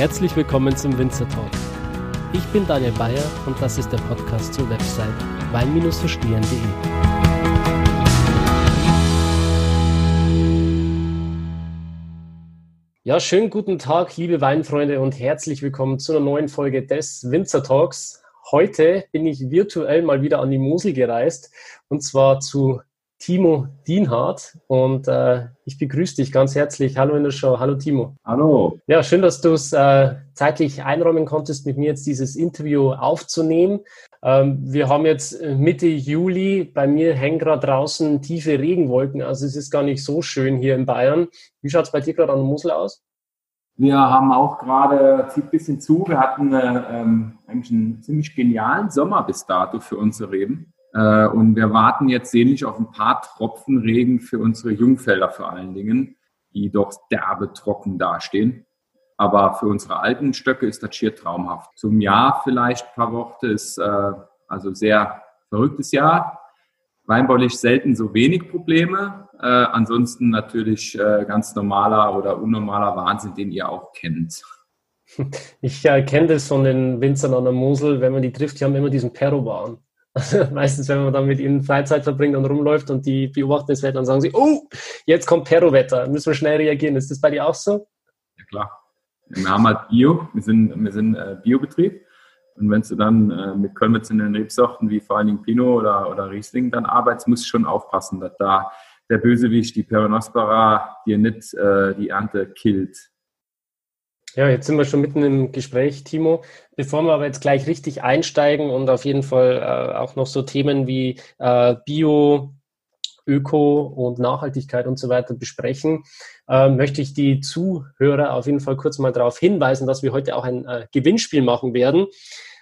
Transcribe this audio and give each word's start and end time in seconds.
Herzlich 0.00 0.34
willkommen 0.34 0.74
zum 0.74 0.96
Winzer 0.96 1.28
Talk. 1.28 1.50
Ich 2.32 2.42
bin 2.54 2.66
Daniel 2.66 2.92
Bayer 2.92 3.22
und 3.44 3.60
das 3.60 3.76
ist 3.76 3.92
der 3.92 3.98
Podcast 3.98 4.54
zur 4.54 4.70
Website 4.70 5.12
wein-verstehen.de. 5.52 6.58
Ja, 13.02 13.20
schönen 13.20 13.50
guten 13.50 13.78
Tag, 13.78 14.16
liebe 14.16 14.40
Weinfreunde 14.40 15.00
und 15.00 15.20
herzlich 15.20 15.60
willkommen 15.60 15.98
zu 15.98 16.12
einer 16.12 16.24
neuen 16.24 16.48
Folge 16.48 16.86
des 16.86 17.30
Winzer 17.30 17.62
Talks. 17.62 18.22
Heute 18.50 19.04
bin 19.12 19.26
ich 19.26 19.50
virtuell 19.50 20.00
mal 20.00 20.22
wieder 20.22 20.38
an 20.38 20.50
die 20.50 20.56
Mosel 20.56 20.94
gereist 20.94 21.52
und 21.88 22.02
zwar 22.02 22.40
zu 22.40 22.80
Timo 23.20 23.66
Dienhardt 23.86 24.56
und 24.66 25.06
äh, 25.06 25.48
ich 25.66 25.76
begrüße 25.76 26.16
dich 26.16 26.32
ganz 26.32 26.54
herzlich. 26.54 26.96
Hallo 26.96 27.14
in 27.16 27.22
der 27.22 27.30
Show. 27.30 27.58
Hallo 27.58 27.74
Timo. 27.74 28.16
Hallo. 28.24 28.78
Ja, 28.86 29.02
schön, 29.02 29.20
dass 29.20 29.42
du 29.42 29.52
es 29.52 29.74
äh, 29.74 30.14
zeitlich 30.32 30.82
einräumen 30.82 31.26
konntest, 31.26 31.66
mit 31.66 31.76
mir 31.76 31.88
jetzt 31.88 32.06
dieses 32.06 32.34
Interview 32.34 32.92
aufzunehmen. 32.92 33.80
Ähm, 34.22 34.58
wir 34.62 34.88
haben 34.88 35.04
jetzt 35.04 35.38
Mitte 35.42 35.86
Juli, 35.86 36.64
bei 36.64 36.86
mir 36.86 37.14
hängen 37.14 37.38
gerade 37.38 37.66
draußen 37.66 38.22
tiefe 38.22 38.58
Regenwolken, 38.58 39.20
also 39.20 39.44
es 39.44 39.54
ist 39.54 39.70
gar 39.70 39.82
nicht 39.82 40.02
so 40.02 40.22
schön 40.22 40.56
hier 40.56 40.74
in 40.74 40.86
Bayern. 40.86 41.28
Wie 41.60 41.68
schaut 41.68 41.84
es 41.84 41.92
bei 41.92 42.00
dir 42.00 42.14
gerade 42.14 42.32
an 42.32 42.38
der 42.38 42.46
Mosel 42.46 42.70
aus? 42.70 43.02
Wir 43.76 43.98
haben 43.98 44.32
auch 44.32 44.58
gerade, 44.58 45.28
zieht 45.28 45.44
ein 45.44 45.50
bisschen 45.50 45.80
zu, 45.80 46.06
wir 46.08 46.18
hatten 46.18 46.54
äh, 46.54 46.82
ähm, 46.90 47.38
eigentlich 47.46 47.70
einen 47.70 48.02
ziemlich 48.02 48.34
genialen 48.34 48.90
Sommer 48.90 49.22
bis 49.24 49.44
dato 49.44 49.78
für 49.78 49.98
unsere 49.98 50.32
Reben. 50.32 50.72
Äh, 50.92 51.26
und 51.26 51.56
wir 51.56 51.72
warten 51.72 52.08
jetzt 52.08 52.30
sehnlich 52.30 52.64
auf 52.64 52.78
ein 52.78 52.90
paar 52.90 53.22
Tropfen 53.22 53.78
Regen 53.78 54.20
für 54.20 54.38
unsere 54.38 54.72
Jungfelder 54.72 55.30
vor 55.30 55.50
allen 55.50 55.74
Dingen, 55.74 56.16
die 56.52 56.70
doch 56.70 56.92
derbe 57.10 57.52
trocken 57.52 57.98
dastehen. 57.98 58.66
Aber 59.16 59.54
für 59.54 59.66
unsere 59.66 60.00
alten 60.00 60.32
Stöcke 60.32 60.66
ist 60.66 60.82
das 60.82 60.94
schier 60.94 61.14
traumhaft. 61.14 61.76
Zum 61.76 62.00
Jahr 62.00 62.40
vielleicht 62.42 62.86
ein 62.86 62.94
paar 62.94 63.12
Worte 63.12 63.48
ist 63.48 63.78
äh, 63.78 64.12
also 64.48 64.72
sehr 64.72 65.22
verrücktes 65.48 65.92
Jahr. 65.92 66.40
Weinbaulich 67.04 67.58
selten 67.58 67.94
so 67.94 68.14
wenig 68.14 68.50
Probleme. 68.50 69.28
Äh, 69.38 69.46
ansonsten 69.46 70.30
natürlich 70.30 70.98
äh, 70.98 71.24
ganz 71.26 71.54
normaler 71.54 72.16
oder 72.16 72.38
unnormaler 72.38 72.96
Wahnsinn, 72.96 73.34
den 73.34 73.52
ihr 73.52 73.68
auch 73.68 73.92
kennt. 73.92 74.42
Ich 75.60 75.84
äh, 75.84 76.02
kenne 76.02 76.28
das 76.28 76.46
von 76.46 76.64
den 76.64 77.00
Winzern 77.00 77.34
an 77.34 77.44
der 77.44 77.52
Mosel, 77.52 78.00
wenn 78.00 78.12
man 78.12 78.22
die 78.22 78.32
trifft, 78.32 78.60
die 78.60 78.64
haben 78.64 78.76
immer 78.76 78.90
diesen 78.90 79.12
Perro-Wahn. 80.14 80.54
meistens, 80.54 80.88
wenn 80.88 81.04
man 81.04 81.12
dann 81.12 81.26
mit 81.26 81.40
ihnen 81.40 81.62
Freizeit 81.62 82.04
verbringt 82.04 82.36
und 82.36 82.44
rumläuft 82.44 82.90
und 82.90 83.06
die 83.06 83.28
beobachten 83.28 83.68
das 83.68 83.82
Wetter, 83.82 83.94
dann 83.94 84.06
sagen 84.06 84.20
sie, 84.20 84.30
oh, 84.32 84.62
jetzt 85.06 85.26
kommt 85.26 85.44
Perro-Wetter, 85.48 86.08
müssen 86.08 86.26
wir 86.26 86.34
schnell 86.34 86.56
reagieren. 86.56 86.96
Ist 86.96 87.10
das 87.10 87.20
bei 87.20 87.30
dir 87.30 87.46
auch 87.46 87.54
so? 87.54 87.88
Ja, 88.36 88.44
klar. 88.44 88.76
Wir 89.28 89.48
haben 89.48 89.66
halt 89.66 89.88
Bio, 89.88 90.28
wir 90.32 90.42
sind, 90.42 90.72
wir 90.76 90.92
sind 90.92 91.14
äh, 91.14 91.36
Biobetrieb. 91.42 92.04
Und 92.56 92.70
wenn 92.70 92.82
du 92.82 92.96
dann 92.96 93.30
äh, 93.30 93.54
mit 93.54 93.74
konventionellen 93.74 94.34
Rebsorten 94.34 94.90
wie 94.90 95.00
vor 95.00 95.18
allen 95.18 95.28
Dingen 95.28 95.42
Pinot 95.42 95.82
oder, 95.82 96.10
oder 96.10 96.30
Riesling 96.30 96.70
dann 96.70 96.84
arbeitest, 96.84 97.28
musst 97.28 97.44
du 97.44 97.48
schon 97.48 97.64
aufpassen, 97.64 98.20
dass 98.20 98.36
da 98.38 98.70
der 99.08 99.18
Bösewicht, 99.18 99.74
die 99.76 99.82
Peronospora, 99.82 100.96
dir 101.06 101.18
nicht 101.18 101.54
äh, 101.54 101.94
die 101.94 102.08
Ernte 102.08 102.48
killt. 102.48 103.09
Ja, 104.36 104.48
jetzt 104.48 104.66
sind 104.66 104.78
wir 104.78 104.84
schon 104.84 105.00
mitten 105.00 105.24
im 105.24 105.50
Gespräch, 105.50 106.04
Timo. 106.04 106.44
Bevor 106.76 107.02
wir 107.02 107.12
aber 107.14 107.26
jetzt 107.26 107.40
gleich 107.40 107.66
richtig 107.66 108.04
einsteigen 108.04 108.70
und 108.70 108.88
auf 108.88 109.04
jeden 109.04 109.24
Fall 109.24 109.56
äh, 109.56 109.96
auch 109.96 110.14
noch 110.14 110.26
so 110.26 110.42
Themen 110.42 110.86
wie 110.86 111.18
äh, 111.38 111.74
Bio, 111.84 112.54
Öko 113.26 113.82
und 113.82 114.20
Nachhaltigkeit 114.20 114.86
und 114.86 115.00
so 115.00 115.08
weiter 115.08 115.34
besprechen, 115.34 116.04
äh, 116.48 116.68
möchte 116.68 117.02
ich 117.02 117.12
die 117.12 117.40
Zuhörer 117.40 118.34
auf 118.34 118.46
jeden 118.46 118.60
Fall 118.60 118.76
kurz 118.76 118.98
mal 118.98 119.10
darauf 119.10 119.36
hinweisen, 119.38 119.88
dass 119.88 120.04
wir 120.04 120.12
heute 120.12 120.36
auch 120.36 120.44
ein 120.44 120.64
äh, 120.64 120.86
Gewinnspiel 120.92 121.42
machen 121.42 121.74
werden. 121.74 122.06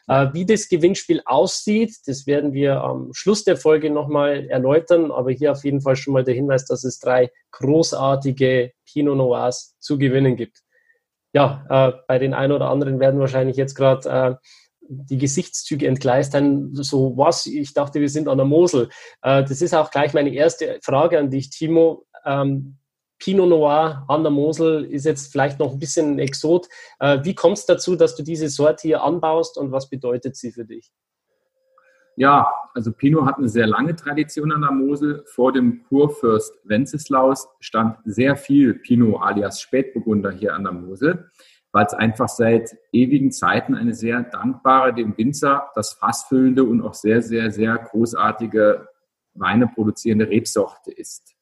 Äh, 0.09 0.29
wie 0.33 0.47
das 0.47 0.71
Gewinnspiel 0.71 1.21
aussieht, 1.27 1.95
das 2.07 2.27
werden 2.27 2.55
wir 2.55 2.83
am 2.83 3.13
Schluss 3.13 3.45
der 3.45 3.59
Folge 3.59 3.91
nochmal 3.91 4.47
erläutern, 4.49 5.11
aber 5.11 5.33
hier 5.33 5.53
auf 5.53 5.65
jeden 5.65 5.83
Fall 5.83 5.97
schon 5.97 6.15
mal 6.15 6.25
der 6.25 6.35
Hinweis, 6.35 6.65
dass 6.65 6.83
es 6.85 6.99
drei 6.99 7.31
großartige 7.51 8.73
Pinot 8.87 9.19
Noirs 9.19 9.77
zu 9.81 9.99
gewinnen 9.99 10.37
gibt 10.37 10.63
ja, 11.33 11.65
äh, 11.69 11.93
bei 12.07 12.19
den 12.19 12.35
einen 12.35 12.53
oder 12.53 12.71
anderen 12.71 13.01
werden 13.01 13.21
wahrscheinlich 13.21 13.57
jetzt 13.57 13.75
gerade 13.75 14.09
äh, 14.09 14.35
die 14.81 15.19
Gesichtszüge 15.19 15.87
entgleist 15.87 16.35
haben, 16.35 16.75
so 16.75 17.17
was, 17.17 17.47
ich 17.47 17.75
dachte, 17.75 18.01
wir 18.01 18.09
sind 18.09 18.29
an 18.29 18.39
der 18.39 18.47
Mosel. 18.47 18.89
Äh, 19.23 19.45
das 19.45 19.61
ist 19.61 19.75
auch 19.75 19.91
gleich 19.91 20.15
meine 20.15 20.33
erste 20.33 20.79
Frage 20.83 21.19
an 21.19 21.31
dich, 21.31 21.51
Timo. 21.51 22.07
Ähm, 22.25 22.79
Pinot 23.19 23.49
Noir 23.49 24.05
an 24.09 24.23
der 24.23 24.31
Mosel 24.31 24.85
ist 24.85 25.05
jetzt 25.05 25.33
vielleicht 25.33 25.59
noch 25.59 25.73
ein 25.73 25.79
bisschen 25.79 26.15
ein 26.15 26.19
Exot. 26.19 26.69
Äh, 27.01 27.19
wie 27.25 27.35
kommt 27.35 27.59
es 27.59 27.67
dazu, 27.67 27.97
dass 27.97 28.15
du 28.15 28.23
diese 28.23 28.49
Sorte 28.49 28.83
hier 28.83 29.03
anbaust 29.03 29.59
und 29.59 29.73
was 29.73 29.91
bedeutet 29.91 30.37
sie 30.37 30.53
für 30.53 30.65
dich? 30.65 30.93
Ja, 32.19 32.53
also 32.75 32.91
Pinot 32.93 33.27
hat 33.27 33.39
eine 33.39 33.49
sehr 33.49 33.69
lange 33.69 33.95
Tradition 33.95 34.51
an 34.51 34.63
der 34.63 34.73
Mosel. 34.73 35.23
Vor 35.27 35.53
dem 35.53 35.85
Kurfürst 35.85 36.53
Wenceslaus 36.65 37.47
stand 37.61 37.97
sehr 38.05 38.35
viel 38.35 38.75
Pinot 38.75 39.23
alias 39.23 39.61
Spätburgunder 39.61 40.33
hier 40.33 40.53
an 40.57 40.65
der 40.65 40.73
Mosel, 40.73 41.31
weil 41.71 41.87
es 41.87 41.95
einfach 41.95 42.29
seit 42.29 42.77
ewigen 42.91 43.31
Zeiten 43.31 43.77
eine 43.77 43.95
sehr 43.95 44.25
dankbare, 44.25 44.93
dem 44.93 45.17
Winzer 45.17 45.69
das 45.77 45.93
fassfüllende 45.93 46.65
und 46.65 46.83
auch 46.83 46.95
sehr, 46.95 47.23
sehr, 47.23 47.53
sehr 47.53 47.79
großartige 47.79 48.89
Weine 49.35 49.69
produzierende 49.69 50.29
Rebsorte 50.29 50.91
ist. 50.91 51.37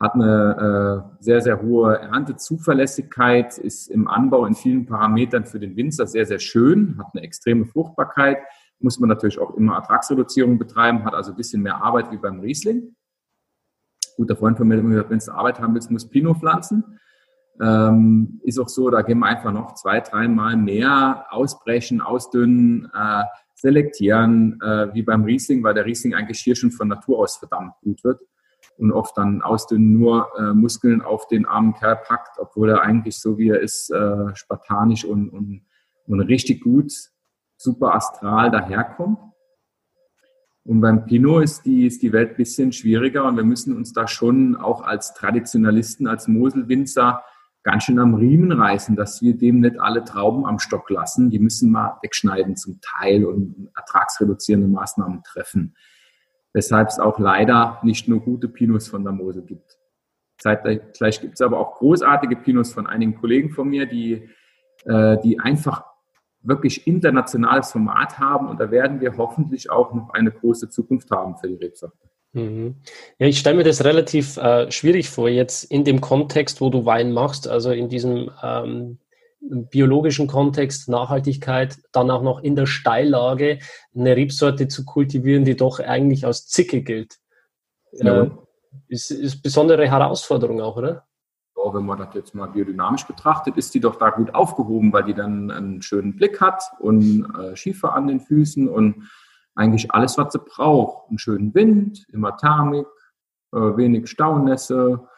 Hat 0.00 0.14
eine 0.14 1.06
äh, 1.20 1.22
sehr, 1.22 1.40
sehr 1.40 1.62
hohe 1.62 1.98
Erntezuverlässigkeit, 1.98 3.58
ist 3.58 3.86
im 3.86 4.08
Anbau 4.08 4.44
in 4.44 4.54
vielen 4.54 4.86
Parametern 4.86 5.44
für 5.44 5.60
den 5.60 5.76
Winzer 5.76 6.08
sehr, 6.08 6.26
sehr 6.26 6.40
schön, 6.40 6.96
hat 6.98 7.14
eine 7.14 7.22
extreme 7.22 7.64
Fruchtbarkeit 7.64 8.38
muss 8.80 8.98
man 8.98 9.08
natürlich 9.08 9.38
auch 9.38 9.54
immer 9.54 9.74
Ertragsreduzierung 9.76 10.58
betreiben, 10.58 11.04
hat 11.04 11.14
also 11.14 11.32
ein 11.32 11.36
bisschen 11.36 11.62
mehr 11.62 11.82
Arbeit 11.82 12.10
wie 12.10 12.16
beim 12.16 12.40
Riesling. 12.40 12.94
Guter 14.16 14.36
Freund 14.36 14.56
von 14.56 14.66
mir 14.66 14.74
hat 14.74 14.80
immer 14.80 14.90
gesagt, 14.90 15.10
wenn 15.10 15.18
du 15.18 15.32
Arbeit 15.32 15.60
haben 15.60 15.74
willst, 15.74 15.90
musst 15.90 16.10
Pinot 16.10 16.38
pflanzen. 16.38 16.98
Ähm, 17.60 18.40
ist 18.44 18.58
auch 18.58 18.68
so, 18.68 18.88
da 18.90 19.02
gehen 19.02 19.18
wir 19.18 19.26
einfach 19.26 19.52
noch 19.52 19.74
zwei, 19.74 20.00
dreimal 20.00 20.56
mehr 20.56 21.26
ausbrechen, 21.30 22.00
ausdünnen, 22.00 22.88
äh, 22.94 23.24
selektieren, 23.54 24.60
äh, 24.62 24.94
wie 24.94 25.02
beim 25.02 25.24
Riesling, 25.24 25.64
weil 25.64 25.74
der 25.74 25.84
Riesling 25.84 26.14
eigentlich 26.14 26.38
hier 26.38 26.54
schon 26.54 26.70
von 26.70 26.86
Natur 26.86 27.18
aus 27.18 27.36
verdammt 27.36 27.74
gut 27.82 28.04
wird 28.04 28.20
und 28.76 28.92
oft 28.92 29.18
dann 29.18 29.42
ausdünnen 29.42 29.92
nur 29.92 30.28
äh, 30.38 30.52
Muskeln 30.52 31.02
auf 31.02 31.26
den 31.26 31.46
armen 31.46 31.74
Kerl 31.74 31.96
packt, 31.96 32.38
obwohl 32.38 32.70
er 32.70 32.82
eigentlich 32.82 33.18
so 33.18 33.38
wie 33.38 33.48
er 33.48 33.60
ist, 33.60 33.90
äh, 33.90 34.36
spartanisch 34.36 35.04
und, 35.04 35.30
und, 35.30 35.66
und 36.06 36.20
richtig 36.20 36.62
gut 36.62 36.92
super 37.58 37.94
astral 37.94 38.50
daherkommt. 38.50 39.18
Und 40.64 40.80
beim 40.80 41.06
Pinot 41.06 41.44
ist 41.44 41.62
die, 41.64 41.86
ist 41.86 42.02
die 42.02 42.12
Welt 42.12 42.30
ein 42.30 42.36
bisschen 42.36 42.72
schwieriger 42.72 43.24
und 43.24 43.36
wir 43.36 43.44
müssen 43.44 43.76
uns 43.76 43.92
da 43.92 44.06
schon 44.06 44.54
auch 44.54 44.82
als 44.82 45.14
Traditionalisten, 45.14 46.06
als 46.06 46.28
Moselwinzer 46.28 47.22
ganz 47.62 47.84
schön 47.84 47.98
am 47.98 48.14
Riemen 48.14 48.52
reißen, 48.52 48.94
dass 48.94 49.20
wir 49.22 49.36
dem 49.36 49.60
nicht 49.60 49.80
alle 49.80 50.04
Trauben 50.04 50.46
am 50.46 50.58
Stock 50.58 50.88
lassen. 50.90 51.30
Die 51.30 51.38
müssen 51.38 51.70
wir 51.70 51.98
wegschneiden 52.02 52.56
zum 52.56 52.80
Teil 52.80 53.24
und 53.24 53.70
ertragsreduzierende 53.76 54.68
Maßnahmen 54.68 55.22
treffen. 55.22 55.74
Weshalb 56.52 56.88
es 56.88 56.98
auch 56.98 57.18
leider 57.18 57.78
nicht 57.82 58.08
nur 58.08 58.20
gute 58.20 58.48
Pinots 58.48 58.88
von 58.88 59.04
der 59.04 59.12
Mosel 59.12 59.42
gibt. 59.42 59.78
Zeitgleich 60.38 61.20
gibt 61.20 61.34
es 61.34 61.40
aber 61.40 61.58
auch 61.58 61.76
großartige 61.76 62.36
Pinots 62.36 62.72
von 62.72 62.86
einigen 62.86 63.16
Kollegen 63.16 63.50
von 63.50 63.68
mir, 63.68 63.86
die, 63.86 64.28
äh, 64.84 65.18
die 65.22 65.40
einfach 65.40 65.84
wirklich 66.48 66.86
internationales 66.86 67.72
Format 67.72 68.18
haben 68.18 68.48
und 68.48 68.58
da 68.58 68.70
werden 68.70 69.00
wir 69.00 69.16
hoffentlich 69.16 69.70
auch 69.70 69.92
noch 69.94 70.10
eine 70.10 70.32
große 70.32 70.70
Zukunft 70.70 71.10
haben 71.10 71.36
für 71.36 71.48
die 71.48 71.54
Rebsorte. 71.54 71.96
Mhm. 72.32 72.76
Ja, 73.18 73.26
ich 73.26 73.38
stelle 73.38 73.56
mir 73.56 73.64
das 73.64 73.84
relativ 73.84 74.36
äh, 74.36 74.70
schwierig 74.70 75.08
vor, 75.10 75.28
jetzt 75.28 75.64
in 75.64 75.84
dem 75.84 76.00
Kontext, 76.00 76.60
wo 76.60 76.70
du 76.70 76.84
Wein 76.84 77.12
machst, 77.12 77.48
also 77.48 77.70
in 77.70 77.88
diesem 77.88 78.30
ähm, 78.42 78.98
biologischen 79.40 80.26
Kontext, 80.26 80.88
Nachhaltigkeit, 80.88 81.76
dann 81.92 82.10
auch 82.10 82.22
noch 82.22 82.42
in 82.42 82.56
der 82.56 82.66
Steillage 82.66 83.60
eine 83.94 84.16
Rebsorte 84.16 84.68
zu 84.68 84.84
kultivieren, 84.84 85.44
die 85.44 85.56
doch 85.56 85.78
eigentlich 85.78 86.26
als 86.26 86.48
Zicke 86.48 86.82
gilt. 86.82 87.16
Ja. 87.92 88.24
Äh, 88.24 88.30
ist, 88.88 89.10
ist 89.10 89.42
besondere 89.42 89.88
Herausforderung 89.88 90.60
auch, 90.60 90.76
oder? 90.76 91.07
Auch 91.58 91.74
wenn 91.74 91.86
man 91.86 91.98
das 91.98 92.14
jetzt 92.14 92.34
mal 92.34 92.46
biodynamisch 92.46 93.06
betrachtet, 93.06 93.56
ist 93.56 93.74
die 93.74 93.80
doch 93.80 93.96
da 93.96 94.10
gut 94.10 94.34
aufgehoben, 94.34 94.92
weil 94.92 95.04
die 95.04 95.14
dann 95.14 95.50
einen 95.50 95.82
schönen 95.82 96.16
Blick 96.16 96.40
hat 96.40 96.62
und 96.80 97.26
äh, 97.38 97.56
Schiefer 97.56 97.94
an 97.94 98.06
den 98.06 98.20
Füßen 98.20 98.68
und 98.68 99.10
eigentlich 99.54 99.92
alles, 99.92 100.16
was 100.18 100.32
sie 100.32 100.38
braucht. 100.38 101.08
Einen 101.08 101.18
schönen 101.18 101.54
Wind, 101.54 102.06
immer 102.12 102.36
Thermik, 102.36 102.86
äh, 103.52 103.58
wenig 103.58 104.08
Staunässe. 104.08 105.08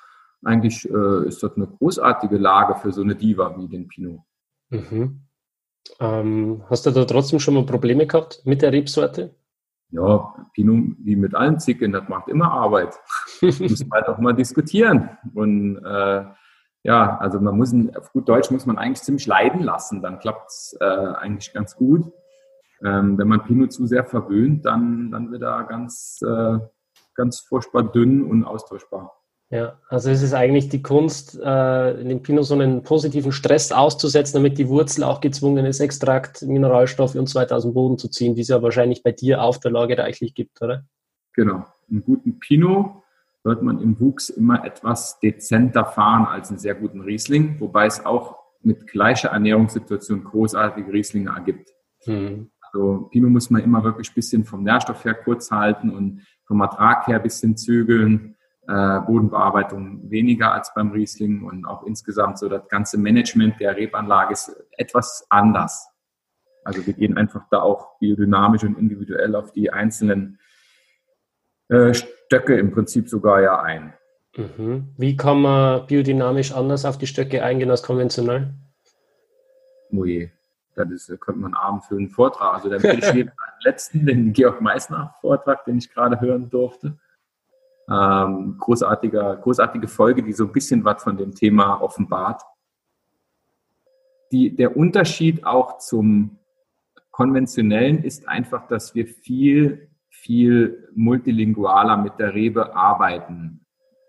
Eigentlich 0.43 0.89
äh, 0.89 1.27
ist 1.27 1.43
das 1.43 1.57
eine 1.57 1.67
großartige 1.67 2.39
Lage 2.39 2.77
für 2.77 2.93
so 2.93 3.03
eine 3.03 3.15
Diva 3.15 3.57
wie 3.59 3.69
den 3.69 3.89
Pinot. 3.89 4.21
Mhm. 4.71 5.27
Ähm, 5.99 6.63
hast 6.71 6.87
du 6.87 6.91
da 6.91 7.05
trotzdem 7.05 7.39
schon 7.39 7.55
mal 7.55 7.67
Probleme 7.67 8.07
gehabt 8.07 8.43
mit 8.45 8.63
der 8.63 8.73
Rebsorte? 8.73 9.35
ja, 9.91 10.35
Pinot, 10.53 10.97
wie 10.99 11.17
mit 11.17 11.35
allen 11.35 11.59
Zicken, 11.59 11.93
das 11.93 12.09
macht 12.09 12.29
immer 12.29 12.51
Arbeit. 12.51 12.95
Muss 13.43 13.87
man 13.87 13.91
halt 14.01 14.09
auch 14.09 14.19
mal 14.19 14.35
diskutieren. 14.35 15.11
Und 15.35 15.85
äh, 15.85 16.25
ja, 16.83 17.19
also 17.19 17.41
man 17.41 17.57
muss, 17.57 17.75
auf 17.97 18.13
gut 18.13 18.29
Deutsch 18.29 18.51
muss 18.51 18.67
man 18.67 18.79
eigentlich 18.79 19.03
ziemlich 19.03 19.27
leiden 19.27 19.63
lassen, 19.63 20.03
dann 20.03 20.19
klappt 20.19 20.51
es 20.51 20.77
äh, 20.81 20.85
eigentlich 20.85 21.53
ganz 21.53 21.77
gut. 21.77 22.11
Ähm, 22.83 23.19
wenn 23.19 23.29
man 23.29 23.45
Pinot 23.45 23.73
zu 23.73 23.87
sehr 23.87 24.05
verwöhnt, 24.05 24.65
dann, 24.65 25.11
dann 25.11 25.31
wird 25.31 25.43
er 25.43 25.65
ganz, 25.65 26.21
äh, 26.27 26.59
ganz 27.15 27.41
furchtbar 27.41 27.83
dünn 27.83 28.25
und 28.25 28.45
austauschbar. 28.45 29.21
Ja, 29.51 29.79
also 29.89 30.11
es 30.11 30.23
ist 30.23 30.33
eigentlich 30.33 30.69
die 30.69 30.81
Kunst, 30.81 31.39
äh, 31.39 32.05
dem 32.05 32.23
Pinot 32.23 32.47
so 32.47 32.55
einen 32.55 32.85
positiven 32.85 33.33
Stress 33.33 33.73
auszusetzen, 33.73 34.35
damit 34.35 34.59
die 34.59 34.69
Wurzel 34.69 35.03
auch 35.03 35.21
gezwungen 35.21 35.67
ist, 35.67 35.81
Extrakt, 35.81 36.43
Mineralstoffe 36.43 37.17
und 37.17 37.29
so 37.29 37.39
weiter 37.39 37.57
aus 37.57 37.65
dem 37.65 37.75
Boden 37.75 37.99
zu 37.99 38.09
ziehen, 38.09 38.37
die 38.37 38.43
es 38.43 38.49
ja 38.49 38.63
wahrscheinlich 38.63 39.03
bei 39.03 39.11
dir 39.11 39.43
auf 39.43 39.59
der 39.59 39.73
Lage 39.73 39.99
reichlich 39.99 40.35
gibt, 40.35 40.63
oder? 40.63 40.85
Genau. 41.35 41.65
Einen 41.91 42.05
guten 42.05 42.39
Pinot 42.39 43.00
wird 43.43 43.63
man 43.63 43.81
im 43.81 43.99
Wuchs 44.01 44.29
immer 44.29 44.65
etwas 44.65 45.19
dezenter 45.21 45.85
fahren 45.85 46.27
als 46.27 46.51
einen 46.51 46.59
sehr 46.59 46.75
guten 46.75 47.01
Riesling, 47.01 47.59
wobei 47.59 47.87
es 47.87 48.05
auch 48.05 48.39
mit 48.63 48.87
gleicher 48.87 49.31
Ernährungssituation 49.31 50.25
großartige 50.25 50.93
Rieslinge 50.93 51.31
ergibt. 51.31 51.71
Hm. 52.05 52.51
Also 52.61 53.09
Pinot 53.11 53.31
muss 53.31 53.51
man 53.51 53.63
immer 53.63 53.83
wirklich 53.83 54.11
ein 54.11 54.15
bisschen 54.15 54.45
vom 54.45 54.63
Nährstoff 54.63 55.05
her 55.05 55.15
kurz 55.15 55.51
halten 55.51 55.91
und 55.91 56.27
vom 56.45 56.61
Ertrag 56.61 57.07
her 57.07 57.17
ein 57.17 57.23
bisschen 57.23 57.57
zügeln. 57.57 58.37
Äh, 58.69 59.01
Bodenbearbeitung 59.01 60.11
weniger 60.11 60.53
als 60.53 60.73
beim 60.75 60.93
Riesling 60.93 61.43
und 61.43 61.65
auch 61.65 61.83
insgesamt 61.85 62.39
so 62.39 62.49
das 62.49 62.69
ganze 62.69 62.99
Management 62.99 63.59
der 63.59 63.77
Rebanlage 63.77 64.33
ist 64.33 64.55
etwas 64.77 65.27
anders. 65.31 65.89
Also 66.63 66.87
wir 66.87 66.93
gehen 66.93 67.17
einfach 67.17 67.47
da 67.51 67.63
auch 67.63 67.99
biodynamisch 67.99 68.63
und 68.63 68.79
individuell 68.79 69.35
auf 69.35 69.51
die 69.53 69.73
einzelnen 69.73 70.39
äh, 71.69 71.95
Stöcke 72.31 72.56
im 72.56 72.71
Prinzip 72.71 73.09
sogar 73.09 73.43
ja 73.43 73.61
ein. 73.61 73.93
Mhm. 74.37 74.94
Wie 74.97 75.17
kann 75.17 75.43
man 75.43 75.85
biodynamisch 75.88 76.53
anders 76.53 76.85
auf 76.85 76.97
die 76.97 77.09
Stöcke 77.09 77.43
eingehen 77.43 77.73
als 77.73 77.82
konventionell? 77.82 78.55
Oje, 79.93 80.31
das 80.77 80.91
ist, 80.93 81.21
könnte 81.21 81.41
man 81.41 81.55
abend 81.55 81.87
für 81.87 81.97
einen 81.97 82.09
Vortrag. 82.09 82.55
Also 82.55 82.69
dann 82.69 82.81
bin 82.82 82.99
ich 83.00 83.05
beim 83.12 83.32
letzten, 83.65 84.06
den 84.06 84.32
Georg 84.32 84.61
Meissner 84.61 85.12
Vortrag, 85.21 85.65
den 85.65 85.79
ich 85.79 85.93
gerade 85.93 86.21
hören 86.21 86.49
durfte. 86.49 86.97
Ähm, 87.91 88.59
großartiger, 88.61 89.35
großartige 89.38 89.88
Folge, 89.88 90.23
die 90.23 90.32
so 90.32 90.44
ein 90.44 90.53
bisschen 90.53 90.85
was 90.85 91.03
von 91.03 91.17
dem 91.17 91.35
Thema 91.35 91.82
offenbart. 91.82 92.43
Die, 94.31 94.55
der 94.55 94.77
Unterschied 94.77 95.44
auch 95.44 95.79
zum 95.79 96.38
konventionellen 97.11 98.05
ist 98.05 98.29
einfach, 98.29 98.69
dass 98.69 98.94
wir 98.94 99.09
viel 99.09 99.90
viel 100.20 100.88
multilingualer 100.94 101.96
mit 101.96 102.19
der 102.19 102.34
Rebe 102.34 102.76
arbeiten. 102.76 103.64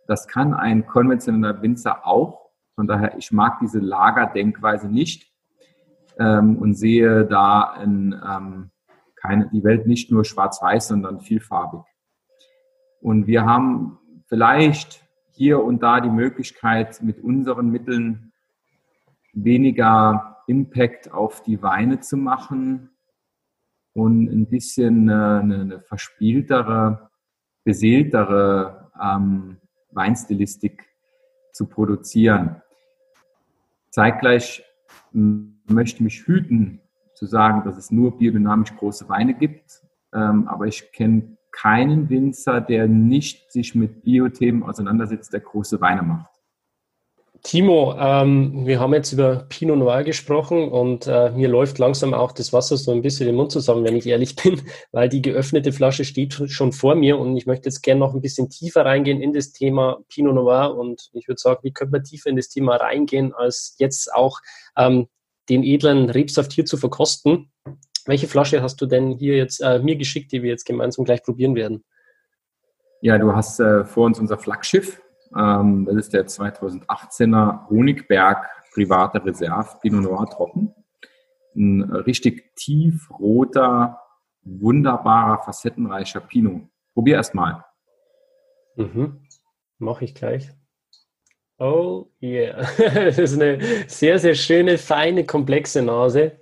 Das 0.08 0.28
kann 0.28 0.54
ein 0.54 0.86
konventioneller 0.86 1.62
Winzer 1.62 2.06
auch. 2.06 2.50
Von 2.76 2.88
daher, 2.88 3.18
ich 3.18 3.32
mag 3.32 3.60
diese 3.62 3.80
Lagerdenkweise 3.80 4.90
nicht 4.90 5.32
ähm, 6.20 6.58
und 6.58 6.74
sehe 6.74 7.26
da 7.26 7.76
in, 7.82 8.14
ähm, 8.14 8.72
keine, 9.16 9.50
die 9.50 9.64
Welt 9.64 9.88
nicht 9.88 10.12
nur 10.12 10.26
schwarz-weiß, 10.26 10.90
sondern 10.90 11.22
vielfarbig. 11.22 11.82
Und 13.00 13.28
wir 13.28 13.46
haben 13.46 13.98
vielleicht 14.28 15.06
hier 15.32 15.64
und 15.64 15.82
da 15.82 16.02
die 16.02 16.10
Möglichkeit, 16.10 17.02
mit 17.02 17.24
unseren 17.24 17.70
Mitteln 17.70 18.34
weniger 19.34 20.44
Impact 20.48 21.12
auf 21.14 21.42
die 21.42 21.62
Weine 21.64 22.02
zu 22.02 22.18
machen, 22.18 22.91
und 23.94 24.28
ein 24.30 24.48
bisschen 24.48 25.10
eine, 25.10 25.40
eine 25.40 25.82
verspieltere, 25.82 27.10
beseeltere 27.64 28.92
ähm, 29.02 29.58
Weinstilistik 29.92 30.86
zu 31.54 31.68
produzieren. 31.68 32.62
Zeitgleich 33.90 34.64
möchte 35.12 35.98
ich 35.98 36.02
mich 36.02 36.26
hüten 36.26 36.82
zu 37.14 37.26
sagen, 37.26 37.64
dass 37.66 37.78
es 37.78 37.92
nur 37.92 38.18
biodynamisch 38.18 38.76
große 38.76 39.10
Weine 39.10 39.34
gibt, 39.34 39.82
ähm, 40.14 40.48
aber 40.48 40.68
ich 40.68 40.92
kenne 40.92 41.38
keinen 41.52 42.10
Winzer, 42.10 42.62
der 42.62 42.88
nicht 42.88 43.52
sich 43.52 43.76
mit 43.76 44.04
Biothemen 44.04 44.64
auseinandersetzt, 44.64 45.34
der 45.34 45.42
große 45.42 45.82
Weine 45.82 46.02
macht. 46.02 46.31
Timo, 47.44 47.96
ähm, 47.98 48.68
wir 48.68 48.80
haben 48.80 48.94
jetzt 48.94 49.12
über 49.14 49.48
Pinot 49.50 49.80
Noir 49.80 50.04
gesprochen 50.04 50.70
und 50.70 51.08
äh, 51.08 51.32
mir 51.32 51.48
läuft 51.48 51.80
langsam 51.80 52.14
auch 52.14 52.34
das 52.34 52.54
Wasser 52.54 52.78
so 52.78 52.92
ein 52.92 53.02
bisschen 53.02 53.28
im 53.28 53.36
Mund 53.36 53.52
zusammen, 53.52 53.84
wenn 53.84 53.96
ich 53.96 54.06
ehrlich 54.06 54.36
bin, 54.44 54.62
weil 54.92 55.10
die 55.10 55.24
geöffnete 55.24 55.74
Flasche 55.74 56.06
steht 56.06 56.34
schon 56.34 56.72
vor 56.72 56.94
mir 56.94 57.18
und 57.18 57.36
ich 57.36 57.48
möchte 57.48 57.68
jetzt 57.68 57.82
gerne 57.82 58.00
noch 58.00 58.14
ein 58.14 58.22
bisschen 58.22 58.50
tiefer 58.50 58.86
reingehen 58.86 59.22
in 59.22 59.34
das 59.34 59.54
Thema 59.54 60.00
Pinot 60.08 60.36
Noir 60.36 60.78
und 60.78 61.10
ich 61.14 61.28
würde 61.28 61.42
sagen, 61.42 61.62
wie 61.64 61.72
könnte 61.72 61.94
man 61.94 62.04
tiefer 62.04 62.30
in 62.30 62.36
das 62.36 62.50
Thema 62.50 62.76
reingehen, 62.76 63.34
als 63.34 63.76
jetzt 63.80 64.14
auch 64.14 64.40
ähm, 64.78 65.08
den 65.50 65.64
edlen 65.64 66.10
Rebsaft 66.12 66.54
hier 66.54 66.66
zu 66.66 66.78
verkosten. 66.78 67.52
Welche 68.06 68.28
Flasche 68.28 68.62
hast 68.62 68.82
du 68.82 68.86
denn 68.86 69.18
hier 69.18 69.36
jetzt 69.36 69.62
äh, 69.62 69.80
mir 69.80 69.96
geschickt, 69.96 70.32
die 70.32 70.44
wir 70.44 70.52
jetzt 70.52 70.66
gemeinsam 70.66 71.06
gleich 71.06 71.24
probieren 71.24 71.56
werden? 71.56 71.84
Ja, 73.02 73.18
du 73.18 73.36
hast 73.36 73.60
äh, 73.60 73.84
vor 73.84 74.06
uns 74.06 74.20
unser 74.20 74.38
Flaggschiff, 74.38 75.02
ähm, 75.36 75.86
das 75.86 75.96
ist 75.96 76.14
der 76.14 76.28
2018er 76.28 77.70
Honigberg 77.70 78.48
private 78.74 79.24
Reserve 79.24 79.78
Pinot 79.82 80.04
Noir 80.04 80.30
trocken. 80.30 80.74
Ein 81.56 81.84
richtig 81.84 82.56
tiefroter, 82.56 84.00
wunderbarer, 84.44 85.44
facettenreicher 85.44 86.22
Pinot. 86.22 86.64
Probier 86.94 87.16
erst 87.16 87.36
mal. 87.36 87.66
Mhm. 88.76 89.28
Mache 89.78 90.06
ich 90.06 90.16
gleich. 90.16 90.50
Oh 91.58 92.08
yeah. 92.22 92.68
das 92.78 93.18
ist 93.18 93.40
eine 93.40 93.60
sehr, 93.88 94.18
sehr 94.20 94.36
schöne, 94.36 94.78
feine, 94.78 95.26
komplexe 95.26 95.82
Nase. 95.82 96.40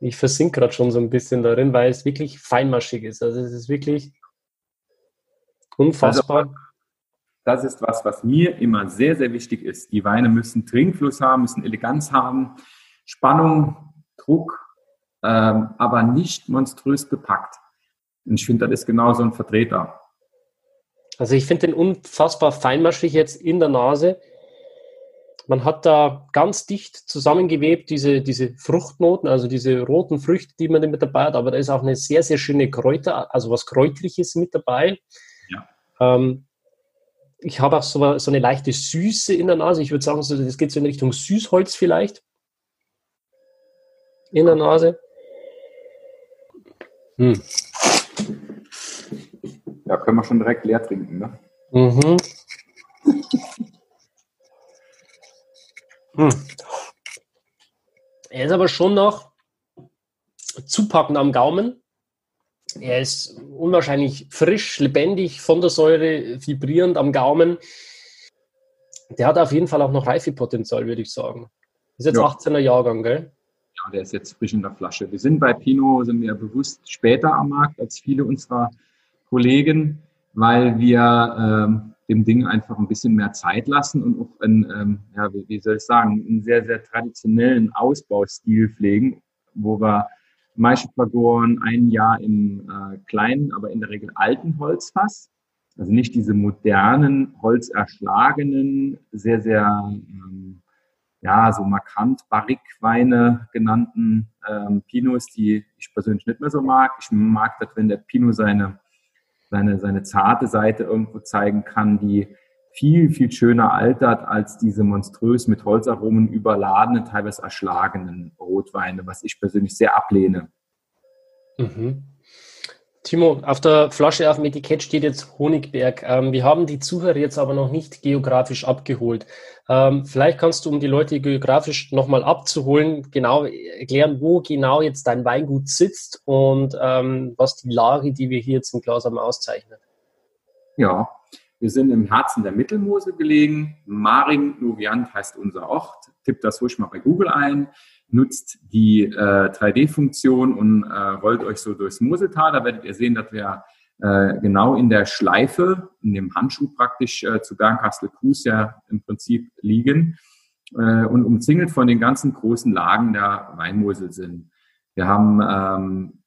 Ich 0.00 0.16
versink 0.16 0.54
gerade 0.54 0.72
schon 0.72 0.90
so 0.90 0.98
ein 0.98 1.10
bisschen 1.10 1.42
darin, 1.42 1.72
weil 1.72 1.90
es 1.90 2.04
wirklich 2.04 2.38
feinmaschig 2.38 3.04
ist. 3.04 3.22
Also 3.22 3.40
es 3.40 3.52
ist 3.52 3.68
wirklich 3.68 4.12
unfassbar. 5.76 6.38
Also, 6.38 6.54
das 7.46 7.62
ist 7.62 7.80
was, 7.80 8.04
was 8.04 8.24
mir 8.24 8.58
immer 8.58 8.88
sehr, 8.88 9.14
sehr 9.14 9.32
wichtig 9.32 9.62
ist. 9.62 9.92
Die 9.92 10.04
Weine 10.04 10.28
müssen 10.28 10.66
Trinkfluss 10.66 11.20
haben, 11.20 11.42
müssen 11.42 11.64
Eleganz 11.64 12.10
haben, 12.10 12.56
Spannung, 13.04 13.94
Druck, 14.16 14.58
ähm, 15.22 15.70
aber 15.78 16.02
nicht 16.02 16.48
monströs 16.48 17.08
bepackt. 17.08 17.54
Und 18.24 18.40
ich 18.40 18.46
finde, 18.46 18.66
das 18.66 18.80
ist 18.80 18.86
genau 18.86 19.12
so 19.12 19.22
ein 19.22 19.32
Vertreter. 19.32 20.00
Also 21.18 21.36
ich 21.36 21.46
finde 21.46 21.68
den 21.68 21.74
unfassbar 21.74 22.50
feinmaschig 22.50 23.12
jetzt 23.12 23.40
in 23.40 23.60
der 23.60 23.68
Nase. 23.68 24.20
Man 25.46 25.62
hat 25.62 25.86
da 25.86 26.26
ganz 26.32 26.66
dicht 26.66 26.96
zusammengewebt 26.96 27.90
diese, 27.90 28.22
diese 28.22 28.54
Fruchtnoten, 28.54 29.28
also 29.28 29.46
diese 29.46 29.82
roten 29.82 30.18
Früchte, 30.18 30.54
die 30.58 30.68
man 30.68 30.90
mit 30.90 31.00
dabei 31.00 31.26
hat, 31.26 31.36
aber 31.36 31.52
da 31.52 31.58
ist 31.58 31.70
auch 31.70 31.82
eine 31.82 31.94
sehr, 31.94 32.24
sehr 32.24 32.38
schöne 32.38 32.68
Kräuter, 32.68 33.32
also 33.32 33.50
was 33.50 33.66
Kräutriges 33.66 34.34
mit 34.34 34.52
dabei. 34.52 34.98
Ja. 35.48 35.68
Ähm, 36.00 36.45
ich 37.38 37.60
habe 37.60 37.76
auch 37.78 37.82
so, 37.82 38.18
so, 38.18 38.30
eine 38.30 38.38
leichte 38.38 38.72
Süße 38.72 39.34
in 39.34 39.46
der 39.46 39.56
Nase. 39.56 39.82
Ich 39.82 39.90
würde 39.90 40.04
sagen, 40.04 40.22
so, 40.22 40.36
das 40.36 40.58
geht 40.58 40.72
so 40.72 40.80
in 40.80 40.86
Richtung 40.86 41.12
Süßholz 41.12 41.74
vielleicht. 41.74 42.22
In 44.32 44.46
der 44.46 44.56
Nase. 44.56 44.98
Hm. 47.16 47.40
Ja, 49.84 49.96
können 49.98 50.16
wir 50.16 50.24
schon 50.24 50.38
direkt 50.38 50.64
leer 50.64 50.82
trinken, 50.82 51.18
ne? 51.18 51.38
Mhm. 51.70 52.16
hm. 56.16 56.28
Er 58.30 58.46
ist 58.46 58.52
aber 58.52 58.68
schon 58.68 58.94
noch 58.94 59.32
zupackend 60.66 61.16
am 61.16 61.32
Gaumen. 61.32 61.82
Er 62.80 63.00
ist 63.00 63.40
unwahrscheinlich 63.56 64.26
frisch, 64.30 64.80
lebendig, 64.80 65.40
von 65.40 65.60
der 65.60 65.70
Säure, 65.70 66.38
vibrierend 66.44 66.96
am 66.98 67.12
Gaumen. 67.12 67.58
Der 69.18 69.28
hat 69.28 69.38
auf 69.38 69.52
jeden 69.52 69.68
Fall 69.68 69.82
auch 69.82 69.92
noch 69.92 70.06
Reifepotenzial, 70.06 70.86
würde 70.86 71.02
ich 71.02 71.12
sagen. 71.12 71.48
Ist 71.96 72.06
jetzt 72.06 72.16
ja. 72.16 72.26
18er 72.26 72.58
Jahrgang, 72.58 73.02
gell? 73.02 73.30
Ja, 73.84 73.90
der 73.92 74.02
ist 74.02 74.12
jetzt 74.12 74.36
frisch 74.36 74.52
in 74.52 74.62
der 74.62 74.72
Flasche. 74.72 75.10
Wir 75.10 75.18
sind 75.18 75.38
bei 75.38 75.52
Pinot, 75.52 76.06
sind 76.06 76.20
wir 76.20 76.34
bewusst 76.34 76.80
später 76.90 77.32
am 77.32 77.50
Markt 77.50 77.80
als 77.80 78.00
viele 78.00 78.24
unserer 78.24 78.70
Kollegen, 79.28 80.02
weil 80.34 80.78
wir 80.78 81.36
ähm, 81.38 81.94
dem 82.08 82.24
Ding 82.24 82.46
einfach 82.46 82.78
ein 82.78 82.88
bisschen 82.88 83.14
mehr 83.14 83.32
Zeit 83.32 83.68
lassen 83.68 84.02
und 84.02 84.20
auch 84.20 84.40
einen, 84.40 84.64
ähm, 84.70 85.00
ja, 85.16 85.32
wie, 85.32 85.44
wie 85.48 85.60
soll 85.60 85.76
ich 85.76 85.82
sagen, 85.82 86.24
einen 86.26 86.42
sehr, 86.42 86.64
sehr 86.64 86.82
traditionellen 86.82 87.72
Ausbaustil 87.72 88.70
pflegen, 88.70 89.22
wo 89.54 89.80
wir 89.80 90.08
Maischepagoren 90.58 91.60
ein 91.62 91.90
Jahr 91.90 92.20
im 92.20 92.68
äh, 92.68 92.98
kleinen, 93.06 93.52
aber 93.52 93.70
in 93.70 93.80
der 93.80 93.90
Regel 93.90 94.10
alten 94.14 94.58
Holzfass. 94.58 95.30
Also 95.78 95.92
nicht 95.92 96.14
diese 96.14 96.32
modernen, 96.32 97.34
holzerschlagenen, 97.42 98.98
sehr, 99.12 99.42
sehr, 99.42 99.66
ähm, 99.92 100.62
ja, 101.20 101.52
so 101.52 101.64
markant 101.64 102.22
Barrique-Weine 102.30 103.48
genannten 103.52 104.28
ähm, 104.48 104.82
Pinots, 104.82 105.26
die 105.26 105.64
ich 105.76 105.92
persönlich 105.92 106.26
nicht 106.26 106.40
mehr 106.40 106.50
so 106.50 106.62
mag. 106.62 106.92
Ich 107.00 107.10
mag 107.10 107.58
das, 107.60 107.68
wenn 107.74 107.88
der 107.88 107.98
Pinot 107.98 108.36
seine, 108.36 108.78
seine, 109.50 109.78
seine 109.78 110.02
zarte 110.02 110.46
Seite 110.46 110.84
irgendwo 110.84 111.18
zeigen 111.18 111.64
kann, 111.64 111.98
die 111.98 112.28
viel, 112.76 113.10
viel 113.10 113.32
schöner 113.32 113.72
altert 113.72 114.26
als 114.26 114.58
diese 114.58 114.84
monströs 114.84 115.48
mit 115.48 115.64
Holzaromen 115.64 116.28
überladenen, 116.28 117.06
teilweise 117.06 117.42
erschlagenen 117.42 118.32
Rotweine, 118.38 119.06
was 119.06 119.24
ich 119.24 119.40
persönlich 119.40 119.76
sehr 119.76 119.96
ablehne. 119.96 120.48
Mhm. 121.58 122.04
Timo, 123.02 123.40
auf 123.42 123.60
der 123.60 123.92
Flasche 123.92 124.28
auf 124.28 124.36
dem 124.36 124.46
Etikett 124.46 124.82
steht 124.82 125.04
jetzt 125.04 125.38
Honigberg. 125.38 126.02
Ähm, 126.02 126.32
wir 126.32 126.42
haben 126.42 126.66
die 126.66 126.80
Zuhörer 126.80 127.16
jetzt 127.16 127.38
aber 127.38 127.54
noch 127.54 127.70
nicht 127.70 128.02
geografisch 128.02 128.64
abgeholt. 128.66 129.26
Ähm, 129.68 130.04
vielleicht 130.04 130.38
kannst 130.38 130.66
du, 130.66 130.70
um 130.70 130.80
die 130.80 130.88
Leute 130.88 131.20
geografisch 131.20 131.92
nochmal 131.92 132.24
abzuholen, 132.24 133.10
genau 133.12 133.44
erklären, 133.44 134.20
wo 134.20 134.40
genau 134.40 134.82
jetzt 134.82 135.06
dein 135.06 135.24
Weingut 135.24 135.68
sitzt 135.68 136.20
und 136.24 136.76
ähm, 136.80 137.34
was 137.36 137.56
die 137.56 137.72
Lage, 137.72 138.12
die 138.12 138.28
wir 138.28 138.40
hier 138.40 138.54
jetzt 138.54 138.74
im 138.74 138.80
Glas 138.80 139.04
haben, 139.04 139.18
auszeichnet. 139.18 139.78
Ja, 140.76 141.08
wir 141.58 141.70
sind 141.70 141.90
im 141.90 142.04
Herzen 142.04 142.42
der 142.42 142.52
Mittelmosel 142.52 143.14
gelegen. 143.14 143.76
Maring-Noviant 143.86 145.14
heißt 145.14 145.36
unser 145.36 145.68
Ort. 145.68 146.10
Tippt 146.24 146.44
das 146.44 146.60
ruhig 146.60 146.78
mal 146.78 146.88
bei 146.88 146.98
Google 146.98 147.28
ein 147.28 147.68
nutzt 148.08 148.58
die 148.72 149.04
äh, 149.04 149.50
3D-Funktion 149.50 150.54
und 150.54 150.84
äh, 150.84 150.96
rollt 150.96 151.42
euch 151.42 151.58
so 151.58 151.74
durchs 151.74 152.00
Moseltal. 152.00 152.52
Da 152.52 152.64
werdet 152.64 152.84
ihr 152.84 152.94
sehen, 152.94 153.14
dass 153.14 153.32
wir 153.32 153.64
äh, 154.00 154.38
genau 154.40 154.76
in 154.76 154.88
der 154.88 155.06
Schleife, 155.06 155.90
in 156.02 156.14
dem 156.14 156.34
Handschuh 156.34 156.68
praktisch 156.74 157.24
äh, 157.24 157.40
zu 157.42 157.56
Bernkastel-Kues 157.56 158.44
ja 158.44 158.76
im 158.88 159.02
Prinzip 159.02 159.50
liegen 159.60 160.18
äh, 160.74 161.04
und 161.04 161.24
umzingelt 161.24 161.70
von 161.70 161.86
den 161.86 162.00
ganzen 162.00 162.32
großen 162.32 162.72
Lagen 162.72 163.12
der 163.12 163.52
Weinmosel 163.56 164.12
sind. 164.12 164.50
Wir 164.94 165.06
haben 165.06 165.40
ähm, 165.42 166.22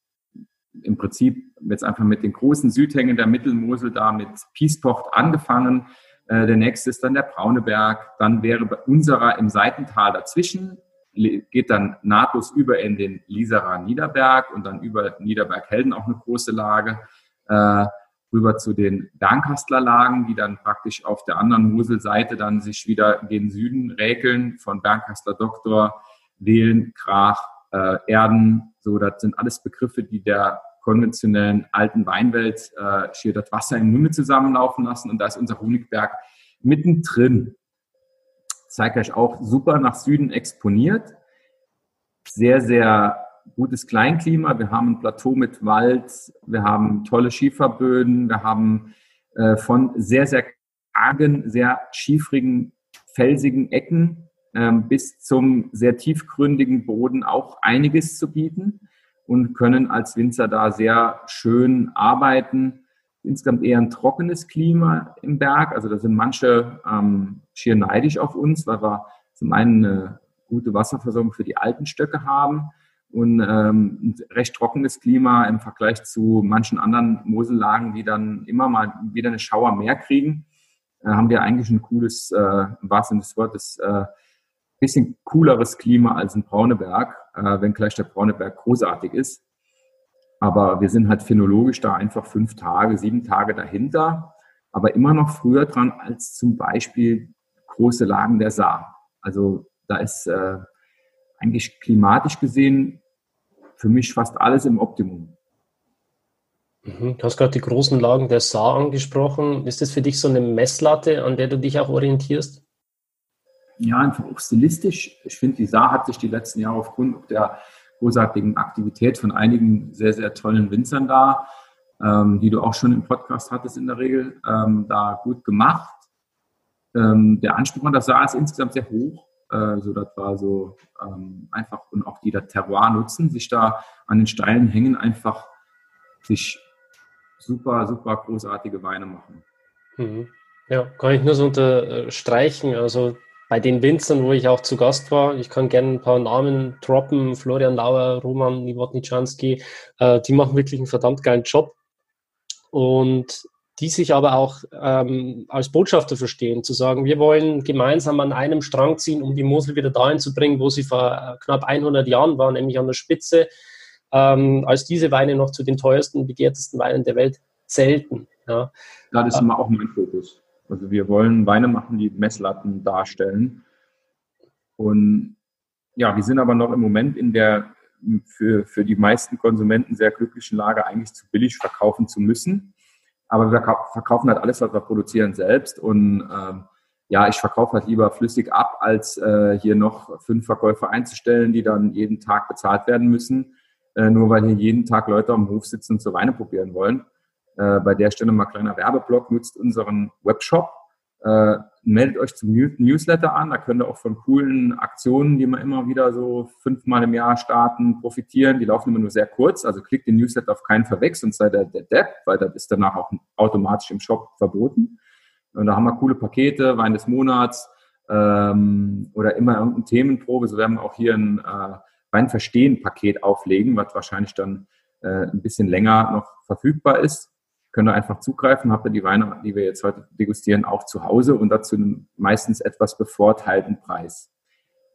im 0.84 0.98
Prinzip 0.98 1.54
jetzt 1.62 1.84
einfach 1.84 2.04
mit 2.04 2.24
den 2.24 2.34
großen 2.34 2.70
Südhängen 2.70 3.18
der 3.18 3.28
Mittelmosel 3.28 3.92
da 3.92 4.12
mit 4.12 4.30
Piespocht 4.54 5.14
angefangen. 5.14 5.88
Äh, 6.28 6.48
der 6.48 6.58
nächste 6.58 6.90
ist 6.90 7.04
dann 7.04 7.14
der 7.14 7.24
Brauneberg. 7.24 8.18
Dann 8.20 8.44
wäre 8.44 8.66
bei 8.66 8.78
unserer 8.78 9.38
im 9.40 9.50
Seitental 9.50 10.14
dazwischen 10.14 10.78
geht 11.14 11.70
dann 11.70 11.98
nahtlos 12.02 12.52
über 12.52 12.80
in 12.80 12.96
den 12.96 13.22
Lieserer 13.28 13.80
Niederberg 13.80 14.54
und 14.54 14.66
dann 14.66 14.82
über 14.82 15.16
Niederberg-Helden 15.20 15.94
auch 15.94 16.06
eine 16.06 16.16
große 16.16 16.52
Lage, 16.52 17.00
äh, 17.48 17.86
rüber 18.32 18.58
zu 18.58 18.74
den 18.74 19.10
Bernkastler 19.16 19.82
Lagen, 19.82 20.28
die 20.28 20.36
dann 20.36 20.60
praktisch 20.60 21.04
auf 21.04 21.26
der 21.26 21.38
anderen 21.38 21.72
Moselseite 21.72 22.38
dann 22.38 22.62
sich 22.62 22.86
wieder 22.88 23.24
gen 23.28 23.50
Süden 23.50 23.92
räkeln, 23.92 24.60
von 24.60 24.82
Bernkastler 24.82 25.34
Doktor, 25.34 26.02
Wählen, 26.38 26.94
Krach, 26.94 27.42
äh, 27.72 27.98
Erden, 28.08 28.74
so, 28.80 28.98
das 28.98 29.22
sind 29.22 29.38
alles 29.38 29.62
Begriffe, 29.62 30.04
die 30.04 30.24
der 30.24 30.62
konventionellen 30.82 31.68
alten 31.72 32.06
Weinwelt 32.06 32.72
äh, 32.78 33.14
schier 33.14 33.34
das 33.34 33.52
Wasser 33.52 33.78
im 33.78 33.92
Munde 33.92 34.12
zusammenlaufen 34.12 34.86
lassen. 34.86 35.10
Und 35.10 35.20
da 35.20 35.28
ist 35.28 35.38
unser 35.38 35.60
Honigberg 35.60 36.14
mittendrin. 36.62 37.56
Zeige 38.70 39.00
euch 39.00 39.14
auch 39.14 39.42
super 39.42 39.80
nach 39.80 39.96
Süden 39.96 40.32
exponiert. 40.32 41.14
Sehr, 42.28 42.62
sehr 42.62 43.26
gutes 43.56 43.88
Kleinklima. 43.88 44.58
Wir 44.58 44.72
haben 44.72 44.92
ein 44.92 45.00
Plateau 45.00 45.36
mit 45.36 45.64
Wald, 45.66 46.12
wir 46.46 46.64
haben 46.64 47.04
tolle 47.04 47.32
Schieferböden, 47.32 48.30
wir 48.30 48.44
haben 48.44 48.94
äh, 49.36 49.58
von 49.58 49.94
sehr, 49.96 50.28
sehr 50.28 50.46
argen, 50.94 51.50
sehr 51.50 51.80
schiefrigen, 51.92 52.74
felsigen 53.14 53.72
Ecken 53.72 54.29
bis 54.88 55.20
zum 55.20 55.70
sehr 55.74 55.96
tiefgründigen 55.98 56.86
Boden 56.86 57.24
auch 57.24 57.62
einiges 57.62 58.18
zu 58.18 58.32
bieten 58.32 58.90
und 59.28 59.54
können 59.54 59.92
als 59.92 60.18
Winzer 60.18 60.48
da 60.48 60.72
sehr 60.72 61.22
schön 61.28 61.92
arbeiten 61.94 62.80
insgesamt 63.24 63.64
eher 63.64 63.78
ein 63.78 63.90
trockenes 63.90 64.48
Klima 64.48 65.16
im 65.22 65.40
Berg. 65.40 65.74
Also 65.74 65.90
da 65.90 65.98
sind 65.98 66.16
manche 66.16 66.82
ähm, 66.90 67.42
schier 67.54 67.76
neidisch 67.76 68.18
auf 68.18 68.36
uns, 68.36 68.66
weil 68.66 68.82
wir 68.82 69.06
zum 69.34 69.54
einen 69.54 69.86
eine 69.86 70.20
gute 70.48 70.74
Wasserversorgung 70.74 71.34
für 71.34 71.44
die 71.44 71.58
alten 71.58 71.86
Stöcke 71.86 72.24
haben 72.24 72.70
und 73.12 73.40
ähm, 73.40 74.00
ein 74.04 74.16
recht 74.32 74.56
trockenes 74.56 75.00
Klima 75.00 75.46
im 75.46 75.60
Vergleich 75.60 76.04
zu 76.04 76.42
manchen 76.46 76.80
anderen 76.80 77.22
Mosellagen, 77.26 77.94
die 77.94 78.04
dann 78.04 78.46
immer 78.46 78.70
mal 78.70 78.94
wieder 79.12 79.30
eine 79.30 79.40
Schauer 79.40 79.76
mehr 79.76 79.96
kriegen. 79.96 80.46
Da 81.02 81.16
haben 81.16 81.30
wir 81.30 81.42
eigentlich 81.42 81.70
ein 81.70 81.82
cooles, 81.82 82.32
äh, 82.32 82.66
im 82.82 82.90
wahrsten 82.90 83.20
des 83.20 83.36
Wortes, 83.38 83.78
äh, 83.80 84.06
bisschen 84.80 85.18
cooleres 85.24 85.78
Klima 85.78 86.16
als 86.16 86.36
in 86.36 86.44
Brauneberg, 86.44 87.16
äh, 87.36 87.62
wenngleich 87.62 87.96
der 87.96 88.04
Brauneberg 88.06 88.58
großartig 88.58 89.14
ist. 89.14 89.44
Aber 90.40 90.80
wir 90.80 90.90
sind 90.90 91.10
halt 91.10 91.22
phänologisch 91.22 91.82
da 91.82 91.94
einfach 91.94 92.26
fünf 92.26 92.56
Tage, 92.56 92.98
sieben 92.98 93.24
Tage 93.24 93.54
dahinter, 93.54 94.34
aber 94.72 94.96
immer 94.96 95.14
noch 95.14 95.30
früher 95.30 95.66
dran 95.66 95.92
als 96.00 96.36
zum 96.36 96.56
Beispiel 96.56 97.34
große 97.68 98.06
Lagen 98.06 98.40
der 98.40 98.52
Saar. 98.52 98.96
Also 99.22 99.66
da 99.88 99.98
ist 99.98 100.28
äh, 100.28 100.58
eigentlich 101.40 101.80
klimatisch 101.82 102.40
gesehen 102.40 103.02
für 103.76 103.90
mich 103.90 104.14
fast 104.14 104.40
alles 104.40 104.66
im 104.66 104.80
Optimum. 104.80 105.38
Mhm. 106.84 107.18
Du 107.18 107.24
hast 107.24 107.38
gerade 107.38 107.52
die 107.52 107.62
großen 107.62 108.00
Lagen 108.00 108.28
der 108.28 108.40
Saar 108.40 108.76
angesprochen. 108.76 109.68
Ist 109.68 109.82
das 109.82 109.92
für 109.92 110.02
dich 110.02 110.20
so 110.20 110.28
eine 110.28 110.42
Messlatte, 110.42 111.24
an 111.24 111.38
der 111.38 111.48
du 111.48 111.58
dich 111.58 111.80
auch 111.80 111.90
orientierst? 111.90 112.64
Ja, 113.80 113.98
einfach 113.98 114.26
auch 114.26 114.40
stilistisch. 114.40 115.18
Ich 115.24 115.38
finde, 115.38 115.58
die 115.58 115.66
Saar 115.66 115.92
hat 115.92 116.06
sich 116.06 116.18
die 116.18 116.28
letzten 116.28 116.60
Jahre 116.60 116.78
aufgrund 116.78 117.30
der 117.30 117.60
großartigen 118.00 118.58
Aktivität 118.58 119.18
von 119.18 119.32
einigen 119.32 119.94
sehr, 119.94 120.14
sehr 120.14 120.34
tollen 120.34 120.70
Winzern 120.70 121.08
da, 121.08 121.48
ähm, 122.04 122.40
die 122.42 122.50
du 122.50 122.62
auch 122.62 122.74
schon 122.74 122.92
im 122.92 123.04
Podcast 123.04 123.52
hattest 123.52 123.78
in 123.78 123.88
der 123.88 123.98
Regel, 123.98 124.42
ähm, 124.48 124.86
da 124.90 125.20
gut 125.24 125.46
gemacht. 125.46 125.96
Ähm, 126.94 127.40
der 127.42 127.56
Anspruch 127.58 127.86
an 127.86 127.94
das 127.94 128.06
Saar 128.06 128.26
ist 128.26 128.36
insgesamt 128.36 128.74
sehr 128.74 128.90
hoch. 128.90 129.26
Äh, 129.50 129.80
so, 129.80 129.94
das 129.94 130.10
war 130.18 130.38
so 130.38 130.78
ähm, 131.02 131.48
einfach 131.52 131.92
und 131.92 132.06
auch 132.06 132.20
die 132.20 132.32
das 132.32 132.48
Terroir 132.48 132.90
nutzen, 132.90 133.30
sich 133.30 133.48
da 133.48 133.84
an 134.08 134.18
den 134.18 134.28
steilen 134.28 134.68
Hängen 134.68 134.98
einfach 134.98 135.48
sich 136.22 136.60
super, 137.40 137.88
super 137.88 138.18
großartige 138.18 138.84
Weine 138.84 139.06
machen. 139.06 139.44
Mhm. 139.98 140.28
Ja, 140.68 140.86
kann 140.86 141.14
ich 141.14 141.24
nur 141.24 141.34
so 141.34 141.46
unterstreichen. 141.46 142.76
Also 142.76 143.18
bei 143.50 143.60
den 143.60 143.82
Winzern, 143.82 144.24
wo 144.24 144.32
ich 144.32 144.48
auch 144.48 144.62
zu 144.62 144.78
Gast 144.78 145.10
war, 145.12 145.36
ich 145.36 145.50
kann 145.50 145.70
gerne 145.70 145.94
ein 145.94 146.02
paar 146.02 146.20
Namen 146.20 146.78
droppen, 146.82 147.36
Florian 147.36 147.76
Lauer, 147.76 148.22
Roman 148.22 148.64
Niewodniczanski, 148.64 149.64
äh, 149.98 150.22
die 150.22 150.34
machen 150.34 150.56
wirklich 150.56 150.80
einen 150.80 150.88
verdammt 150.88 151.24
geilen 151.24 151.44
Job 151.44 151.76
und 152.70 153.42
die 153.80 153.90
sich 153.90 154.14
aber 154.14 154.36
auch 154.36 154.60
ähm, 154.80 155.46
als 155.48 155.72
Botschafter 155.72 156.16
verstehen, 156.16 156.64
zu 156.64 156.74
sagen, 156.74 157.06
wir 157.06 157.18
wollen 157.18 157.64
gemeinsam 157.64 158.20
an 158.20 158.34
einem 158.34 158.62
Strang 158.62 158.98
ziehen, 158.98 159.24
um 159.24 159.36
die 159.36 159.44
Mosel 159.44 159.76
wieder 159.76 159.90
dahin 159.90 160.20
zu 160.20 160.34
bringen, 160.34 160.60
wo 160.60 160.70
sie 160.70 160.84
vor 160.84 161.12
äh, 161.12 161.38
knapp 161.44 161.64
100 161.64 162.08
Jahren 162.08 162.38
war, 162.38 162.52
nämlich 162.52 162.78
an 162.78 162.88
der 162.88 162.94
Spitze, 162.94 163.48
ähm, 164.12 164.64
als 164.68 164.86
diese 164.86 165.12
Weine 165.12 165.36
noch 165.36 165.52
zu 165.52 165.64
den 165.64 165.78
teuersten, 165.78 166.28
begehrtesten 166.28 166.80
Weinen 166.80 167.04
der 167.04 167.16
Welt 167.16 167.40
zählten. 167.66 168.28
Ja. 168.48 168.72
ja 169.14 169.24
das 169.24 169.36
ist 169.36 169.42
immer 169.42 169.58
auch 169.58 169.70
mein 169.70 169.88
Fokus. 169.88 170.42
Also 170.70 170.92
wir 170.92 171.08
wollen 171.08 171.46
Weine 171.46 171.68
machen, 171.68 171.98
die 171.98 172.10
Messlatten 172.10 172.84
darstellen. 172.84 173.64
Und 174.76 175.36
ja, 175.96 176.16
wir 176.16 176.24
sind 176.24 176.40
aber 176.40 176.56
noch 176.56 176.72
im 176.72 176.80
Moment 176.80 177.18
in 177.18 177.34
der 177.34 177.74
für, 178.26 178.66
für 178.66 178.86
die 178.86 178.96
meisten 178.96 179.38
Konsumenten 179.38 179.96
sehr 179.96 180.12
glücklichen 180.12 180.58
Lage, 180.58 180.86
eigentlich 180.86 181.14
zu 181.14 181.26
billig 181.32 181.58
verkaufen 181.58 182.08
zu 182.08 182.22
müssen. 182.22 182.74
Aber 183.28 183.52
wir 183.52 183.62
verkaufen 183.62 184.30
halt 184.30 184.40
alles, 184.40 184.62
was 184.62 184.74
wir 184.74 184.80
produzieren, 184.80 185.34
selbst. 185.34 185.80
Und 185.80 186.22
ähm, 186.32 186.64
ja, 187.10 187.28
ich 187.28 187.38
verkaufe 187.38 187.74
halt 187.74 187.88
lieber 187.88 188.12
flüssig 188.12 188.54
ab, 188.54 188.78
als 188.80 189.18
äh, 189.18 189.60
hier 189.60 189.76
noch 189.76 190.22
fünf 190.22 190.46
Verkäufer 190.46 190.90
einzustellen, 190.90 191.54
die 191.54 191.64
dann 191.64 191.94
jeden 191.94 192.20
Tag 192.20 192.48
bezahlt 192.48 192.88
werden 192.88 193.08
müssen, 193.08 193.56
äh, 193.96 194.10
nur 194.10 194.30
weil 194.30 194.46
hier 194.46 194.56
jeden 194.56 194.86
Tag 194.86 195.08
Leute 195.08 195.34
am 195.34 195.50
Hof 195.50 195.66
sitzen 195.66 195.94
und 195.94 196.02
so 196.02 196.14
Weine 196.14 196.34
probieren 196.34 196.74
wollen. 196.74 197.06
Äh, 197.60 197.82
bei 197.82 197.94
der 197.94 198.10
Stelle 198.10 198.32
mal 198.32 198.46
kleiner 198.46 198.78
Werbeblock, 198.78 199.32
nutzt 199.32 199.58
unseren 199.58 200.12
Webshop, 200.24 200.70
äh, 201.26 201.58
meldet 201.84 202.18
euch 202.18 202.34
zum 202.34 202.54
Newsletter 202.54 203.36
an, 203.36 203.50
da 203.50 203.58
könnt 203.58 203.82
ihr 203.82 203.88
auch 203.88 203.98
von 203.98 204.16
coolen 204.16 204.80
Aktionen, 204.80 205.38
die 205.38 205.46
wir 205.46 205.60
immer 205.60 205.86
wieder 205.86 206.14
so 206.14 206.50
fünfmal 206.60 207.04
im 207.04 207.14
Jahr 207.14 207.36
starten, 207.36 208.00
profitieren. 208.00 208.60
Die 208.60 208.66
laufen 208.66 208.90
immer 208.92 209.00
nur 209.00 209.10
sehr 209.10 209.26
kurz, 209.26 209.66
also 209.66 209.82
klickt 209.82 210.08
den 210.08 210.16
Newsletter 210.16 210.54
auf 210.54 210.64
keinen 210.64 210.86
Fall 210.86 211.02
weg, 211.02 211.18
sonst 211.18 211.36
seid 211.36 211.54
ihr 211.54 211.66
der 211.66 211.82
Depp, 211.84 212.08
weil 212.26 212.38
das 212.38 212.56
ist 212.56 212.72
danach 212.72 212.96
auch 212.96 213.12
automatisch 213.36 213.92
im 213.92 214.00
Shop 214.00 214.30
verboten. 214.38 214.98
Und 215.54 215.66
da 215.66 215.76
haben 215.76 215.84
wir 215.84 215.98
coole 215.98 216.16
Pakete, 216.16 216.78
Wein 216.78 216.94
des 216.94 217.08
Monats 217.10 217.70
ähm, 218.10 219.12
oder 219.14 219.36
immer 219.36 219.58
irgendeine 219.58 219.84
Themenprobe. 219.84 220.48
So 220.48 220.56
werden 220.56 220.76
wir 220.76 220.84
auch 220.84 220.94
hier 220.94 221.14
ein 221.14 221.40
äh, 221.40 221.78
Wein-Verstehen-Paket 222.12 223.22
auflegen, 223.22 223.76
was 223.76 223.94
wahrscheinlich 223.94 224.34
dann 224.34 224.68
äh, 225.02 225.26
ein 225.26 225.42
bisschen 225.42 225.68
länger 225.68 226.12
noch 226.12 226.32
verfügbar 226.46 227.00
ist 227.00 227.30
könnt 227.72 227.90
ihr 227.90 227.94
einfach 227.94 228.20
zugreifen, 228.20 228.72
habt 228.72 228.86
ihr 228.86 228.92
die 228.92 229.04
Weine, 229.04 229.40
die 229.44 229.56
wir 229.56 229.64
jetzt 229.64 229.84
heute 229.84 230.08
degustieren, 230.12 230.66
auch 230.66 230.86
zu 230.86 231.04
Hause 231.04 231.36
und 231.36 231.50
dazu 231.50 231.78
meistens 232.18 232.62
etwas 232.62 232.98
bevorteilten 232.98 233.80
Preis. 233.82 234.32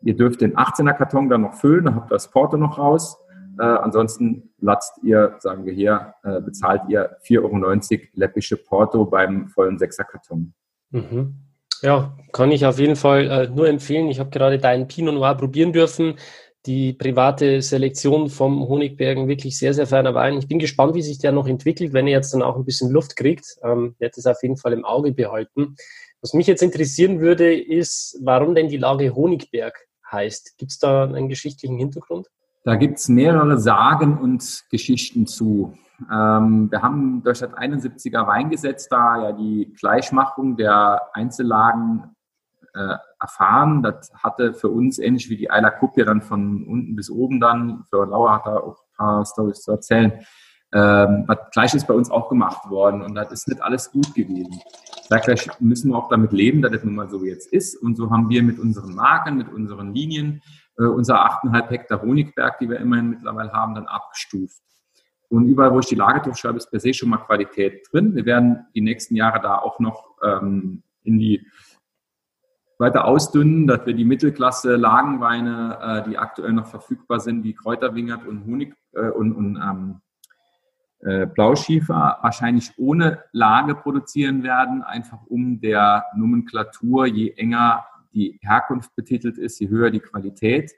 Ihr 0.02 0.16
dürft 0.16 0.40
den 0.40 0.56
18er 0.56 0.94
Karton 0.94 1.28
dann 1.28 1.42
noch 1.42 1.54
füllen, 1.54 1.84
dann 1.84 1.94
habt 1.94 2.10
ihr 2.10 2.16
das 2.16 2.30
Porto 2.30 2.56
noch 2.56 2.78
raus. 2.78 3.16
Äh, 3.58 3.62
ansonsten 3.62 4.50
latzt 4.58 4.98
ihr, 5.02 5.36
sagen 5.38 5.64
wir 5.64 5.72
hier, 5.72 6.14
äh, 6.24 6.40
bezahlt 6.40 6.82
ihr 6.88 7.16
4,90 7.26 7.40
Euro 7.42 8.08
läppische 8.14 8.56
Porto 8.56 9.04
beim 9.04 9.48
vollen 9.48 9.78
6er 9.78 10.04
Karton. 10.04 10.54
Mhm. 10.90 11.36
Ja, 11.82 12.16
kann 12.32 12.50
ich 12.50 12.66
auf 12.66 12.78
jeden 12.78 12.96
Fall 12.96 13.30
äh, 13.30 13.48
nur 13.48 13.68
empfehlen. 13.68 14.08
Ich 14.08 14.18
habe 14.18 14.30
gerade 14.30 14.58
deinen 14.58 14.88
Pinot 14.88 15.14
Noir 15.14 15.34
probieren 15.36 15.72
dürfen. 15.72 16.16
Die 16.66 16.94
private 16.94 17.60
Selektion 17.60 18.30
vom 18.30 18.66
Honigbergen 18.66 19.28
wirklich 19.28 19.58
sehr, 19.58 19.74
sehr 19.74 19.86
feiner 19.86 20.14
Wein. 20.14 20.38
Ich 20.38 20.48
bin 20.48 20.58
gespannt, 20.58 20.94
wie 20.94 21.02
sich 21.02 21.18
der 21.18 21.32
noch 21.32 21.46
entwickelt, 21.46 21.92
wenn 21.92 22.06
er 22.06 22.14
jetzt 22.14 22.32
dann 22.32 22.42
auch 22.42 22.56
ein 22.56 22.64
bisschen 22.64 22.90
Luft 22.90 23.16
kriegt. 23.16 23.56
Ähm, 23.62 23.94
werde 23.98 24.14
es 24.16 24.26
auf 24.26 24.42
jeden 24.42 24.56
Fall 24.56 24.72
im 24.72 24.84
Auge 24.84 25.12
behalten. 25.12 25.76
Was 26.22 26.32
mich 26.32 26.46
jetzt 26.46 26.62
interessieren 26.62 27.20
würde, 27.20 27.54
ist, 27.54 28.18
warum 28.22 28.54
denn 28.54 28.68
die 28.68 28.78
Lage 28.78 29.14
Honigberg 29.14 29.78
heißt. 30.10 30.56
Gibt 30.56 30.72
es 30.72 30.78
da 30.78 31.04
einen 31.04 31.28
geschichtlichen 31.28 31.76
Hintergrund? 31.76 32.28
Da 32.64 32.76
gibt 32.76 32.98
es 32.98 33.10
mehrere 33.10 33.58
Sagen 33.58 34.16
und 34.16 34.64
Geschichten 34.70 35.26
zu. 35.26 35.74
Ähm, 36.10 36.70
wir 36.70 36.80
haben 36.80 37.22
durch 37.22 37.40
das 37.40 37.50
71er 37.50 38.26
Weingesetz 38.26 38.88
da 38.88 39.22
ja 39.22 39.32
die 39.32 39.70
Gleichmachung 39.78 40.56
der 40.56 41.02
Einzellagen 41.12 42.14
äh, 42.74 42.96
erfahren. 43.24 43.82
Das 43.82 44.12
hatte 44.22 44.54
für 44.54 44.68
uns 44.68 44.98
ähnlich 44.98 45.28
wie 45.30 45.36
die 45.36 45.50
Eiler 45.50 45.70
Kuppie 45.70 46.04
dann 46.04 46.22
von 46.22 46.64
unten 46.66 46.94
bis 46.94 47.10
oben 47.10 47.40
dann, 47.40 47.84
für 47.88 48.06
Lauer 48.06 48.34
hat 48.34 48.46
er 48.46 48.64
auch 48.64 48.78
ein 48.78 48.96
paar 48.96 49.24
Storys 49.24 49.62
zu 49.62 49.72
erzählen. 49.72 50.12
Ähm, 50.72 51.24
was 51.28 51.74
ist 51.74 51.86
bei 51.86 51.94
uns 51.94 52.10
auch 52.10 52.28
gemacht 52.28 52.68
worden 52.68 53.02
und 53.02 53.14
das 53.14 53.30
ist 53.32 53.48
nicht 53.48 53.62
alles 53.62 53.92
gut 53.92 54.12
gewesen. 54.14 54.60
Gleich 55.08 55.48
müssen 55.60 55.90
wir 55.90 55.96
auch 55.96 56.08
damit 56.08 56.32
leben, 56.32 56.62
dass 56.62 56.72
das 56.72 56.82
nun 56.82 56.96
mal 56.96 57.08
so 57.08 57.24
jetzt 57.24 57.52
ist. 57.52 57.76
Und 57.80 57.96
so 57.96 58.10
haben 58.10 58.28
wir 58.28 58.42
mit 58.42 58.58
unseren 58.58 58.94
Marken, 58.94 59.36
mit 59.36 59.48
unseren 59.52 59.94
Linien, 59.94 60.42
äh, 60.78 60.84
unser 60.84 61.24
8,5 61.24 61.68
Hektar 61.70 62.02
Honigberg, 62.02 62.58
die 62.58 62.68
wir 62.68 62.80
immerhin 62.80 63.10
mittlerweile 63.10 63.52
haben, 63.52 63.74
dann 63.74 63.86
abgestuft. 63.86 64.60
Und 65.28 65.46
überall, 65.46 65.72
wo 65.72 65.78
ich 65.78 65.86
die 65.86 65.94
Lage 65.94 66.22
durchschreibe, 66.22 66.58
ist 66.58 66.70
per 66.70 66.80
se 66.80 66.92
schon 66.92 67.10
mal 67.10 67.18
Qualität 67.18 67.86
drin. 67.90 68.14
Wir 68.14 68.24
werden 68.24 68.66
die 68.74 68.80
nächsten 68.80 69.14
Jahre 69.14 69.40
da 69.40 69.58
auch 69.58 69.78
noch 69.78 70.16
ähm, 70.24 70.82
in 71.04 71.18
die 71.18 71.46
weiter 72.78 73.04
ausdünnen, 73.04 73.66
dass 73.66 73.86
wir 73.86 73.94
die 73.94 74.04
Mittelklasse 74.04 74.76
Lagenweine, 74.76 75.78
äh, 75.80 76.08
die 76.08 76.18
aktuell 76.18 76.52
noch 76.52 76.66
verfügbar 76.66 77.20
sind, 77.20 77.44
wie 77.44 77.54
Kräuterwingert 77.54 78.26
und 78.26 78.44
Honig 78.46 78.74
äh, 78.92 79.08
und, 79.08 79.32
und 79.32 79.56
ähm, 79.56 80.00
äh, 81.00 81.26
Blauschiefer, 81.26 82.18
wahrscheinlich 82.22 82.72
ohne 82.78 83.22
Lage 83.32 83.74
produzieren 83.74 84.42
werden, 84.42 84.82
einfach 84.82 85.18
um 85.26 85.60
der 85.60 86.04
Nomenklatur, 86.16 87.06
je 87.06 87.30
enger 87.36 87.84
die 88.12 88.38
Herkunft 88.42 88.94
betitelt 88.96 89.38
ist, 89.38 89.60
je 89.60 89.68
höher 89.68 89.90
die 89.90 90.00
Qualität. 90.00 90.72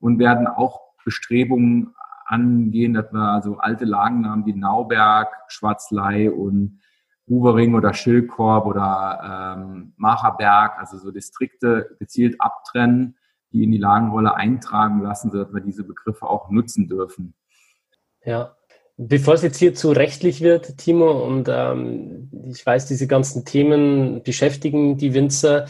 Und 0.00 0.18
werden 0.20 0.46
auch 0.46 0.80
Bestrebungen 1.04 1.92
angehen, 2.24 2.94
dass 2.94 3.12
wir 3.12 3.20
also 3.20 3.58
alte 3.58 3.84
Lagennamen 3.84 4.46
wie 4.46 4.54
Nauberg, 4.54 5.28
Schwarzlei 5.48 6.30
und 6.30 6.80
Uvering 7.28 7.74
oder 7.74 7.94
Schildkorb 7.94 8.66
oder 8.66 9.56
ähm, 9.56 9.92
Macherberg, 9.96 10.78
also 10.78 10.98
so 10.98 11.10
Distrikte 11.10 11.96
gezielt 11.98 12.40
abtrennen, 12.40 13.16
die 13.52 13.64
in 13.64 13.70
die 13.70 13.78
Lagenrolle 13.78 14.34
eintragen 14.34 15.00
lassen, 15.02 15.30
sodass 15.30 15.52
wir 15.52 15.60
diese 15.60 15.84
Begriffe 15.84 16.26
auch 16.26 16.50
nutzen 16.50 16.88
dürfen. 16.88 17.34
Ja, 18.24 18.56
Bevor 19.00 19.34
es 19.34 19.42
jetzt 19.42 19.58
hier 19.58 19.74
zu 19.74 19.92
rechtlich 19.92 20.40
wird, 20.40 20.76
Timo, 20.76 21.24
und 21.24 21.48
ähm, 21.48 22.30
ich 22.50 22.66
weiß, 22.66 22.86
diese 22.86 23.06
ganzen 23.06 23.44
Themen 23.44 24.24
beschäftigen 24.24 24.96
die 24.96 25.14
Winzer, 25.14 25.66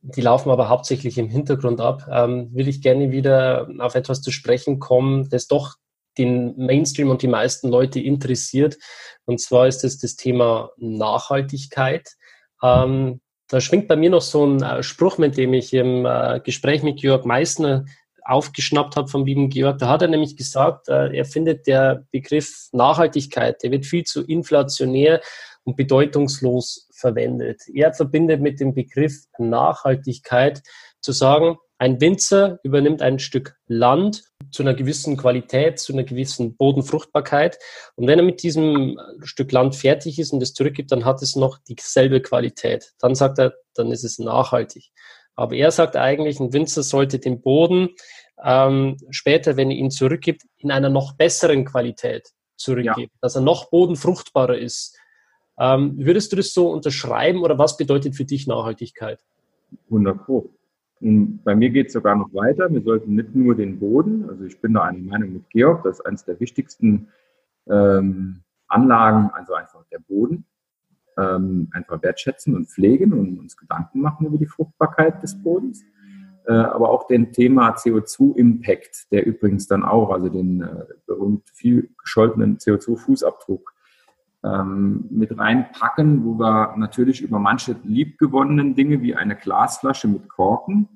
die 0.00 0.20
laufen 0.20 0.50
aber 0.50 0.68
hauptsächlich 0.68 1.16
im 1.16 1.28
Hintergrund 1.28 1.80
ab, 1.80 2.08
ähm, 2.10 2.48
will 2.52 2.66
ich 2.66 2.82
gerne 2.82 3.12
wieder 3.12 3.68
auf 3.78 3.94
etwas 3.94 4.20
zu 4.20 4.32
sprechen 4.32 4.80
kommen, 4.80 5.28
das 5.28 5.46
doch 5.46 5.76
den 6.18 6.56
Mainstream 6.56 7.10
und 7.10 7.22
die 7.22 7.28
meisten 7.28 7.68
Leute 7.68 8.00
interessiert. 8.00 8.76
Und 9.24 9.40
zwar 9.40 9.66
ist 9.66 9.84
es 9.84 9.98
das 9.98 10.16
Thema 10.16 10.70
Nachhaltigkeit. 10.76 12.08
Ähm, 12.62 13.20
da 13.48 13.60
schwingt 13.60 13.88
bei 13.88 13.96
mir 13.96 14.10
noch 14.10 14.22
so 14.22 14.46
ein 14.46 14.62
äh, 14.62 14.82
Spruch, 14.82 15.18
mit 15.18 15.36
dem 15.36 15.52
ich 15.54 15.72
im 15.74 16.06
äh, 16.06 16.40
Gespräch 16.42 16.82
mit 16.82 17.00
Georg 17.00 17.26
Meissner 17.26 17.84
aufgeschnappt 18.24 18.96
habe 18.96 19.08
von 19.08 19.26
lieben 19.26 19.50
Georg. 19.50 19.78
Da 19.78 19.88
hat 19.88 20.02
er 20.02 20.08
nämlich 20.08 20.36
gesagt, 20.36 20.88
äh, 20.88 21.14
er 21.14 21.24
findet 21.24 21.66
der 21.66 22.06
Begriff 22.12 22.68
Nachhaltigkeit, 22.72 23.62
der 23.62 23.70
wird 23.70 23.84
viel 23.84 24.04
zu 24.04 24.24
inflationär 24.24 25.20
und 25.64 25.76
bedeutungslos 25.76 26.88
verwendet. 26.92 27.62
Er 27.72 27.92
verbindet 27.92 28.40
mit 28.40 28.60
dem 28.60 28.74
Begriff 28.74 29.24
Nachhaltigkeit 29.38 30.62
zu 31.00 31.12
sagen, 31.12 31.58
ein 31.78 32.00
Winzer 32.00 32.60
übernimmt 32.62 33.02
ein 33.02 33.18
Stück 33.18 33.56
Land 33.66 34.22
zu 34.52 34.62
einer 34.62 34.74
gewissen 34.74 35.16
Qualität, 35.16 35.80
zu 35.80 35.92
einer 35.92 36.04
gewissen 36.04 36.56
Bodenfruchtbarkeit. 36.56 37.58
Und 37.96 38.06
wenn 38.06 38.18
er 38.18 38.24
mit 38.24 38.42
diesem 38.42 39.00
Stück 39.22 39.50
Land 39.50 39.74
fertig 39.74 40.18
ist 40.18 40.32
und 40.32 40.42
es 40.42 40.54
zurückgibt, 40.54 40.92
dann 40.92 41.04
hat 41.04 41.22
es 41.22 41.34
noch 41.34 41.58
dieselbe 41.58 42.20
Qualität. 42.20 42.92
Dann 43.00 43.14
sagt 43.14 43.38
er, 43.38 43.54
dann 43.74 43.90
ist 43.90 44.04
es 44.04 44.18
nachhaltig. 44.18 44.90
Aber 45.34 45.56
er 45.56 45.70
sagt 45.70 45.96
eigentlich, 45.96 46.38
ein 46.40 46.52
Winzer 46.52 46.82
sollte 46.82 47.18
den 47.18 47.40
Boden 47.40 47.88
ähm, 48.44 48.98
später, 49.10 49.56
wenn 49.56 49.70
er 49.70 49.76
ihn 49.76 49.90
zurückgibt, 49.90 50.42
in 50.58 50.70
einer 50.70 50.90
noch 50.90 51.16
besseren 51.16 51.64
Qualität 51.64 52.28
zurückgeben, 52.56 53.10
ja. 53.12 53.18
dass 53.20 53.34
er 53.34 53.40
noch 53.40 53.70
bodenfruchtbarer 53.70 54.58
ist. 54.58 54.98
Ähm, 55.58 55.94
würdest 55.98 56.32
du 56.32 56.36
das 56.36 56.52
so 56.52 56.70
unterschreiben 56.70 57.42
oder 57.42 57.58
was 57.58 57.76
bedeutet 57.76 58.14
für 58.14 58.24
dich 58.24 58.46
Nachhaltigkeit? 58.46 59.20
100 59.86 60.24
Pro. 60.24 60.50
Und 61.02 61.42
bei 61.44 61.54
mir 61.54 61.70
geht 61.70 61.88
es 61.88 61.92
sogar 61.92 62.14
noch 62.14 62.32
weiter. 62.32 62.72
Wir 62.72 62.82
sollten 62.82 63.14
nicht 63.16 63.34
nur 63.34 63.54
den 63.56 63.78
Boden, 63.78 64.28
also 64.28 64.44
ich 64.44 64.60
bin 64.60 64.74
da 64.74 64.84
einer 64.84 64.98
Meinung 64.98 65.32
mit 65.32 65.50
Georg, 65.50 65.82
das 65.82 65.98
ist 65.98 66.06
eines 66.06 66.24
der 66.24 66.38
wichtigsten 66.38 67.08
ähm, 67.68 68.42
Anlagen, 68.68 69.30
also 69.34 69.54
einfach 69.54 69.84
der 69.90 69.98
Boden 69.98 70.44
ähm, 71.18 71.68
einfach 71.72 72.02
wertschätzen 72.02 72.54
und 72.54 72.66
pflegen 72.66 73.12
und 73.12 73.38
uns 73.38 73.56
Gedanken 73.56 74.00
machen 74.00 74.26
über 74.26 74.38
die 74.38 74.46
Fruchtbarkeit 74.46 75.22
des 75.22 75.40
Bodens. 75.42 75.82
Äh, 76.46 76.52
aber 76.52 76.90
auch 76.90 77.06
den 77.06 77.32
Thema 77.32 77.74
CO2-Impact, 77.76 79.12
der 79.12 79.26
übrigens 79.26 79.68
dann 79.68 79.84
auch, 79.84 80.10
also 80.10 80.28
den 80.28 80.62
äh, 80.62 80.84
berühmt 81.06 81.48
viel 81.50 81.90
gescholtenen 81.98 82.58
CO2-Fußabdruck 82.58 83.62
ähm, 84.44 85.06
mit 85.10 85.38
reinpacken, 85.38 86.24
wo 86.24 86.38
wir 86.38 86.74
natürlich 86.76 87.22
über 87.22 87.38
manche 87.38 87.76
liebgewonnenen 87.84 88.74
Dinge 88.74 89.00
wie 89.02 89.14
eine 89.14 89.36
Glasflasche 89.36 90.08
mit 90.08 90.28
Korken 90.28 90.88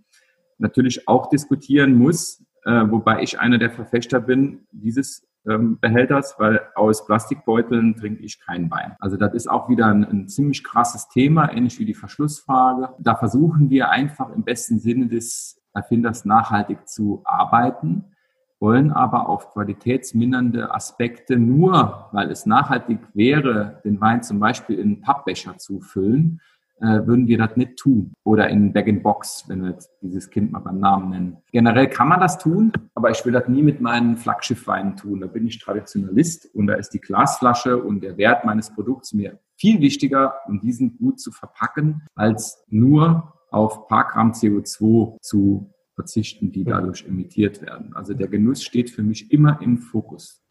natürlich 0.58 1.06
auch 1.08 1.28
diskutieren 1.28 1.94
muss, 1.94 2.44
äh, 2.64 2.90
wobei 2.90 3.22
ich 3.22 3.38
einer 3.38 3.58
der 3.58 3.70
Verfechter 3.70 4.20
bin, 4.20 4.66
dieses 4.72 5.26
ähm, 5.48 5.78
Behälters, 5.80 6.34
weil 6.38 6.60
aus 6.74 7.06
Plastikbeuteln 7.06 7.96
trinke 7.96 8.22
ich 8.22 8.40
kein 8.40 8.70
Wein. 8.70 8.96
Also 8.98 9.16
das 9.16 9.34
ist 9.34 9.48
auch 9.48 9.68
wieder 9.68 9.86
ein, 9.86 10.04
ein, 10.04 10.28
ziemlich 10.28 10.64
krasses 10.64 11.08
Thema, 11.08 11.52
ähnlich 11.52 11.78
wie 11.78 11.84
die 11.84 11.94
Verschlussfrage. 11.94 12.94
Da 12.98 13.14
versuchen 13.14 13.70
wir 13.70 13.90
einfach 13.90 14.30
im 14.30 14.44
besten 14.44 14.80
Sinne 14.80 15.06
des 15.06 15.62
Erfinders 15.72 16.24
nachhaltig 16.24 16.88
zu 16.88 17.22
arbeiten, 17.24 18.15
wollen 18.60 18.90
aber 18.90 19.28
auf 19.28 19.50
qualitätsmindernde 19.52 20.74
Aspekte 20.74 21.38
nur, 21.38 22.08
weil 22.12 22.30
es 22.30 22.46
nachhaltig 22.46 23.00
wäre, 23.14 23.80
den 23.84 24.00
Wein 24.00 24.22
zum 24.22 24.40
Beispiel 24.40 24.78
in 24.78 25.00
Pappbecher 25.00 25.58
zu 25.58 25.80
füllen, 25.80 26.40
äh, 26.80 27.06
würden 27.06 27.26
wir 27.26 27.38
das 27.38 27.56
nicht 27.56 27.76
tun. 27.76 28.12
Oder 28.24 28.48
in 28.48 28.72
Bag-in-Box, 28.72 29.44
wenn 29.48 29.62
wir 29.62 29.70
jetzt 29.70 29.90
dieses 30.02 30.28
Kind 30.28 30.52
mal 30.52 30.60
beim 30.60 30.78
Namen 30.78 31.10
nennen. 31.10 31.36
Generell 31.50 31.88
kann 31.88 32.08
man 32.08 32.20
das 32.20 32.38
tun, 32.38 32.72
aber 32.94 33.10
ich 33.10 33.24
will 33.24 33.32
das 33.32 33.48
nie 33.48 33.62
mit 33.62 33.80
meinen 33.80 34.16
Flaggschiffweinen 34.16 34.96
tun. 34.96 35.20
Da 35.20 35.26
bin 35.26 35.46
ich 35.46 35.58
Traditionalist 35.58 36.54
und 36.54 36.66
da 36.66 36.74
ist 36.74 36.90
die 36.90 37.00
Glasflasche 37.00 37.82
und 37.82 38.02
der 38.02 38.18
Wert 38.18 38.44
meines 38.44 38.74
Produkts 38.74 39.14
mir 39.14 39.38
viel 39.56 39.80
wichtiger, 39.80 40.34
um 40.46 40.60
diesen 40.60 40.98
gut 40.98 41.18
zu 41.18 41.32
verpacken, 41.32 42.02
als 42.14 42.62
nur 42.68 43.32
auf 43.50 43.86
paar 43.88 44.08
Gramm 44.08 44.32
CO2 44.32 45.16
zu 45.22 45.72
verzichten, 45.96 46.52
die 46.52 46.62
dadurch 46.62 47.04
emittiert 47.06 47.60
werden. 47.62 47.96
Also 47.96 48.14
der 48.14 48.28
Genuss 48.28 48.62
steht 48.62 48.90
für 48.90 49.02
mich 49.02 49.32
immer 49.32 49.60
im 49.60 49.78
Fokus. 49.78 50.42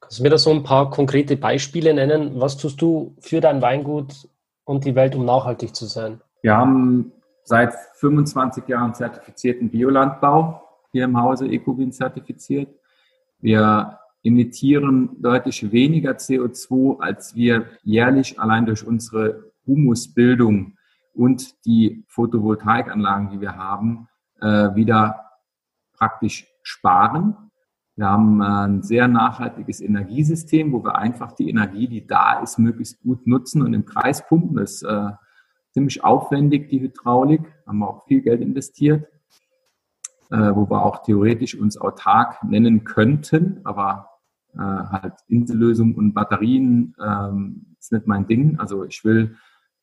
Kannst 0.00 0.18
du 0.18 0.22
mir 0.22 0.30
da 0.30 0.38
so 0.38 0.50
ein 0.50 0.64
paar 0.64 0.90
konkrete 0.90 1.36
Beispiele 1.36 1.94
nennen? 1.94 2.40
Was 2.40 2.56
tust 2.56 2.80
du 2.80 3.14
für 3.20 3.40
dein 3.40 3.62
Weingut 3.62 4.28
und 4.64 4.84
die 4.84 4.94
Welt, 4.94 5.14
um 5.14 5.24
nachhaltig 5.24 5.76
zu 5.76 5.84
sein? 5.84 6.20
Wir 6.42 6.56
haben 6.56 7.12
seit 7.44 7.74
25 7.94 8.66
Jahren 8.66 8.94
zertifizierten 8.94 9.70
Biolandbau 9.70 10.62
hier 10.90 11.04
im 11.04 11.20
Hause 11.20 11.46
Ecowin 11.46 11.92
zertifiziert. 11.92 12.74
Wir 13.38 13.98
emittieren 14.22 15.10
deutlich 15.20 15.70
weniger 15.70 16.12
CO2, 16.12 17.00
als 17.00 17.34
wir 17.34 17.66
jährlich 17.82 18.40
allein 18.40 18.64
durch 18.64 18.86
unsere 18.86 19.52
Humusbildung 19.66 20.78
und 21.14 21.64
die 21.66 22.04
Photovoltaikanlagen, 22.08 23.30
die 23.30 23.40
wir 23.40 23.56
haben, 23.56 24.08
äh, 24.40 24.74
wieder 24.74 25.30
praktisch 25.92 26.46
sparen. 26.62 27.36
Wir 27.96 28.08
haben 28.08 28.40
äh, 28.40 28.44
ein 28.44 28.82
sehr 28.82 29.08
nachhaltiges 29.08 29.80
Energiesystem, 29.80 30.72
wo 30.72 30.82
wir 30.82 30.96
einfach 30.96 31.32
die 31.32 31.50
Energie, 31.50 31.88
die 31.88 32.06
da 32.06 32.40
ist, 32.40 32.58
möglichst 32.58 33.02
gut 33.02 33.26
nutzen 33.26 33.62
und 33.62 33.74
im 33.74 33.84
Kreis 33.84 34.26
pumpen. 34.26 34.56
Das 34.56 34.76
ist 34.76 34.82
äh, 34.82 35.10
ziemlich 35.72 36.02
aufwendig, 36.02 36.70
die 36.70 36.80
Hydraulik. 36.80 37.42
Haben 37.66 37.78
wir 37.78 37.88
auch 37.88 38.06
viel 38.06 38.22
Geld 38.22 38.40
investiert, 38.40 39.06
äh, 40.30 40.54
wo 40.54 40.68
wir 40.70 40.82
auch 40.82 41.02
theoretisch 41.02 41.54
uns 41.54 41.76
autark 41.76 42.42
nennen 42.42 42.84
könnten, 42.84 43.60
aber 43.64 44.06
halt 44.52 45.14
Insellösung 45.28 45.94
und 45.94 46.12
Batterien 46.12 46.96
ähm, 47.00 47.76
ist 47.78 47.92
nicht 47.92 48.08
mein 48.08 48.26
Ding. 48.26 48.58
Also 48.58 48.82
ich 48.84 49.04
will 49.04 49.36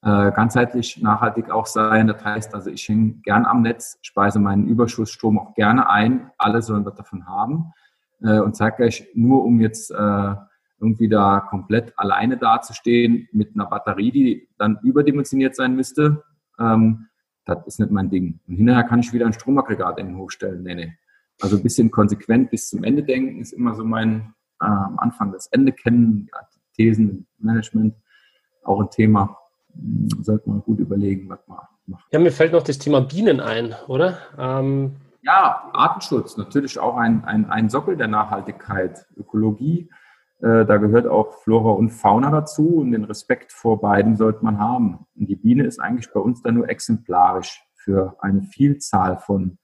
äh, 0.04 0.32
ganzheitlich 0.32 1.02
nachhaltig 1.02 1.50
auch 1.50 1.66
sein. 1.66 2.08
Das 2.08 2.24
heißt 2.24 2.54
also, 2.54 2.70
ich 2.70 2.88
hänge 2.88 3.16
gern 3.24 3.46
am 3.46 3.62
Netz, 3.62 3.98
speise 4.02 4.40
meinen 4.40 4.68
Überschussstrom 4.68 5.40
auch 5.40 5.54
gerne 5.56 5.90
ein. 5.90 6.32
Alle 6.38 6.62
sollen 6.62 6.86
was 6.86 6.96
davon 6.96 7.28
haben. 7.28 7.74
Äh, 8.22 8.40
und 8.40 8.56
zeitgleich 8.56 9.08
nur 9.14 9.44
um 9.44 9.60
jetzt 9.60 9.92
äh, 9.92 10.36
irgendwie 10.80 11.10
da 11.10 11.40
komplett 11.40 11.94
alleine 11.98 12.38
dazustehen 12.38 13.28
mit 13.32 13.56
einer 13.56 13.66
Batterie, 13.66 14.12
die 14.12 14.50
dann 14.58 14.80
überdimensioniert 14.84 15.56
sein 15.56 15.76
müsste, 15.76 16.24
ähm, 16.60 17.08
das 17.46 17.66
ist 17.66 17.80
nicht 17.80 17.92
mein 17.92 18.10
Ding. 18.10 18.40
Und 18.48 18.58
hinterher 18.58 18.84
kann 18.84 19.00
ich 19.00 19.14
wieder 19.14 19.26
ein 19.26 19.34
Stromaggregat 19.34 20.00
in 20.00 20.08
den 20.08 20.18
Hof 20.18 20.32
stellen. 20.32 20.98
Also 21.42 21.58
ein 21.58 21.64
bisschen 21.64 21.92
konsequent 21.92 22.52
bis 22.52 22.70
zum 22.70 22.84
Ende 22.84 23.04
denken 23.04 23.40
ist 23.40 23.54
immer 23.54 23.74
so 23.74 23.86
mein 23.86 24.34
am 24.60 24.98
Anfang 25.00 25.32
das 25.32 25.48
Ende 25.48 25.72
kennen, 25.72 26.30
Thesen, 26.76 27.28
Management, 27.40 27.96
auch 28.64 28.82
ein 28.82 28.90
Thema. 28.90 29.38
Sollte 30.22 30.50
man 30.50 30.62
gut 30.62 30.80
überlegen, 30.80 31.30
was 31.30 31.40
man 31.48 31.60
macht. 31.86 32.06
Ja, 32.12 32.20
mir 32.20 32.32
fällt 32.32 32.54
noch 32.54 32.63
das 32.63 32.78
Thema 32.78 33.02
Bienen 33.02 33.40
ein, 33.40 33.76
oder? 33.88 34.18
Ähm 34.38 34.96
ja, 35.22 35.70
Artenschutz, 35.74 36.38
natürlich 36.38 36.80
auch 36.80 36.96
ein, 36.96 37.26
ein, 37.26 37.50
ein 37.50 37.70
Sockel 37.70 37.98
der 37.98 38.08
Nachhaltigkeit, 38.08 39.06
Ökologie. 39.18 39.90
Äh, 40.40 40.66
da 40.66 40.78
gehört 40.78 41.08
auch 41.08 41.34
Flora 41.44 41.72
und 41.72 41.90
Fauna 41.90 42.30
dazu 42.32 42.78
und 42.78 42.92
den 42.92 43.04
Respekt 43.04 43.52
vor 43.52 43.82
beiden 43.82 44.16
sollte 44.16 44.44
man 44.44 44.60
haben. 44.60 45.06
Und 45.16 45.28
die 45.28 45.36
Biene 45.36 45.63
ist 45.66 45.80
eigentlich 45.80 46.12
bei 46.13 46.20
uns 46.20 46.42
da 46.42 46.52
nur 46.52 46.70
exemplarisch 46.70 47.63
für 47.76 48.16
eine 48.20 48.44
Vielzahl 48.44 49.18
von 49.18 49.58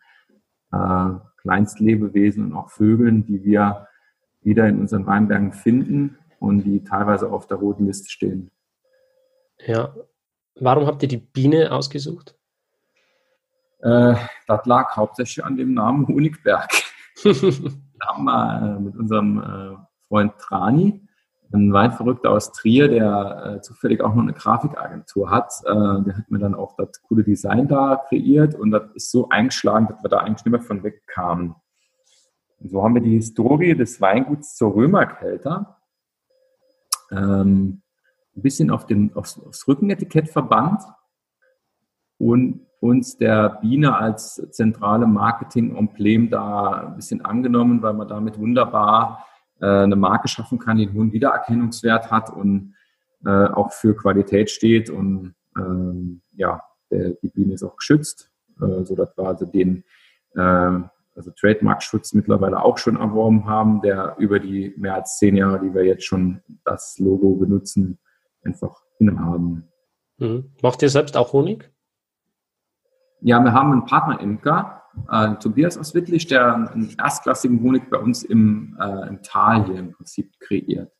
äh, 0.71 1.09
Kleinstlebewesen 1.41 2.45
und 2.45 2.53
auch 2.53 2.69
Vögeln, 2.69 3.25
die 3.25 3.43
wir 3.43 3.87
wieder 4.41 4.67
in 4.67 4.79
unseren 4.79 5.05
Weinbergen 5.05 5.53
finden 5.53 6.17
und 6.39 6.63
die 6.63 6.83
teilweise 6.83 7.31
auf 7.31 7.47
der 7.47 7.57
roten 7.57 7.85
Liste 7.85 8.09
stehen. 8.09 8.49
Ja. 9.65 9.93
Warum 10.55 10.85
habt 10.85 11.01
ihr 11.03 11.09
die 11.09 11.17
Biene 11.17 11.71
ausgesucht? 11.71 12.35
Äh, 13.79 14.15
das 14.47 14.65
lag 14.65 14.95
hauptsächlich 14.95 15.43
an 15.43 15.57
dem 15.57 15.73
Namen 15.73 16.07
Honigberg. 16.07 16.69
da 17.23 18.07
haben 18.07 18.23
wir 18.25 18.77
äh, 18.77 18.79
mit 18.79 18.95
unserem 18.95 19.39
äh, 19.39 19.77
Freund 20.07 20.37
Trani, 20.37 21.01
ein 21.51 21.71
Weinverrückter 21.71 22.31
aus 22.31 22.51
Trier, 22.51 22.87
der 22.87 23.57
äh, 23.57 23.61
zufällig 23.61 24.01
auch 24.01 24.15
noch 24.15 24.23
eine 24.23 24.33
Grafikagentur 24.33 25.29
hat. 25.29 25.53
Der 25.65 26.17
hat 26.17 26.31
mir 26.31 26.39
dann 26.39 26.55
auch 26.55 26.75
das 26.77 27.01
coole 27.03 27.23
Design 27.23 27.67
da 27.67 28.03
kreiert 28.09 28.55
und 28.55 28.71
das 28.71 28.83
ist 28.95 29.11
so 29.11 29.29
eingeschlagen, 29.29 29.87
dass 29.87 30.01
wir 30.03 30.09
da 30.09 30.17
eigentlich 30.19 30.45
nicht 30.45 30.51
mehr 30.51 30.61
von 30.61 30.83
wegkamen. 30.83 31.53
Und 32.59 32.69
so 32.69 32.83
haben 32.83 32.95
wir 32.95 33.01
die 33.01 33.15
Historie 33.15 33.75
des 33.75 34.01
Weinguts 34.01 34.55
zur 34.55 34.73
Römerkelter 34.73 35.77
ähm, 37.11 37.82
ein 38.35 38.41
bisschen 38.41 38.71
auf 38.71 38.85
den, 38.85 39.13
aufs, 39.15 39.39
aufs 39.39 39.67
Rückenetikett 39.67 40.29
verbannt 40.29 40.81
und 42.17 42.61
uns 42.79 43.17
der 43.17 43.59
Biene 43.61 43.95
als 43.95 44.35
zentrale 44.51 45.07
Marketing-Emblem 45.07 46.29
da 46.29 46.87
ein 46.87 46.95
bisschen 46.95 47.23
angenommen, 47.23 47.81
weil 47.81 47.93
man 47.93 48.07
damit 48.07 48.37
wunderbar 48.37 49.25
äh, 49.61 49.65
eine 49.65 49.95
Marke 49.95 50.27
schaffen 50.27 50.59
kann, 50.59 50.77
die 50.77 50.87
einen 50.87 50.97
hohen 50.97 51.13
Wiedererkennungswert 51.13 52.11
hat 52.11 52.29
und 52.29 52.75
äh, 53.25 53.29
auch 53.29 53.71
für 53.71 53.95
Qualität 53.95 54.49
steht. 54.49 54.89
Und 54.89 55.33
ähm, 55.57 56.21
ja, 56.33 56.61
der, 56.91 57.11
die 57.11 57.29
Biene 57.29 57.53
ist 57.53 57.63
auch 57.63 57.77
geschützt, 57.77 58.29
äh, 58.61 58.83
sodass 58.83 59.15
wir 59.15 59.27
also 59.27 59.45
den 59.45 59.85
äh, 60.35 60.79
also 61.15 61.31
Trademark-Schutz 61.39 62.13
mittlerweile 62.13 62.61
auch 62.61 62.77
schon 62.77 62.97
erworben 62.97 63.45
haben, 63.45 63.81
der 63.81 64.15
über 64.17 64.39
die 64.39 64.73
mehr 64.77 64.95
als 64.95 65.17
zehn 65.17 65.35
Jahre, 65.35 65.59
die 65.59 65.73
wir 65.73 65.85
jetzt 65.85 66.05
schon 66.05 66.41
das 66.65 66.97
Logo 66.99 67.35
benutzen, 67.35 67.99
einfach 68.43 68.83
innehaben. 68.99 69.71
Mhm. 70.17 70.51
Macht 70.61 70.81
ihr 70.81 70.89
selbst 70.89 71.17
auch 71.17 71.33
Honig? 71.33 71.71
Ja, 73.21 73.41
wir 73.43 73.53
haben 73.53 73.71
einen 73.71 73.85
Partner-Imker, 73.85 74.83
äh, 75.09 75.35
Tobias 75.35 75.77
aus 75.77 75.95
Wittlich, 75.95 76.27
der 76.27 76.53
einen 76.71 76.95
erstklassigen 76.97 77.61
Honig 77.61 77.89
bei 77.89 77.97
uns 77.97 78.23
im, 78.23 78.77
äh, 78.79 79.07
im 79.07 79.23
Tal 79.23 79.65
hier 79.65 79.79
im 79.79 79.91
Prinzip 79.93 80.37
kreiert. 80.39 80.91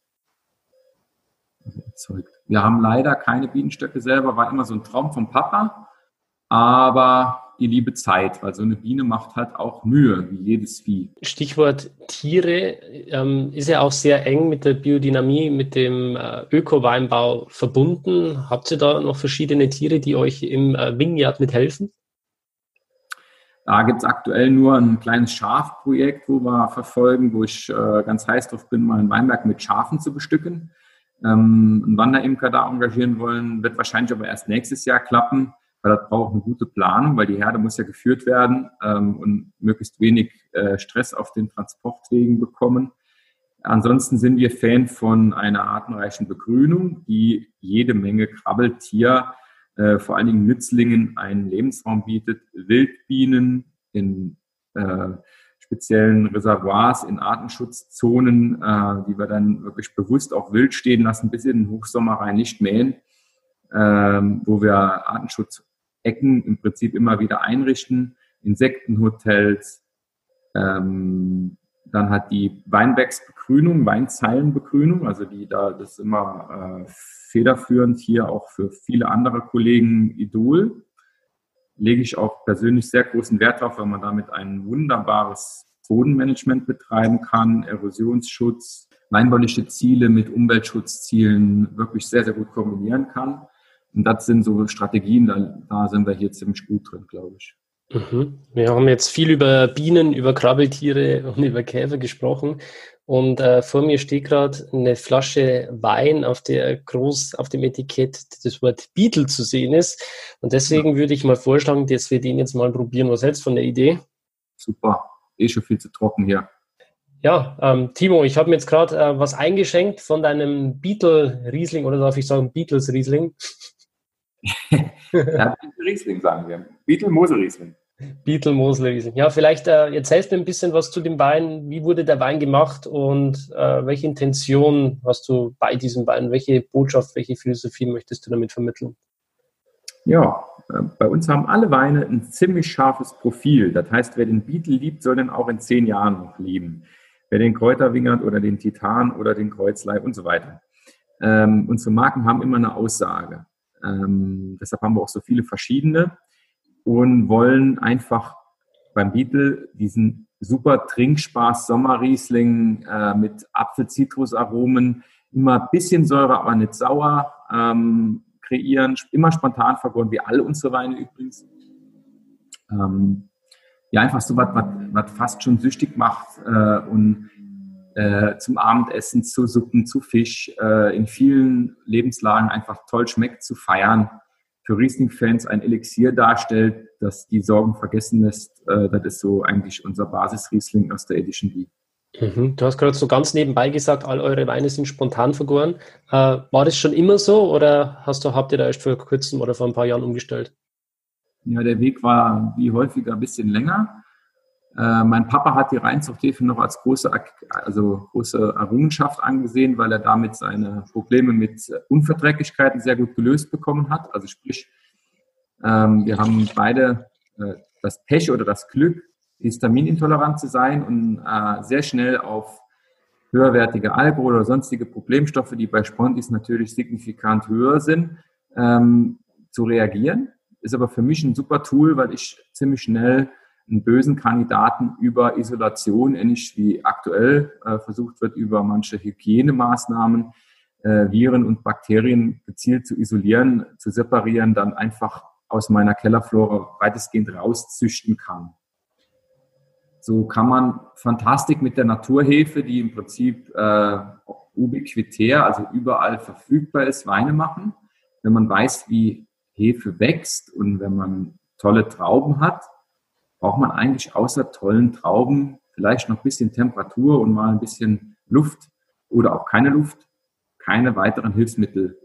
Also. 1.66 2.20
Wir 2.46 2.64
haben 2.64 2.82
leider 2.82 3.16
keine 3.16 3.48
Bienenstöcke 3.48 4.02
selber, 4.02 4.36
war 4.36 4.50
immer 4.50 4.66
so 4.66 4.74
ein 4.74 4.84
Traum 4.84 5.14
vom 5.14 5.30
Papa, 5.30 5.88
aber 6.50 7.43
die 7.60 7.68
liebe 7.68 7.94
Zeit, 7.94 8.42
weil 8.44 8.54
so 8.54 8.64
eine 8.64 8.76
Biene 8.76 9.04
macht 9.04 9.36
halt 9.36 9.56
auch 9.56 9.84
Mühe, 9.86 10.28
wie 10.32 10.44
jedes 10.44 10.82
Vieh. 10.82 11.10
Stichwort 11.22 11.92
Tiere 12.08 12.78
ähm, 13.08 13.52
ist 13.54 13.70
ja 13.70 13.82
auch 13.82 13.92
sehr 13.92 14.26
eng 14.26 14.50
mit 14.50 14.66
der 14.66 14.74
Biodynamie, 14.74 15.50
mit 15.50 15.76
dem 15.76 16.16
äh, 16.16 16.46
Öko-Weinbau 16.52 17.48
verbunden. 17.50 18.50
Habt 18.50 18.72
ihr 18.72 18.78
da 18.78 19.00
noch 19.02 19.16
verschiedene 19.16 19.70
Tiere, 19.70 20.00
die 20.00 20.16
euch 20.16 20.44
im 20.44 20.76
äh, 20.76 20.98
Vineyard 20.98 21.40
mithelfen? 21.40 21.92
Da 23.66 23.84
gibt 23.84 24.00
es 24.00 24.04
aktuell 24.04 24.52
nur 24.52 24.76
ein 24.76 25.00
kleines 25.00 25.32
Schafprojekt, 25.32 26.28
wo 26.28 26.40
wir 26.42 26.68
verfolgen, 26.68 27.34
wo 27.34 27.46
ich 27.46 27.70
äh, 27.70 28.04
ganz 28.06 28.28
heiß 28.28 28.50
drauf 28.50 28.70
bin, 28.70 28.86
mal 28.86 29.00
einen 29.00 29.10
Weinberg 29.10 29.46
mit 29.46 29.64
Schafen 29.64 30.00
zu 30.00 30.14
bestücken. 30.14 30.72
Ähm, 31.24 31.84
einen 31.86 31.98
Wanderimker 31.98 32.50
da 32.50 32.68
engagieren 32.68 33.20
wollen, 33.20 33.64
wird 33.64 33.78
wahrscheinlich 33.78 34.12
aber 34.12 34.28
erst 34.28 34.50
nächstes 34.50 34.84
Jahr 34.84 35.00
klappen 35.00 35.54
weil 35.84 35.98
das 35.98 36.10
braucht 36.10 36.34
eine 36.34 36.42
gute 36.42 36.66
Planung, 36.66 37.18
weil 37.18 37.28
die 37.28 37.38
Herde 37.38 37.60
muss 37.60 37.78
ja 37.78 37.84
geführt 37.84 38.26
werden 38.26 38.70
ähm, 38.82 39.18
und 39.18 39.54
möglichst 39.60 40.00
wenig 40.00 40.32
äh, 40.54 40.80
Stress 40.80 41.14
auf 41.14 41.34
den 41.34 41.50
Transportwegen 41.50 42.40
bekommen. 42.40 42.92
Ansonsten 43.64 44.18
sind 44.18 44.38
wir 44.38 44.50
Fan 44.50 44.88
von 44.88 45.34
einer 45.34 45.64
artenreichen 45.66 46.28
Begrünung, 46.28 47.06
die 47.06 47.50
jede 47.60 47.94
Menge 47.94 48.28
Krabbeltier, 48.28 49.34
äh, 49.76 50.00
vor 50.00 50.18
allen 50.18 50.28
Dingen 50.28 50.46
Nützlingen, 50.46 51.18
einen 51.18 51.50
Lebensraum 51.50 52.06
bietet. 52.06 52.42
Wildbienen 52.54 53.66
in 53.92 54.38
äh, 54.76 55.10
speziellen 55.60 56.28
Reservoirs, 56.28 57.04
in 57.04 57.20
Artenschutzzonen, 57.20 58.62
äh, 58.62 59.04
die 59.08 59.18
wir 59.18 59.28
dann 59.28 59.64
wirklich 59.64 59.96
bewusst 59.96 60.34
auch 60.34 60.54
wild 60.54 60.74
stehen 60.74 61.04
lassen, 61.04 61.30
bis 61.30 61.46
in 61.46 61.64
den 61.64 61.70
Hochsommer 61.70 62.14
rein 62.14 62.36
nicht 62.36 62.62
mähen, 62.62 62.96
ähm, 63.74 64.42
wo 64.46 64.62
wir 64.62 64.76
Artenschutz 64.76 65.64
Ecken 66.04 66.44
im 66.44 66.58
Prinzip 66.58 66.96
immer 66.96 67.20
wieder 67.20 67.42
einrichten, 67.42 68.16
Insektenhotels, 68.42 69.84
ähm, 70.56 71.58
dann 71.94 72.10
hat 72.10 72.32
die 72.32 72.64
Weinbergsbegrünung, 72.66 73.86
Weinzeilenbegrünung, 73.86 75.08
also 75.08 75.26
die 75.26 75.48
da, 75.48 75.72
das 75.72 75.94
ist 75.94 76.00
immer 76.00 76.86
äh, 76.88 76.92
federführend 77.30 78.00
hier 78.00 78.30
auch 78.30 78.50
für 78.50 78.72
viele 78.72 79.10
andere 79.10 79.42
Kollegen 79.42 80.12
Idol. 80.18 80.84
Lege 81.76 82.02
ich 82.02 82.18
auch 82.18 82.46
persönlich 82.46 82.90
sehr 82.90 83.04
großen 83.04 83.40
Wert 83.40 83.62
darauf, 83.62 83.78
weil 83.78 83.86
man 83.86 84.02
damit 84.02 84.32
ein 84.32 84.66
wunderbares 84.66 85.66
Bodenmanagement 85.88 86.66
betreiben 86.66 87.22
kann, 87.22 87.64
Erosionsschutz, 87.64 88.90
weinbauliche 89.10 89.68
Ziele 89.68 90.10
mit 90.10 90.30
Umweltschutzzielen 90.30 91.78
wirklich 91.78 92.08
sehr, 92.08 92.24
sehr 92.24 92.34
gut 92.34 92.52
kombinieren 92.54 93.10
kann. 93.10 93.48
Und 93.94 94.04
das 94.04 94.26
sind 94.26 94.44
so 94.44 94.68
Strategien, 94.68 95.28
da, 95.28 95.60
da 95.70 95.88
sind 95.88 96.08
wir 96.08 96.14
hier 96.14 96.32
ziemlich 96.32 96.66
gut 96.66 96.92
drin, 96.92 97.06
glaube 97.08 97.36
ich. 97.38 97.56
Mhm. 97.92 98.40
Wir 98.54 98.70
haben 98.70 98.88
jetzt 98.88 99.10
viel 99.10 99.30
über 99.30 99.68
Bienen, 99.68 100.14
über 100.14 100.34
Krabbeltiere 100.34 101.32
und 101.32 101.44
über 101.44 101.64
Käfer 101.64 101.98
gesprochen. 101.98 102.60
Und 103.06 103.42
äh, 103.42 103.62
vor 103.62 103.82
mir 103.82 103.98
steht 103.98 104.26
gerade 104.26 104.70
eine 104.72 104.96
Flasche 104.96 105.68
Wein, 105.72 106.24
auf 106.24 106.42
der 106.42 106.78
groß 106.78 107.36
auf 107.36 107.50
dem 107.50 107.64
Etikett 107.64 108.18
das 108.46 108.62
Wort 108.62 108.90
Beetle 108.94 109.26
zu 109.26 109.44
sehen 109.44 109.74
ist. 109.74 110.02
Und 110.40 110.54
deswegen 110.54 110.92
ja. 110.92 110.96
würde 110.96 111.14
ich 111.14 111.26
mal 111.26 111.36
vorschlagen, 111.36 111.86
dass 111.86 112.12
wir 112.12 112.22
den 112.22 112.40
jetzt 112.40 112.54
mal 112.54 112.72
probieren. 112.72 113.10
Was 113.10 113.22
hältst 113.22 113.42
du 113.42 113.46
von 113.46 113.56
der 113.56 113.66
Idee? 113.66 114.00
Super. 114.56 115.04
Eh 115.38 115.50
schon 115.50 115.64
viel 115.64 115.80
zu 115.80 115.90
trocken 115.90 116.26
hier. 116.26 116.48
Ja, 117.24 117.58
ähm, 117.62 117.94
Timo, 117.94 118.24
ich 118.24 118.38
habe 118.38 118.50
mir 118.50 118.56
jetzt 118.56 118.68
gerade 118.68 118.98
äh, 118.98 119.20
was 119.20 119.34
eingeschenkt 119.34 120.02
von 120.02 120.22
deinem 120.22 120.80
Beetle 120.80 121.42
Riesling 121.52 121.86
oder 121.86 121.98
darf 121.98 122.18
ich 122.18 122.28
sagen 122.28 122.52
Beatles 122.52 122.92
Riesling? 122.92 123.34
Ja, 125.12 125.56
Riesling 125.80 126.22
sagen 126.22 126.48
wir. 126.48 126.66
Beetle 126.86 127.10
Mosel 127.10 127.38
Riesling. 127.38 127.76
Beetle 128.26 128.54
Mosel 128.54 128.88
Riesling. 128.88 129.16
Ja, 129.16 129.30
vielleicht 129.30 129.68
äh, 129.68 129.94
erzählst 129.94 130.32
du 130.32 130.36
ein 130.36 130.46
bisschen 130.46 130.74
was 130.74 130.92
zu 130.92 131.02
dem 131.02 131.20
Wein. 131.20 131.70
Wie 131.70 131.84
wurde 131.84 132.04
der 132.04 132.20
Wein 132.20 132.40
gemacht 132.40 132.88
und 132.88 133.50
äh, 133.56 133.86
welche 133.86 134.08
Intention 134.08 135.02
hast 135.06 135.30
du 135.30 135.56
bei 135.60 135.76
diesem 135.76 136.06
Wein? 136.08 136.32
Welche 136.32 136.62
Botschaft, 136.62 137.16
welche 137.16 137.36
Philosophie 137.36 137.86
möchtest 137.86 138.26
du 138.26 138.32
damit 138.32 138.52
vermitteln? 138.52 138.96
Ja, 140.06 140.44
äh, 140.70 140.82
bei 141.00 141.08
uns 141.08 141.30
haben 141.30 141.46
alle 141.46 141.72
Weine 141.72 142.06
ein 142.06 142.24
ziemlich 142.24 142.72
scharfes 142.72 143.14
Profil. 143.14 143.72
Das 143.72 143.90
heißt, 143.90 144.18
wer 144.18 144.26
den 144.26 144.46
Beetle 144.46 144.76
liebt, 144.76 145.04
soll 145.04 145.16
den 145.16 145.30
auch 145.30 145.48
in 145.48 145.60
zehn 145.60 145.86
Jahren 145.86 146.20
noch 146.20 146.40
lieben. 146.40 146.84
Wer 147.30 147.40
den 147.40 147.54
Kräuterwingert 147.54 148.24
oder 148.24 148.40
den 148.40 148.60
Titan 148.60 149.12
oder 149.12 149.34
den 149.34 149.50
Kreuzlei 149.50 150.00
und 150.00 150.14
so 150.14 150.26
weiter. 150.26 150.62
Ähm, 151.22 151.68
unsere 151.70 151.92
Marken 151.92 152.26
haben 152.26 152.42
immer 152.42 152.58
eine 152.58 152.76
Aussage. 152.76 153.46
Ähm, 153.84 154.58
deshalb 154.60 154.82
haben 154.82 154.96
wir 154.96 155.02
auch 155.02 155.10
so 155.10 155.22
viele 155.22 155.44
verschiedene 155.44 156.18
und 156.84 157.30
wollen 157.30 157.80
einfach 157.80 158.36
beim 158.94 159.12
Beetle 159.12 159.70
diesen 159.74 160.28
super 160.40 160.86
Trinkspaß 160.88 161.68
Sommerriesling 161.68 162.86
äh, 162.90 163.14
mit 163.16 163.46
Apfel-Zitrusaromen, 163.54 165.04
immer 165.32 165.62
ein 165.62 165.68
bisschen 165.72 166.06
Säure, 166.06 166.40
aber 166.40 166.56
nicht 166.56 166.76
sauer, 166.76 167.34
ähm, 167.52 168.24
kreieren, 168.42 168.96
immer 169.12 169.32
spontan 169.32 169.78
vergoren, 169.78 170.12
wie 170.12 170.20
alle 170.20 170.44
unsere 170.44 170.74
Weine 170.74 171.00
übrigens. 171.00 171.46
Ähm, 172.72 173.30
ja, 173.92 174.02
einfach 174.02 174.22
so 174.22 174.36
was, 174.36 174.50
was, 174.92 175.12
fast 175.12 175.44
schon 175.44 175.60
süchtig 175.60 175.98
macht 175.98 176.40
äh, 176.46 176.80
und 176.90 177.30
äh, 177.96 178.38
zum 178.38 178.58
Abendessen, 178.58 179.24
zu 179.24 179.48
Suppen, 179.48 179.86
zu 179.86 180.02
Fisch, 180.02 180.52
äh, 180.60 180.96
in 180.96 181.08
vielen 181.08 181.78
Lebenslagen 181.86 182.50
einfach 182.50 182.86
toll 182.90 183.08
schmeckt, 183.08 183.44
zu 183.44 183.56
feiern. 183.56 184.10
Für 184.66 184.78
Riesling-Fans 184.78 185.46
ein 185.46 185.62
Elixier 185.62 186.12
darstellt, 186.12 186.88
das 187.00 187.28
die 187.28 187.42
Sorgen 187.42 187.76
vergessen 187.76 188.24
lässt. 188.24 188.62
Äh, 188.68 188.90
das 188.90 189.04
ist 189.06 189.20
so 189.20 189.44
eigentlich 189.44 189.84
unser 189.86 190.06
Basis-Riesling 190.06 190.92
aus 190.92 191.06
der 191.06 191.18
Edition 191.18 191.52
B. 191.52 191.66
Mhm. 192.22 192.56
Du 192.56 192.66
hast 192.66 192.78
gerade 192.78 192.94
so 192.94 193.08
ganz 193.08 193.34
nebenbei 193.34 193.70
gesagt, 193.70 194.06
all 194.06 194.22
eure 194.22 194.46
Weine 194.48 194.70
sind 194.70 194.86
spontan 194.86 195.34
vergoren. 195.34 195.76
Äh, 196.12 196.38
war 196.52 196.66
das 196.66 196.78
schon 196.78 196.94
immer 196.94 197.18
so 197.18 197.52
oder 197.52 197.98
hast 198.04 198.24
du, 198.24 198.34
habt 198.34 198.52
ihr 198.52 198.58
da 198.58 198.68
erst 198.68 198.84
vor 198.84 198.98
kurzem 198.98 199.42
oder 199.42 199.56
vor 199.56 199.68
ein 199.68 199.74
paar 199.74 199.86
Jahren 199.86 200.04
umgestellt? 200.04 200.54
Ja, 201.46 201.62
der 201.62 201.80
Weg 201.80 202.04
war 202.04 202.54
wie 202.58 202.72
häufiger 202.72 203.14
ein 203.14 203.20
bisschen 203.20 203.50
länger. 203.50 204.03
Äh, 204.76 205.04
mein 205.04 205.28
Papa 205.28 205.54
hat 205.54 205.72
die 205.72 205.78
Reinzuchthilfe 205.78 206.44
noch 206.46 206.58
als 206.58 206.80
große, 206.82 207.12
also 207.50 208.08
große 208.12 208.56
Errungenschaft 208.58 209.24
angesehen, 209.24 209.78
weil 209.78 209.92
er 209.92 210.00
damit 210.00 210.36
seine 210.36 210.84
Probleme 210.92 211.32
mit 211.32 211.62
Unverträglichkeiten 211.90 212.82
sehr 212.82 212.96
gut 212.96 213.16
gelöst 213.16 213.52
bekommen 213.52 213.90
hat. 213.90 214.14
Also 214.14 214.28
sprich, 214.28 214.68
ähm, 215.64 216.06
wir 216.06 216.18
haben 216.18 216.50
beide 216.56 217.08
äh, 217.38 217.56
das 217.84 218.04
Pech 218.06 218.32
oder 218.32 218.46
das 218.46 218.68
Glück, 218.68 219.04
histaminintolerant 219.40 220.40
zu 220.40 220.48
sein 220.48 220.84
und 220.84 221.20
äh, 221.26 221.64
sehr 221.64 221.84
schnell 221.84 222.18
auf 222.18 222.60
höherwertige 223.32 223.94
Alkohol 223.94 224.36
oder 224.36 224.46
sonstige 224.46 224.86
Problemstoffe, 224.86 225.54
die 225.56 225.68
bei 225.68 225.84
Spontis 225.84 226.30
natürlich 226.30 226.74
signifikant 226.74 227.48
höher 227.48 227.80
sind, 227.80 228.18
ähm, 228.56 229.20
zu 229.52 229.66
reagieren. 229.66 230.30
Ist 230.62 230.74
aber 230.74 230.88
für 230.88 231.02
mich 231.02 231.24
ein 231.24 231.36
super 231.36 231.62
Tool, 231.62 231.98
weil 231.98 232.14
ich 232.14 232.42
ziemlich 232.54 232.82
schnell 232.84 233.30
einen 233.70 233.84
bösen 233.84 234.16
Kandidaten 234.16 234.96
über 235.00 235.38
Isolation, 235.38 236.16
ähnlich 236.16 236.58
wie 236.58 236.84
aktuell 236.84 237.54
äh, 237.66 237.80
versucht 237.80 238.22
wird, 238.22 238.36
über 238.36 238.64
manche 238.64 238.98
Hygienemaßnahmen, 238.98 240.34
äh, 240.84 241.12
Viren 241.12 241.46
und 241.46 241.64
Bakterien 241.64 242.42
gezielt 242.46 242.86
zu 242.86 243.00
isolieren, 243.00 243.66
zu 243.78 243.90
separieren, 243.90 244.54
dann 244.54 244.74
einfach 244.74 245.24
aus 245.48 245.70
meiner 245.70 245.94
Kellerflora 245.94 246.78
weitestgehend 246.80 247.34
rauszüchten 247.34 248.18
kann. 248.18 248.54
So 250.02 250.26
kann 250.26 250.50
man 250.50 250.82
Fantastik 250.96 251.62
mit 251.62 251.78
der 251.78 251.86
Naturhefe, 251.86 252.64
die 252.64 252.82
im 252.82 252.94
Prinzip 252.94 253.50
äh, 253.56 254.00
ubiquitär, 254.54 255.46
also 255.46 255.66
überall 255.72 256.20
verfügbar 256.20 256.88
ist, 256.88 257.08
Weine 257.08 257.32
machen. 257.32 257.74
Wenn 258.22 258.34
man 258.34 258.50
weiß, 258.50 258.90
wie 258.90 259.28
Hefe 259.54 260.00
wächst 260.00 260.52
und 260.52 260.80
wenn 260.80 260.96
man 260.96 261.40
tolle 261.58 261.88
Trauben 261.88 262.42
hat, 262.42 262.66
braucht 263.44 263.60
man 263.60 263.72
eigentlich 263.72 264.16
außer 264.16 264.54
tollen 264.54 264.94
Trauben 264.94 265.58
vielleicht 265.74 266.08
noch 266.08 266.16
ein 266.16 266.24
bisschen 266.24 266.54
Temperatur 266.54 267.20
und 267.20 267.34
mal 267.34 267.50
ein 267.50 267.60
bisschen 267.60 268.16
Luft 268.30 268.70
oder 269.10 269.36
auch 269.36 269.46
keine 269.46 269.68
Luft, 269.68 270.08
keine 270.60 270.96
weiteren 270.96 271.34
Hilfsmittel. 271.34 272.00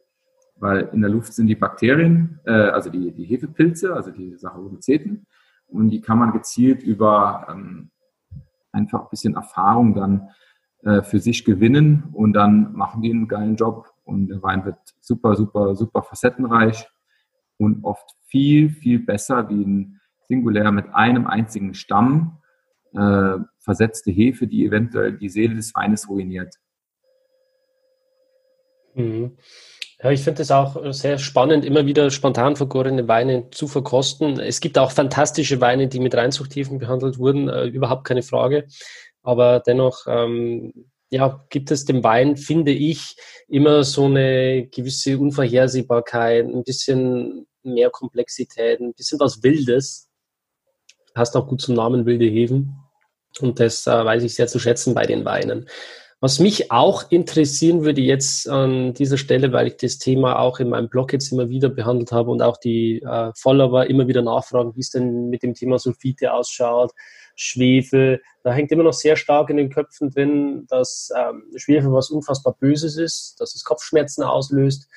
Weil 0.57 0.89
in 0.93 1.01
der 1.01 1.11
Luft 1.11 1.33
sind 1.33 1.47
die 1.47 1.55
Bakterien, 1.55 2.41
äh, 2.45 2.51
also 2.51 2.91
die, 2.91 3.13
die 3.13 3.23
Hefepilze, 3.23 3.95
also 3.95 4.11
die 4.11 4.37
Saccharomyceten, 4.37 5.29
und 5.69 5.91
die 5.91 6.01
kann 6.01 6.19
man 6.19 6.33
gezielt 6.33 6.83
über 6.83 7.47
ähm, 7.49 7.91
einfach 8.73 9.03
ein 9.03 9.11
bisschen 9.11 9.37
Erfahrung 9.37 9.95
dann 9.95 10.31
äh, 10.83 11.03
für 11.03 11.21
sich 11.21 11.45
gewinnen 11.45 12.09
und 12.15 12.33
dann 12.33 12.73
machen 12.73 13.01
die 13.01 13.13
einen 13.13 13.29
geilen 13.29 13.55
Job 13.55 13.95
und 14.03 14.27
der 14.27 14.43
Wein 14.43 14.65
wird 14.65 14.79
super, 15.01 15.37
super, 15.37 15.77
super 15.77 16.03
facettenreich 16.03 16.89
und 17.59 17.85
oft 17.85 18.17
viel, 18.27 18.71
viel 18.71 18.99
besser 18.99 19.49
wie 19.51 19.65
ein 19.65 19.98
singulär 20.29 20.71
mit 20.73 20.95
einem 20.95 21.27
einzigen 21.27 21.75
Stamm 21.75 22.39
äh, 22.95 23.39
versetzte 23.59 24.11
Hefe, 24.11 24.47
die 24.47 24.65
eventuell 24.65 25.13
die 25.19 25.29
Seele 25.29 25.57
des 25.57 25.75
Weines 25.75 26.09
ruiniert. 26.09 26.55
Mhm. 28.95 29.37
Ja, 30.01 30.13
ich 30.13 30.23
finde 30.23 30.43
es 30.43 30.51
auch 30.53 30.93
sehr 30.93 31.19
spannend, 31.19 31.65
immer 31.65 31.85
wieder 31.85 32.11
spontan 32.11 32.55
vergorene 32.55 33.09
Weine 33.09 33.51
zu 33.51 33.67
verkosten. 33.67 34.39
Es 34.39 34.61
gibt 34.61 34.79
auch 34.79 34.93
fantastische 34.93 35.61
Weine, 35.61 35.89
die 35.89 35.99
mit 35.99 36.15
Reinzuchthiefen 36.15 36.79
behandelt 36.79 37.19
wurden, 37.19 37.49
äh, 37.49 37.67
überhaupt 37.67 38.05
keine 38.05 38.23
Frage. 38.23 38.67
Aber 39.23 39.61
dennoch 39.61 40.07
ähm, 40.07 40.73
ja, 41.11 41.45
gibt 41.51 41.71
es 41.71 41.85
dem 41.85 42.05
Wein, 42.05 42.37
finde 42.37 42.71
ich, 42.71 43.17
immer 43.49 43.83
so 43.83 44.05
eine 44.05 44.69
gewisse 44.69 45.19
Unvorhersehbarkeit, 45.19 46.47
ein 46.47 46.65
bisschen 46.65 47.47
mehr 47.63 47.91
Komplexität, 47.91 48.81
ein 48.81 48.95
bisschen 48.95 49.19
was 49.19 49.43
Wildes. 49.43 50.08
Hast 51.19 51.37
auch 51.37 51.47
gut 51.47 51.61
zum 51.61 51.75
Namen 51.75 52.07
wilde 52.07 52.27
Hefen. 52.27 52.77
Und 53.41 53.61
das 53.61 53.87
äh, 53.87 54.05
weiß 54.05 54.23
ich 54.23 54.35
sehr 54.35 54.47
zu 54.47 54.59
schätzen 54.59 54.95
bei 54.95 55.07
den 55.07 55.25
Weinen. 55.25 55.69
Was 56.21 56.41
mich 56.41 56.73
auch 56.73 57.13
interessieren 57.13 57.85
würde 57.85 58.01
jetzt 58.01 58.49
an 58.49 58.93
dieser 58.93 59.19
Stelle, 59.19 59.53
weil 59.53 59.69
ich 59.69 59.77
das 59.77 59.99
Thema 59.99 60.41
auch 60.41 60.59
in 60.59 60.69
meinem 60.69 60.89
Blog 60.89 61.13
jetzt 61.13 61.31
immer 61.31 61.49
wieder 61.49 61.69
behandelt 61.69 62.11
habe 62.11 62.33
und 62.33 62.43
auch 62.43 62.57
die 62.57 63.01
äh, 63.03 63.31
Follower 63.37 63.87
immer 63.87 64.09
wieder 64.09 64.23
nachfragen, 64.23 64.75
wie 64.75 64.81
es 64.81 64.91
denn 64.91 65.31
mit 65.31 65.45
dem 65.45 65.55
Thema 65.55 65.79
Sulfite 65.79 66.33
ausschaut, 66.33 66.91
Schwefel. 67.37 68.21
Da 68.43 68.53
hängt 68.53 68.73
immer 68.73 68.83
noch 68.83 68.95
sehr 68.95 69.15
stark 69.15 69.49
in 69.51 69.59
den 69.59 69.71
Köpfen 69.71 70.11
drin, 70.11 70.67
dass 70.69 71.11
ähm, 71.17 71.45
Schwefel 71.55 71.93
was 71.93 72.11
unfassbar 72.11 72.57
Böses 72.59 72.97
ist, 72.97 73.37
dass 73.41 73.55
es 73.55 73.63
Kopfschmerzen 73.63 74.25
auslöst, 74.25 74.89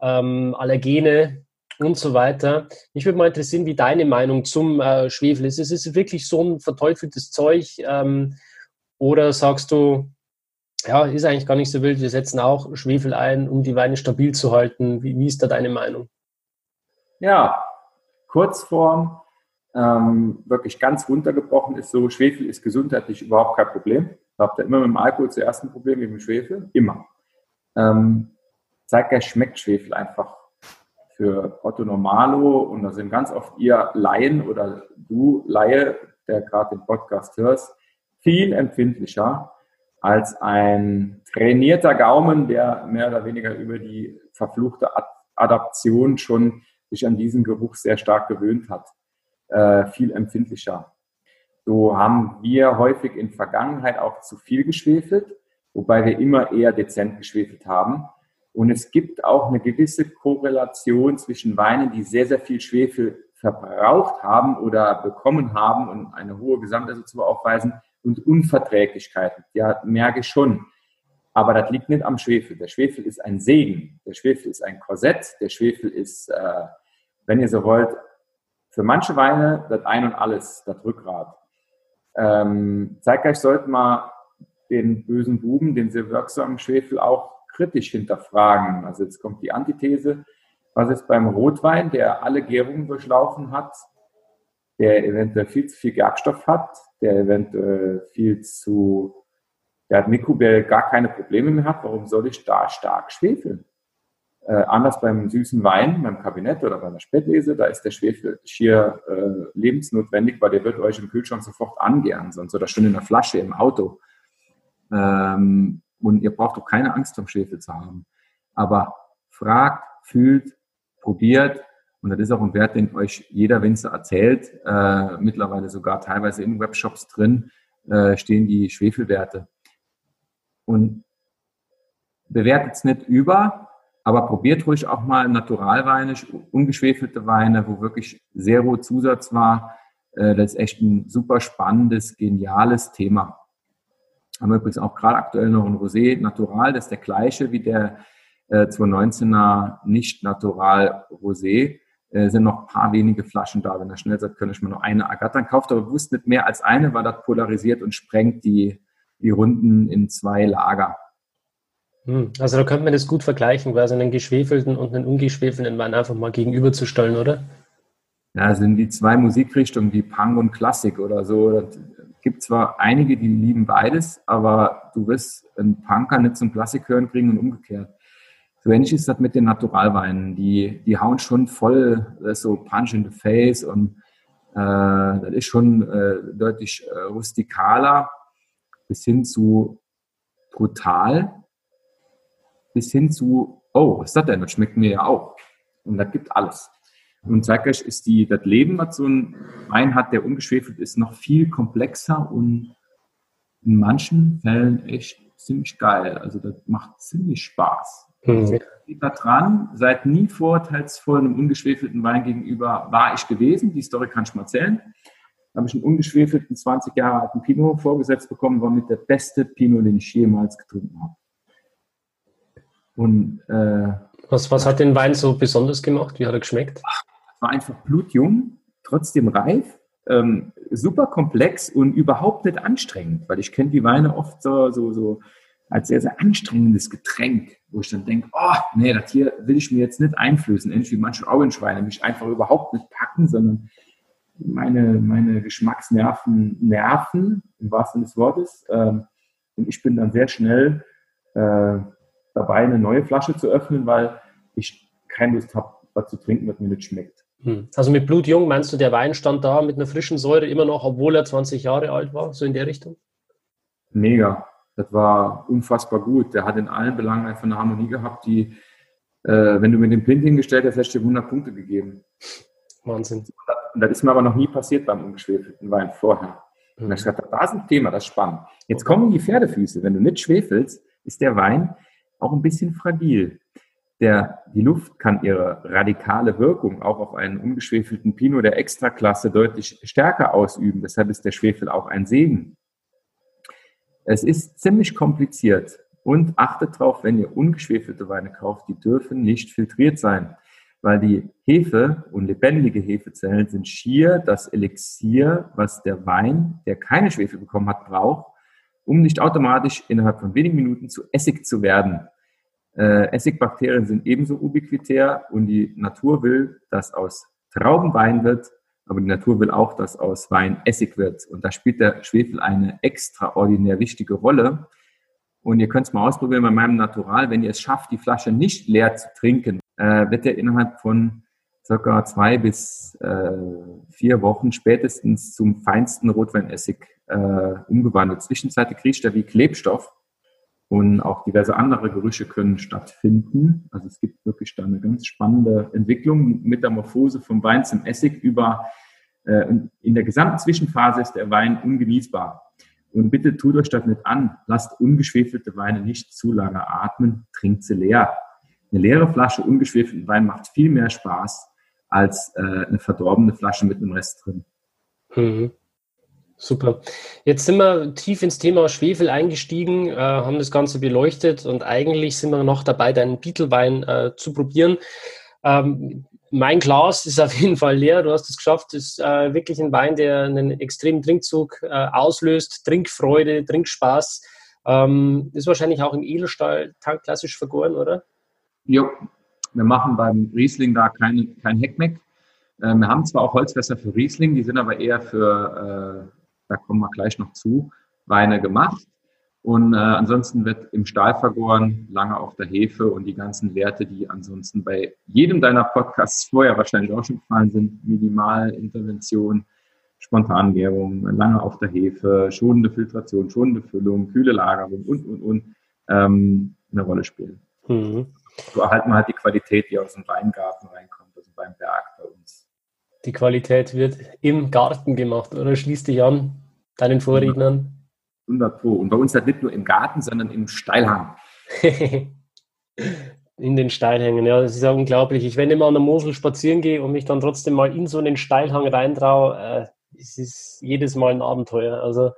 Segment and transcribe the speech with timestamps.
[0.00, 1.44] ähm, Allergene
[1.84, 2.68] und so weiter.
[2.94, 5.58] Mich würde mal interessieren, wie deine Meinung zum äh, Schwefel ist.
[5.58, 8.36] Ist es wirklich so ein verteufeltes Zeug ähm,
[8.98, 10.10] oder sagst du,
[10.86, 12.00] ja, ist eigentlich gar nicht so wild.
[12.00, 15.02] Wir setzen auch Schwefel ein, um die Weine stabil zu halten.
[15.02, 16.08] Wie, wie ist da deine Meinung?
[17.18, 17.62] Ja,
[18.28, 19.20] Kurzform,
[19.74, 24.10] ähm, wirklich ganz runtergebrochen ist so, Schwefel ist gesundheitlich überhaupt kein Problem.
[24.38, 27.06] Habe da immer mit dem Alkohol zuerst ein Problem wie mit dem Schwefel, immer.
[27.76, 28.30] Ähm,
[28.86, 30.39] Zeitgeist schmeckt Schwefel einfach
[31.20, 36.74] für Otto Normalo und da sind ganz oft ihr Laien oder du Laie, der gerade
[36.74, 37.76] den Podcast hörst,
[38.20, 39.52] viel empfindlicher
[40.00, 44.88] als ein trainierter Gaumen, der mehr oder weniger über die verfluchte
[45.34, 48.88] Adaption schon sich an diesen Geruch sehr stark gewöhnt hat,
[49.48, 50.90] äh, viel empfindlicher.
[51.66, 55.36] So haben wir häufig in Vergangenheit auch zu viel geschwefelt,
[55.74, 58.08] wobei wir immer eher dezent geschwefelt haben.
[58.52, 64.22] Und es gibt auch eine gewisse Korrelation zwischen Weinen, die sehr, sehr viel Schwefel verbraucht
[64.22, 69.44] haben oder bekommen haben und eine hohe Gesamtersuche aufweisen, und Unverträglichkeiten.
[69.52, 70.66] Ja, merke ich schon.
[71.32, 72.56] Aber das liegt nicht am Schwefel.
[72.56, 74.00] Der Schwefel ist ein Segen.
[74.04, 75.36] Der Schwefel ist ein Korsett.
[75.40, 76.64] Der Schwefel ist, äh,
[77.26, 77.94] wenn ihr so wollt,
[78.70, 81.36] für manche Weine das Ein und Alles, das Rückgrat.
[82.16, 84.12] Ähm, zeitgleich sollten wir
[84.70, 88.84] den bösen Buben, den sehr wirksamen Schwefel auch kritisch hinterfragen.
[88.84, 90.24] Also jetzt kommt die Antithese.
[90.74, 93.74] Was ist beim Rotwein, der alle Gärungen durchlaufen hat,
[94.78, 99.14] der eventuell viel zu viel Gerbstoff hat, der eventuell viel zu,
[99.90, 103.64] der hat Mikrobell gar keine Probleme mehr hat, warum soll ich da stark schwefeln?
[104.46, 108.40] Äh, anders beim süßen Wein, beim Kabinett oder bei einer Spätlese, da ist der Schwefel
[108.44, 112.94] schier äh, lebensnotwendig, weil der wird euch im Kühlschrank sofort angern, sonst oder schon in
[112.94, 114.00] der Flasche im Auto.
[114.90, 118.06] Ähm, und ihr braucht doch keine Angst vom Schwefel zu haben.
[118.54, 118.94] Aber
[119.28, 120.56] fragt, fühlt,
[121.00, 121.62] probiert.
[122.02, 124.50] Und das ist auch ein Wert, den euch jeder Winzer erzählt.
[124.64, 127.50] Äh, mittlerweile sogar teilweise in Webshops drin
[127.88, 129.48] äh, stehen die Schwefelwerte.
[130.64, 131.04] Und
[132.28, 133.68] bewertet es nicht über,
[134.04, 136.14] aber probiert ruhig auch mal Naturalweine,
[136.52, 139.76] ungeschwefelte Weine, wo wirklich Zero Zusatz war.
[140.12, 143.39] Äh, das ist echt ein super spannendes, geniales Thema.
[144.40, 147.60] Haben wir übrigens auch gerade aktuell noch ein Rosé Natural, das ist der gleiche wie
[147.60, 147.98] der
[148.48, 151.80] äh, 2019er nicht Natural Rosé.
[152.10, 153.78] Äh, sind noch ein paar wenige Flaschen da.
[153.78, 155.46] Wenn er schnell sagt, könnte ich mir nur eine ergattern.
[155.46, 158.82] Kauft aber bewusst nicht mehr als eine, weil das polarisiert und sprengt die,
[159.18, 160.96] die Runden in zwei Lager.
[162.06, 165.94] Hm, also da könnte man das gut vergleichen, quasi einen geschwefelten und einen ungeschwefelten Wein
[165.94, 167.44] einfach mal gegenüberzustellen, oder?
[168.34, 171.60] Ja, sind die zwei Musikrichtungen wie Punk und Klassik oder so.
[171.60, 171.78] Das
[172.22, 177.10] gibt zwar einige, die lieben beides, aber du wirst einen Punker nicht zum Klassik hören
[177.10, 177.88] kriegen und umgekehrt.
[178.62, 180.36] So ähnlich ist das mit den Naturalweinen.
[180.36, 183.96] Die, die hauen schon voll so Punch in the Face und
[184.52, 188.10] äh, das ist schon äh, deutlich äh, rustikaler
[188.88, 189.80] bis hin zu
[190.52, 191.44] brutal,
[192.74, 194.40] bis hin zu, oh, was ist das denn?
[194.40, 195.36] Das schmeckt mir ja auch.
[195.84, 196.68] Und das gibt alles.
[197.22, 199.36] Und zeitgleich ist die, das Leben, was so ein
[199.68, 202.74] Wein hat, der ungeschwefelt ist, noch viel komplexer und
[203.62, 206.16] in manchen Fällen echt ziemlich geil.
[206.18, 208.06] Also das macht ziemlich Spaß.
[208.24, 208.58] Mhm.
[208.86, 213.72] Geht da dran, seid nie vorurteilsvoll einem ungeschwefelten Wein gegenüber war ich gewesen.
[213.72, 214.80] Die Story kann ich mal erzählen.
[215.52, 219.44] Da habe ich einen ungeschwefelten 20 Jahre alten Pinot vorgesetzt bekommen, war mit der beste
[219.44, 221.14] Pinot, den ich jemals getrunken habe.
[222.94, 223.92] Und äh,
[224.28, 226.18] was, was hat den Wein so besonders gemacht?
[226.18, 226.80] Wie hat er geschmeckt?
[226.84, 227.02] Ach,
[227.40, 233.70] war einfach blutjung, trotzdem reif, ähm, super komplex und überhaupt nicht anstrengend, weil ich kenne
[233.70, 235.20] die Weine oft so, so, so
[235.68, 239.70] als sehr, sehr anstrengendes Getränk, wo ich dann denke, oh, nee, das hier will ich
[239.70, 243.70] mir jetzt nicht einflößen, ähnlich wie manche Augenschweine mich einfach überhaupt nicht packen, sondern
[244.38, 248.64] meine, meine Geschmacksnerven nerven, im wahrsten Sinne des Wortes.
[248.70, 249.06] Ähm,
[249.56, 250.84] und ich bin dann sehr schnell
[251.34, 251.78] äh,
[252.34, 254.18] dabei, eine neue Flasche zu öffnen, weil
[254.54, 257.19] ich keine Lust habe, was zu trinken, was mir nicht schmeckt.
[257.42, 257.68] Hm.
[257.74, 260.84] Also mit Blutjung meinst du, der Wein stand da mit einer frischen Säure immer noch,
[260.84, 262.96] obwohl er 20 Jahre alt war, so in der Richtung?
[263.90, 264.46] Mega.
[264.76, 266.34] Das war unfassbar gut.
[266.34, 268.54] Der hat in allen Belangen einfach eine Harmonie gehabt, die,
[269.24, 272.04] äh, wenn du mir den Blind hingestellt hast, hättest du 100 Punkte gegeben.
[272.84, 273.24] Wahnsinn.
[273.74, 276.42] Das ist mir aber noch nie passiert beim ungeschwefelten Wein vorher.
[276.76, 278.40] Und dann ich gesagt, da ist ein Thema, das ist spannend.
[278.66, 279.82] Jetzt kommen die Pferdefüße.
[279.82, 281.74] Wenn du nicht schwefelst, ist der Wein
[282.18, 283.38] auch ein bisschen fragil.
[284.00, 289.78] Der, die Luft kann ihre radikale Wirkung auch auf einen ungeschwefelten Pinot der Extraklasse deutlich
[289.82, 290.80] stärker ausüben.
[290.80, 292.56] Deshalb ist der Schwefel auch ein Segen.
[294.04, 299.52] Es ist ziemlich kompliziert und achtet darauf, wenn ihr ungeschwefelte Weine kauft, die dürfen nicht
[299.52, 300.34] filtriert sein,
[300.80, 307.10] weil die Hefe und lebendige Hefezellen sind schier das Elixier, was der Wein, der keine
[307.10, 308.32] Schwefel bekommen hat, braucht,
[308.84, 312.08] um nicht automatisch innerhalb von wenigen Minuten zu Essig zu werden.
[312.76, 318.50] Äh, Essigbakterien sind ebenso ubiquitär und die Natur will, dass aus Trauben Wein wird,
[318.86, 321.26] aber die Natur will auch, dass aus Wein Essig wird.
[321.26, 324.68] Und da spielt der Schwefel eine extraordinär wichtige Rolle.
[325.42, 327.30] Und ihr könnt es mal ausprobieren bei meinem Natural.
[327.30, 331.22] Wenn ihr es schafft, die Flasche nicht leer zu trinken, äh, wird er innerhalb von
[331.64, 333.30] circa zwei bis äh,
[333.90, 337.16] vier Wochen spätestens zum feinsten Rotweinessig äh,
[337.68, 338.22] umgewandelt.
[338.22, 339.92] Zwischenzeitlich riecht er wie Klebstoff
[340.70, 343.66] und auch diverse andere Gerüche können stattfinden.
[343.72, 348.64] Also es gibt wirklich da eine ganz spannende Entwicklung, Metamorphose vom Wein zum Essig über
[349.24, 349.46] äh,
[349.82, 352.44] in der gesamten Zwischenphase ist der Wein ungenießbar.
[352.92, 354.36] Und bitte tut euch das nicht an.
[354.46, 358.16] Lasst ungeschwefelte Weine nicht zu lange atmen, trinkt sie leer.
[358.70, 361.48] Eine leere Flasche ungeschwefelten Wein macht viel mehr Spaß
[361.88, 364.44] als äh, eine verdorbene Flasche mit einem Rest drin.
[365.16, 365.50] Mhm.
[366.42, 366.80] Super.
[367.26, 372.16] Jetzt sind wir tief ins Thema Schwefel eingestiegen, äh, haben das Ganze beleuchtet und eigentlich
[372.16, 374.78] sind wir noch dabei, deinen Beetlewein äh, zu probieren.
[375.44, 378.02] Ähm, mein Glas ist auf jeden Fall leer.
[378.02, 378.72] Du hast es geschafft.
[378.72, 382.64] Es ist äh, wirklich ein Wein, der einen extremen Trinkzug äh, auslöst.
[382.64, 384.22] Trinkfreude, Trinkspaß.
[384.64, 386.74] Ähm, ist wahrscheinlich auch im Edelstahl
[387.04, 388.04] klassisch vergoren, oder?
[388.64, 388.88] Ja,
[389.52, 392.00] wir machen beim Riesling da keine, kein Heckmeck.
[392.62, 396.19] Äh, wir haben zwar auch Holzfässer für Riesling, die sind aber eher für äh,
[396.50, 397.70] da kommen wir gleich noch zu,
[398.06, 398.86] Weine gemacht.
[399.42, 403.86] Und äh, ansonsten wird im Stahl vergoren, lange auf der Hefe und die ganzen Werte,
[403.86, 409.46] die ansonsten bei jedem deiner Podcasts vorher wahrscheinlich auch schon gefallen sind, Minimalintervention,
[409.98, 415.54] Spontangärung, lange auf der Hefe, schonende Filtration, schonende Füllung, kühle Lagerung und, und, und,
[415.88, 417.40] ähm, eine Rolle spielen.
[417.66, 418.08] Mhm.
[418.52, 421.00] So erhalten wir halt die Qualität, die aus dem Weingarten reinkommt.
[421.34, 422.49] beim Berg bei uns.
[423.04, 426.32] Die Qualität wird im Garten gemacht, oder schließt dich an,
[426.76, 427.80] deinen Vorrednern?
[428.28, 428.72] 100 Pro.
[428.72, 431.16] Und bei uns halt nicht nur im Garten, sondern im Steilhang.
[433.40, 435.24] in den Steilhängen, ja, das ist ja unglaublich.
[435.24, 437.98] Ich, wenn immer an der Mosel spazieren gehe und mich dann trotzdem mal in so
[437.98, 439.66] einen Steilhang reintraue, äh,
[439.98, 441.82] es ist jedes Mal ein Abenteuer.
[441.82, 442.12] Also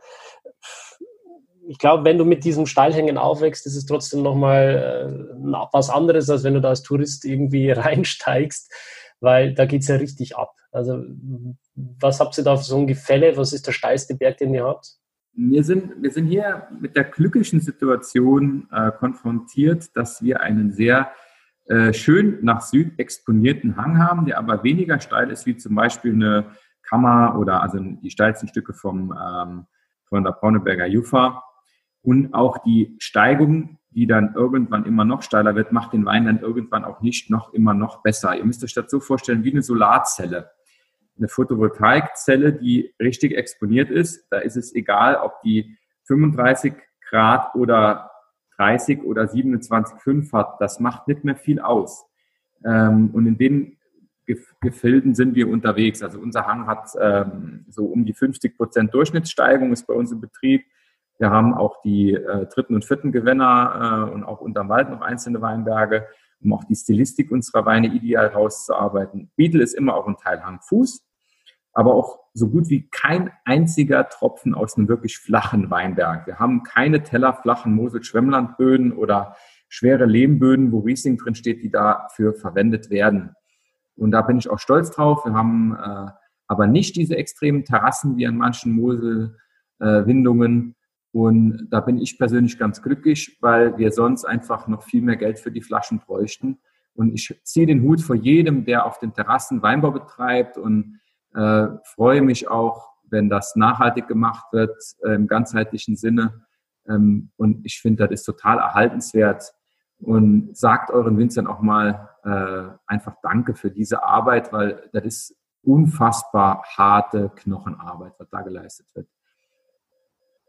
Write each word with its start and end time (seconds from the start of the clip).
ich 1.66 1.78
glaube, 1.78 2.05
wenn 2.05 2.18
du 2.18 2.24
mit 2.24 2.45
diesem 2.45 2.66
Steilhängen 2.66 3.18
aufwächst, 3.18 3.66
ist 3.66 3.76
es 3.76 3.87
trotzdem 3.87 4.22
nochmal 4.22 5.30
äh, 5.33 5.66
was 5.72 5.91
anderes, 5.91 6.28
als 6.28 6.45
wenn 6.45 6.55
du 6.55 6.61
da 6.61 6.68
als 6.70 6.83
Tourist 6.83 7.24
irgendwie 7.24 7.70
reinsteigst, 7.70 8.72
weil 9.22 9.54
da 9.54 9.66
geht 9.66 9.82
es 9.82 9.88
ja 9.88 9.96
richtig 9.96 10.36
ab. 10.36 10.54
Also 10.72 11.04
was 11.74 12.20
habt 12.20 12.36
ihr 12.36 12.44
da 12.44 12.56
für 12.56 12.64
so 12.64 12.76
ein 12.76 12.86
Gefälle? 12.86 13.36
Was 13.36 13.52
ist 13.52 13.66
der 13.66 13.72
steilste 13.72 14.16
Berg, 14.16 14.38
den 14.38 14.52
ihr 14.52 14.64
habt? 14.64 14.96
Wir 15.34 15.64
sind, 15.64 16.02
wir 16.02 16.10
sind 16.10 16.26
hier 16.26 16.68
mit 16.78 16.94
der 16.96 17.04
glücklichen 17.04 17.60
Situation 17.60 18.68
äh, 18.70 18.90
konfrontiert, 18.90 19.96
dass 19.96 20.22
wir 20.22 20.40
einen 20.40 20.72
sehr 20.72 21.10
äh, 21.66 21.92
schön 21.94 22.38
nach 22.42 22.60
Süd 22.60 22.98
exponierten 22.98 23.76
Hang 23.76 23.98
haben, 23.98 24.26
der 24.26 24.38
aber 24.38 24.62
weniger 24.64 25.00
steil 25.00 25.30
ist 25.30 25.46
wie 25.46 25.56
zum 25.56 25.74
Beispiel 25.74 26.12
eine 26.12 26.46
Kammer 26.82 27.38
oder 27.38 27.62
also 27.62 27.78
die 27.78 28.10
steilsten 28.10 28.48
Stücke 28.48 28.74
vom, 28.74 29.12
ähm, 29.12 29.66
von 30.04 30.24
der 30.24 30.32
Brauneberger 30.32 30.86
Juffa. 30.86 31.42
Und 32.02 32.34
auch 32.34 32.58
die 32.58 32.96
Steigung, 32.98 33.78
die 33.95 34.07
dann 34.07 34.34
irgendwann 34.34 34.86
immer 34.86 35.05
noch 35.05 35.22
steiler 35.22 35.55
wird, 35.55 35.72
macht 35.72 35.93
den 35.93 36.05
Wein 36.05 36.26
dann 36.26 36.40
irgendwann 36.40 36.84
auch 36.84 37.03
nicht 37.03 37.30
noch 37.30 37.53
immer 37.53 37.74
noch 37.74 38.03
besser. 38.03 38.36
Ihr 38.36 38.45
müsst 38.45 38.64
euch 38.64 38.74
das 38.74 38.90
so 38.90 39.01
vorstellen 39.01 39.45
wie 39.45 39.53
eine 39.53 39.62
Solarzelle 39.62 40.51
eine 41.18 41.28
Photovoltaikzelle, 41.28 42.53
die 42.53 42.95
richtig 43.01 43.36
exponiert 43.36 43.90
ist. 43.90 44.26
Da 44.30 44.38
ist 44.38 44.57
es 44.57 44.74
egal, 44.74 45.16
ob 45.16 45.40
die 45.43 45.76
35 46.05 46.74
Grad 47.09 47.55
oder 47.55 48.11
30 48.57 49.03
oder 49.05 49.24
27,5 49.24 50.32
hat. 50.32 50.61
Das 50.61 50.80
macht 50.80 51.09
nicht 51.09 51.24
mehr 51.24 51.36
viel 51.36 51.61
aus. 51.61 52.05
Ähm, 52.64 53.11
und 53.12 53.26
in 53.26 53.38
den 53.38 53.78
Gefilden 54.61 55.14
sind 55.14 55.34
wir 55.34 55.49
unterwegs. 55.49 56.03
Also 56.03 56.18
unser 56.18 56.47
Hang 56.47 56.66
hat 56.66 56.88
ähm, 57.01 57.66
so 57.68 57.86
um 57.86 58.05
die 58.05 58.14
50 58.14 58.57
Prozent 58.57 58.95
Durchschnittssteigung 58.95 59.72
ist 59.72 59.86
bei 59.86 59.95
uns 59.95 60.12
im 60.12 60.20
Betrieb. 60.20 60.64
Wir 61.22 61.30
haben 61.30 61.54
auch 61.54 61.80
die 61.82 62.14
äh, 62.14 62.46
dritten 62.46 62.74
und 62.74 62.84
vierten 62.84 63.12
Gewinner 63.12 64.08
äh, 64.10 64.12
und 64.12 64.24
auch 64.24 64.40
unterm 64.40 64.68
Wald 64.68 64.90
noch 64.90 65.02
einzelne 65.02 65.40
Weinberge, 65.40 66.08
um 66.42 66.52
auch 66.52 66.64
die 66.64 66.74
Stilistik 66.74 67.30
unserer 67.30 67.64
Weine 67.64 67.86
ideal 67.86 68.26
rauszuarbeiten. 68.26 69.30
Beetle 69.36 69.62
ist 69.62 69.74
immer 69.74 69.94
auch 69.94 70.08
ein 70.08 70.16
Teil 70.16 70.44
Hangfuß 70.44 71.06
aber 71.72 71.94
auch 71.94 72.20
so 72.34 72.48
gut 72.48 72.68
wie 72.68 72.88
kein 72.90 73.30
einziger 73.44 74.08
Tropfen 74.08 74.54
aus 74.54 74.76
einem 74.76 74.88
wirklich 74.88 75.18
flachen 75.18 75.70
Weinberg. 75.70 76.26
Wir 76.26 76.38
haben 76.38 76.62
keine 76.62 77.02
tellerflachen 77.02 77.74
Mosel-Schwemmlandböden 77.74 78.92
oder 78.92 79.36
schwere 79.68 80.04
Lehmböden, 80.04 80.70
wo 80.72 80.80
Riesling 80.80 81.16
drin 81.16 81.34
steht, 81.34 81.62
die 81.62 81.70
dafür 81.70 82.34
verwendet 82.34 82.90
werden. 82.90 83.34
Und 83.96 84.10
da 84.10 84.22
bin 84.22 84.38
ich 84.38 84.50
auch 84.50 84.58
stolz 84.58 84.90
drauf. 84.90 85.24
Wir 85.24 85.32
haben 85.32 85.76
äh, 85.76 86.10
aber 86.46 86.66
nicht 86.66 86.96
diese 86.96 87.16
extremen 87.16 87.64
Terrassen 87.64 88.16
wie 88.16 88.26
an 88.26 88.36
manchen 88.36 88.72
Mosel-Windungen. 88.72 90.70
Äh, 90.70 90.82
und 91.12 91.68
da 91.70 91.80
bin 91.80 91.98
ich 91.98 92.18
persönlich 92.18 92.58
ganz 92.58 92.82
glücklich, 92.82 93.36
weil 93.40 93.76
wir 93.76 93.92
sonst 93.92 94.24
einfach 94.24 94.66
noch 94.66 94.82
viel 94.82 95.02
mehr 95.02 95.16
Geld 95.16 95.38
für 95.38 95.50
die 95.50 95.60
Flaschen 95.60 96.00
bräuchten. 96.00 96.58
Und 96.94 97.12
ich 97.12 97.38
ziehe 97.44 97.66
den 97.66 97.82
Hut 97.82 98.00
vor 98.00 98.16
jedem, 98.16 98.64
der 98.64 98.86
auf 98.86 98.98
den 98.98 99.12
Terrassen 99.12 99.62
Weinbau 99.62 99.90
betreibt 99.90 100.56
und 100.56 101.00
äh, 101.34 101.68
freue 101.84 102.22
mich 102.22 102.48
auch, 102.48 102.92
wenn 103.04 103.28
das 103.28 103.56
nachhaltig 103.56 104.08
gemacht 104.08 104.46
wird, 104.52 104.74
äh, 105.04 105.14
im 105.14 105.26
ganzheitlichen 105.26 105.96
Sinne. 105.96 106.46
Ähm, 106.88 107.30
und 107.36 107.64
ich 107.64 107.80
finde, 107.80 108.04
das 108.04 108.20
ist 108.20 108.24
total 108.24 108.58
erhaltenswert. 108.58 109.52
Und 109.98 110.56
sagt 110.56 110.90
euren 110.90 111.16
Winzern 111.16 111.46
auch 111.46 111.60
mal 111.60 112.08
äh, 112.24 112.76
einfach 112.86 113.16
Danke 113.22 113.54
für 113.54 113.70
diese 113.70 114.02
Arbeit, 114.02 114.52
weil 114.52 114.88
das 114.92 115.04
ist 115.04 115.36
unfassbar 115.62 116.64
harte 116.76 117.30
Knochenarbeit, 117.36 118.14
was 118.18 118.28
da 118.30 118.40
geleistet 118.40 118.86
wird. 118.94 119.08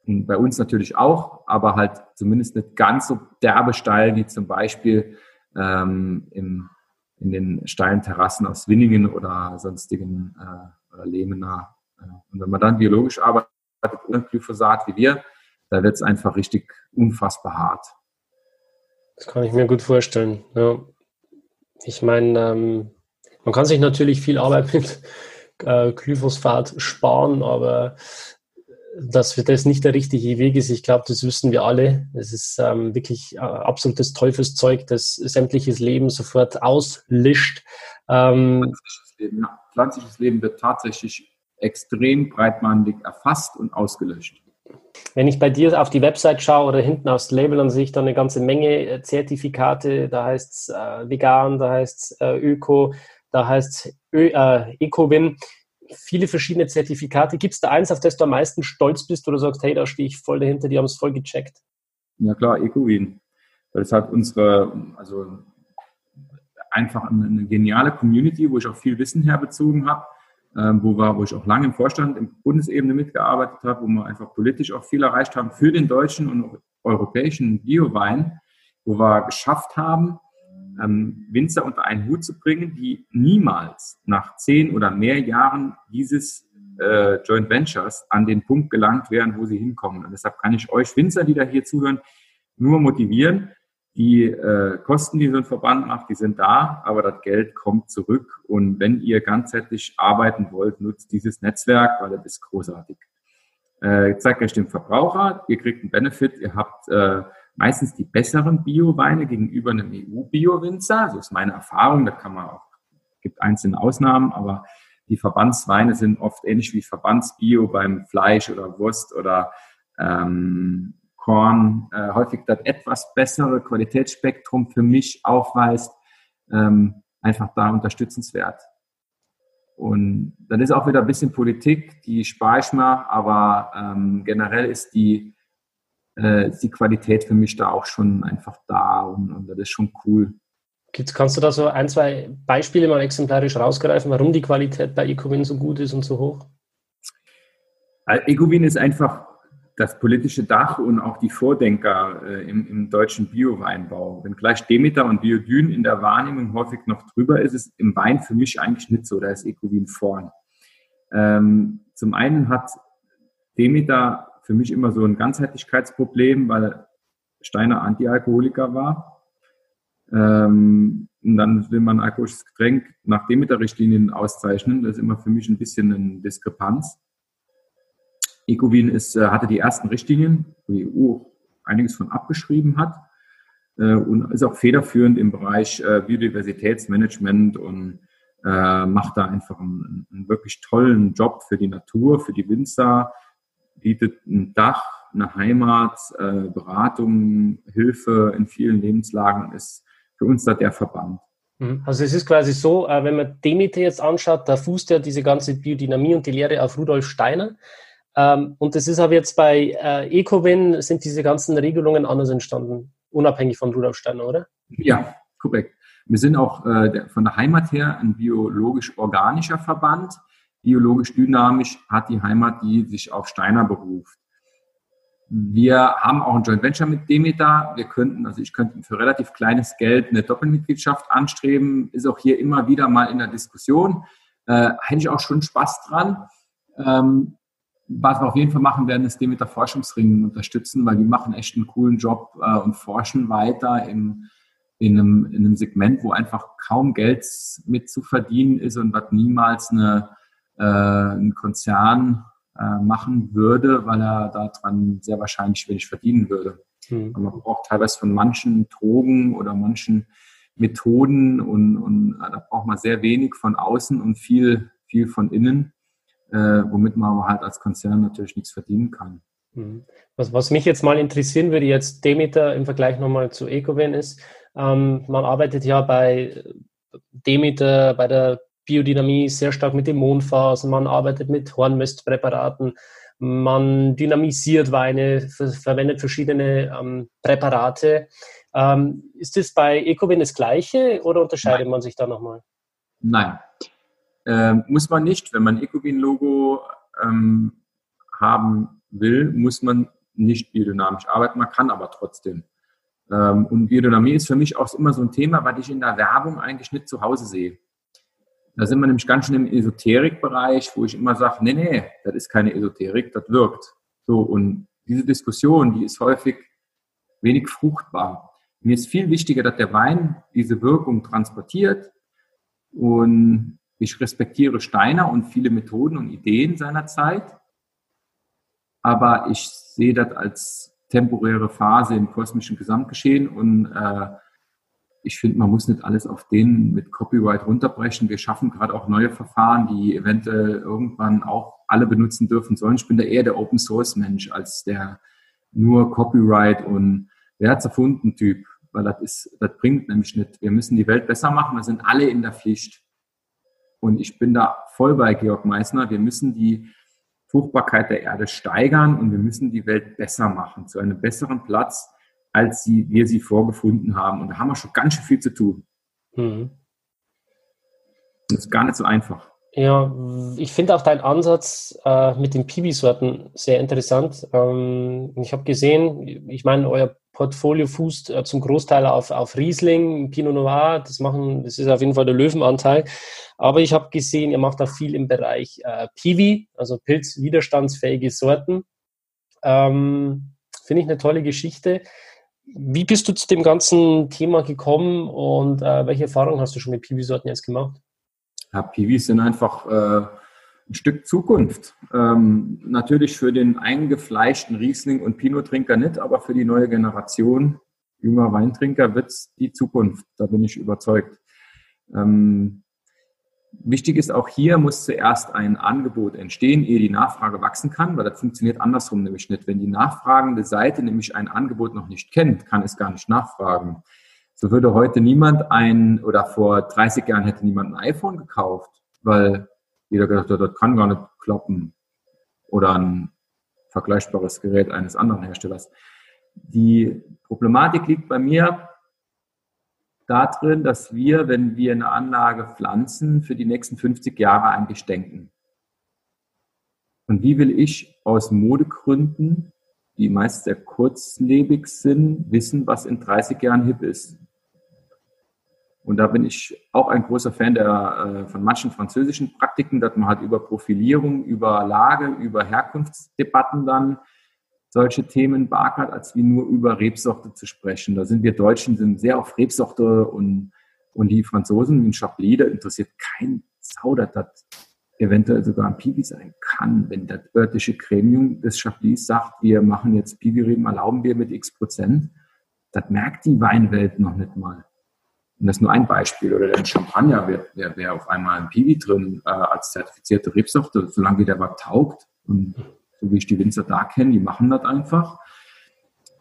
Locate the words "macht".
95.85-96.09, 188.45-189.15, 384.39-384.59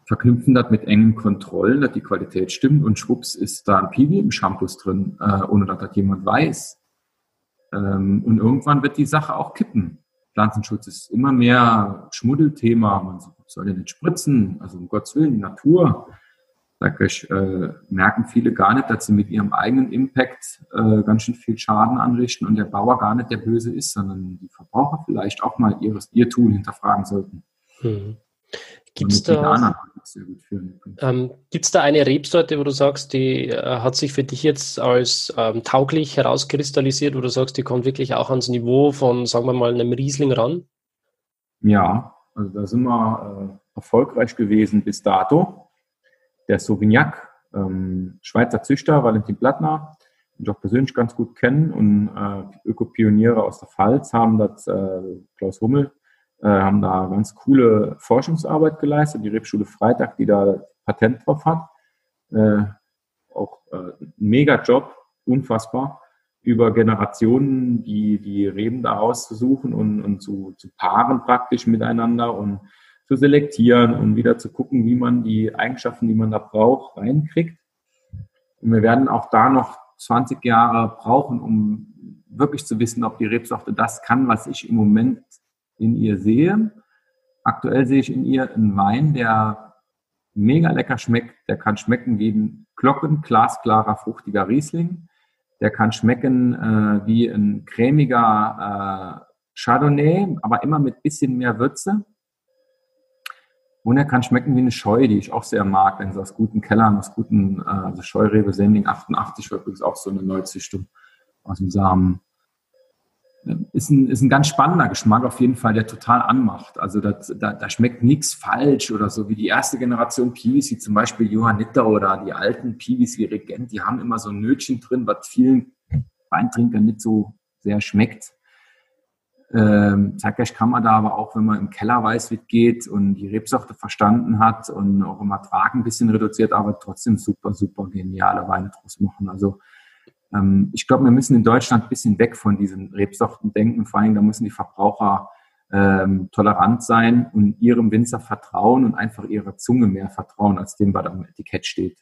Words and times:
verknüpfen 0.05 0.53
das 0.53 0.69
mit 0.69 0.83
engen 0.83 1.15
Kontrollen, 1.15 1.81
dass 1.81 1.93
die 1.93 2.01
Qualität 2.01 2.51
stimmt 2.51 2.83
und 2.83 2.99
schwupps 2.99 3.35
ist 3.35 3.67
da 3.67 3.79
ein 3.79 3.89
Piwi 3.89 4.19
im 4.19 4.31
Shampoos 4.31 4.77
drin, 4.77 5.17
äh, 5.21 5.43
ohne 5.43 5.65
dass 5.65 5.79
das 5.79 5.95
jemand 5.95 6.25
weiß. 6.25 6.77
Ähm, 7.73 8.23
und 8.25 8.37
irgendwann 8.37 8.83
wird 8.83 8.97
die 8.97 9.05
Sache 9.05 9.35
auch 9.35 9.53
kippen. 9.53 9.99
Pflanzenschutz 10.33 10.87
ist 10.87 11.11
immer 11.11 11.31
mehr 11.31 12.09
Schmuddelthema. 12.11 13.01
Man 13.01 13.19
soll 13.47 13.67
ja 13.67 13.73
nicht 13.73 13.91
spritzen, 13.91 14.57
also 14.59 14.77
um 14.77 14.89
Gottes 14.89 15.15
Willen, 15.15 15.33
die 15.33 15.39
Natur. 15.39 16.07
Da 16.79 16.87
äh, 16.87 17.73
merken 17.89 18.25
viele 18.25 18.53
gar 18.53 18.73
nicht, 18.73 18.89
dass 18.89 19.05
sie 19.05 19.13
mit 19.13 19.29
ihrem 19.29 19.53
eigenen 19.53 19.91
Impact 19.93 20.63
äh, 20.73 21.03
ganz 21.03 21.23
schön 21.23 21.35
viel 21.35 21.57
Schaden 21.57 21.97
anrichten 21.97 22.45
und 22.45 22.55
der 22.55 22.65
Bauer 22.65 22.99
gar 22.99 23.15
nicht 23.15 23.31
der 23.31 23.37
Böse 23.37 23.73
ist, 23.73 23.93
sondern 23.93 24.37
die 24.41 24.49
Verbraucher 24.49 25.03
vielleicht 25.05 25.43
auch 25.43 25.57
mal 25.59 25.77
ihres, 25.81 26.09
ihr 26.11 26.29
Tun 26.29 26.51
hinterfragen 26.51 27.05
sollten. 27.05 27.43
Hm. 27.79 28.17
Gibt 28.95 29.11
es 29.11 29.23
da, 29.23 29.73
ähm, 30.99 31.31
da 31.71 31.81
eine 31.81 32.05
Rebsorte, 32.05 32.59
wo 32.59 32.63
du 32.63 32.69
sagst, 32.69 33.13
die 33.13 33.49
äh, 33.49 33.79
hat 33.79 33.95
sich 33.95 34.13
für 34.13 34.23
dich 34.23 34.43
jetzt 34.43 34.79
als 34.79 35.33
ähm, 35.35 35.63
tauglich 35.63 36.17
herauskristallisiert, 36.17 37.15
wo 37.15 37.21
du 37.21 37.29
sagst, 37.29 37.57
die 37.57 37.63
kommt 37.63 37.85
wirklich 37.85 38.13
auch 38.13 38.29
ans 38.29 38.49
Niveau 38.49 38.91
von, 38.91 39.25
sagen 39.25 39.47
wir 39.47 39.53
mal, 39.53 39.73
einem 39.73 39.93
Riesling 39.93 40.31
ran? 40.31 40.65
Ja, 41.61 42.13
also 42.35 42.49
da 42.49 42.67
sind 42.67 42.83
wir 42.83 43.59
äh, 43.59 43.77
erfolgreich 43.77 44.35
gewesen 44.35 44.83
bis 44.83 45.01
dato. 45.01 45.62
Der 46.47 46.59
Sauvignac, 46.59 47.29
ähm, 47.53 48.19
Schweizer 48.21 48.61
Züchter, 48.63 49.03
Valentin 49.03 49.37
Plattner, 49.37 49.95
den 50.37 50.43
ich 50.43 50.49
auch 50.49 50.59
persönlich 50.59 50.93
ganz 50.93 51.15
gut 51.15 51.35
kennen 51.35 51.71
und 51.71 52.09
äh, 52.15 52.69
Ökopioniere 52.69 53.43
aus 53.43 53.59
der 53.59 53.69
Pfalz 53.69 54.13
haben 54.13 54.37
das, 54.37 54.67
äh, 54.67 55.01
Klaus 55.37 55.61
Hummel, 55.61 55.91
äh, 56.41 56.47
haben 56.47 56.81
da 56.81 57.07
ganz 57.07 57.35
coole 57.35 57.95
Forschungsarbeit 57.99 58.79
geleistet. 58.79 59.23
Die 59.23 59.29
Rebschule 59.29 59.65
Freitag, 59.65 60.17
die 60.17 60.25
da 60.25 60.61
Patent 60.85 61.25
drauf 61.25 61.45
hat. 61.45 61.69
Äh, 62.31 62.63
auch 63.33 63.59
äh, 63.71 63.77
ein 64.01 64.13
mega 64.17 64.61
Job, 64.61 64.95
unfassbar, 65.25 66.01
über 66.41 66.73
Generationen 66.73 67.83
die, 67.83 68.19
die 68.19 68.47
Reben 68.47 68.83
da 68.83 68.97
auszusuchen 68.97 69.73
und, 69.73 70.03
und 70.03 70.21
zu, 70.21 70.53
zu 70.57 70.69
paaren 70.77 71.23
praktisch 71.23 71.67
miteinander 71.67 72.33
und 72.33 72.59
zu 73.05 73.15
selektieren 73.15 73.93
und 73.93 74.15
wieder 74.15 74.37
zu 74.37 74.51
gucken, 74.51 74.85
wie 74.85 74.95
man 74.95 75.23
die 75.23 75.53
Eigenschaften, 75.53 76.07
die 76.07 76.15
man 76.15 76.31
da 76.31 76.39
braucht, 76.39 76.97
reinkriegt. 76.97 77.57
Und 78.61 78.71
wir 78.71 78.81
werden 78.81 79.07
auch 79.07 79.29
da 79.29 79.49
noch 79.49 79.77
20 79.97 80.43
Jahre 80.43 80.95
brauchen, 80.97 81.39
um 81.39 82.23
wirklich 82.27 82.65
zu 82.65 82.79
wissen, 82.79 83.03
ob 83.03 83.17
die 83.17 83.25
Rebsorte 83.25 83.73
das 83.73 84.01
kann, 84.01 84.27
was 84.27 84.47
ich 84.47 84.69
im 84.69 84.75
Moment 84.75 85.21
in 85.77 85.95
ihr 85.95 86.17
sehe. 86.17 86.71
Aktuell 87.43 87.85
sehe 87.85 87.99
ich 87.99 88.11
in 88.11 88.25
ihr 88.25 88.53
einen 88.53 88.75
Wein, 88.75 89.13
der 89.13 89.73
mega 90.33 90.71
lecker 90.71 90.97
schmeckt. 90.97 91.35
Der 91.47 91.57
kann 91.57 91.77
schmecken 91.77 92.19
wie 92.19 92.31
ein 92.31 92.67
glocken, 92.75 93.21
glasklarer, 93.21 93.97
fruchtiger 93.97 94.47
Riesling. 94.47 95.07
Der 95.61 95.69
kann 95.69 95.91
schmecken 95.91 96.53
äh, 96.53 97.05
wie 97.05 97.27
ein 97.27 97.65
cremiger 97.65 99.21
äh, 99.21 99.33
Chardonnay, 99.55 100.37
aber 100.41 100.63
immer 100.63 100.79
mit 100.79 101.03
bisschen 101.03 101.37
mehr 101.37 101.59
Würze. 101.59 102.05
Und 103.83 103.97
er 103.97 104.05
kann 104.05 104.23
schmecken 104.23 104.55
wie 104.55 104.61
eine 104.61 104.71
Scheu, 104.71 105.07
die 105.07 105.17
ich 105.17 105.33
auch 105.33 105.43
sehr 105.43 105.65
mag, 105.65 105.99
wenn 105.99 106.13
sie 106.13 106.19
aus 106.19 106.35
guten 106.35 106.61
Kellern, 106.61 106.97
aus 106.97 107.13
guten, 107.13 107.59
äh, 107.59 107.69
also 107.69 108.01
Scheurebe 108.01 108.53
Sending 108.53 108.87
88 108.87 109.51
war 109.51 109.59
übrigens 109.59 109.81
auch 109.81 109.95
so 109.95 110.09
eine 110.09 110.23
Neuzüchtung 110.23 110.87
aus 111.43 111.57
dem 111.57 111.69
Samen 111.69 112.21
ist 113.73 113.89
ein, 113.89 114.07
ist 114.07 114.21
ein 114.21 114.29
ganz 114.29 114.47
spannender 114.47 114.87
Geschmack 114.87 115.23
auf 115.23 115.39
jeden 115.39 115.55
Fall, 115.55 115.73
der 115.73 115.87
total 115.87 116.21
anmacht. 116.21 116.79
Also 116.79 117.01
das, 117.01 117.33
da, 117.37 117.53
da 117.53 117.69
schmeckt 117.69 118.03
nichts 118.03 118.33
falsch 118.33 118.91
oder 118.91 119.09
so 119.09 119.27
wie 119.29 119.35
die 119.35 119.47
erste 119.47 119.77
Generation 119.77 120.33
Piwis, 120.33 120.71
wie 120.71 120.77
zum 120.77 120.93
Beispiel 120.93 121.31
Johanniter 121.31 121.87
oder 121.87 122.23
die 122.25 122.33
alten 122.33 122.77
Piwis 122.77 123.17
wie 123.17 123.25
Regent, 123.25 123.71
die 123.71 123.81
haben 123.81 123.99
immer 123.99 124.19
so 124.19 124.29
ein 124.29 124.39
Nötchen 124.39 124.79
drin, 124.79 125.05
was 125.07 125.27
vielen 125.27 125.73
Weintrinkern 126.29 126.85
nicht 126.85 127.01
so 127.01 127.33
sehr 127.59 127.81
schmeckt. 127.81 128.33
Ähm, 129.55 130.17
zeitgleich 130.17 130.55
kann 130.55 130.69
man 130.71 130.83
da 130.83 130.91
aber 130.91 131.15
auch, 131.15 131.35
wenn 131.35 131.45
man 131.45 131.59
im 131.59 131.69
Keller 131.69 132.01
weiß, 132.03 132.31
wie 132.31 132.35
es 132.35 132.47
geht 132.47 132.87
und 132.87 133.15
die 133.15 133.27
Rebsorte 133.27 133.75
verstanden 133.75 134.39
hat 134.39 134.69
und 134.69 135.03
auch 135.03 135.21
im 135.21 135.29
Ertrag 135.29 135.75
ein 135.75 135.83
bisschen 135.83 136.09
reduziert, 136.09 136.53
aber 136.53 136.79
trotzdem 136.79 137.17
super, 137.17 137.53
super 137.53 137.87
geniale 137.87 138.47
Weine 138.47 138.71
draus 138.71 138.99
machen. 138.99 139.29
Also 139.29 139.59
ähm, 140.33 140.71
ich 140.73 140.87
glaube, 140.87 141.03
wir 141.03 141.11
müssen 141.11 141.35
in 141.35 141.43
Deutschland 141.43 141.83
ein 141.83 141.89
bisschen 141.89 142.17
weg 142.17 142.35
von 142.35 142.57
diesen 142.57 142.93
Rebsorten 142.93 143.53
denken. 143.53 143.85
Vor 143.85 143.99
allem, 143.99 144.15
da 144.15 144.21
müssen 144.21 144.43
die 144.43 144.49
Verbraucher 144.49 145.29
ähm, 145.71 146.29
tolerant 146.31 146.83
sein 146.83 147.29
und 147.33 147.61
ihrem 147.61 147.91
Winzer 147.91 148.19
vertrauen 148.19 148.85
und 148.85 148.95
einfach 148.95 149.25
ihrer 149.25 149.57
Zunge 149.57 149.87
mehr 149.87 150.09
vertrauen, 150.09 150.57
als 150.57 150.75
dem, 150.75 150.93
was 150.93 151.05
am 151.05 151.25
Etikett 151.25 151.65
steht. 151.65 151.99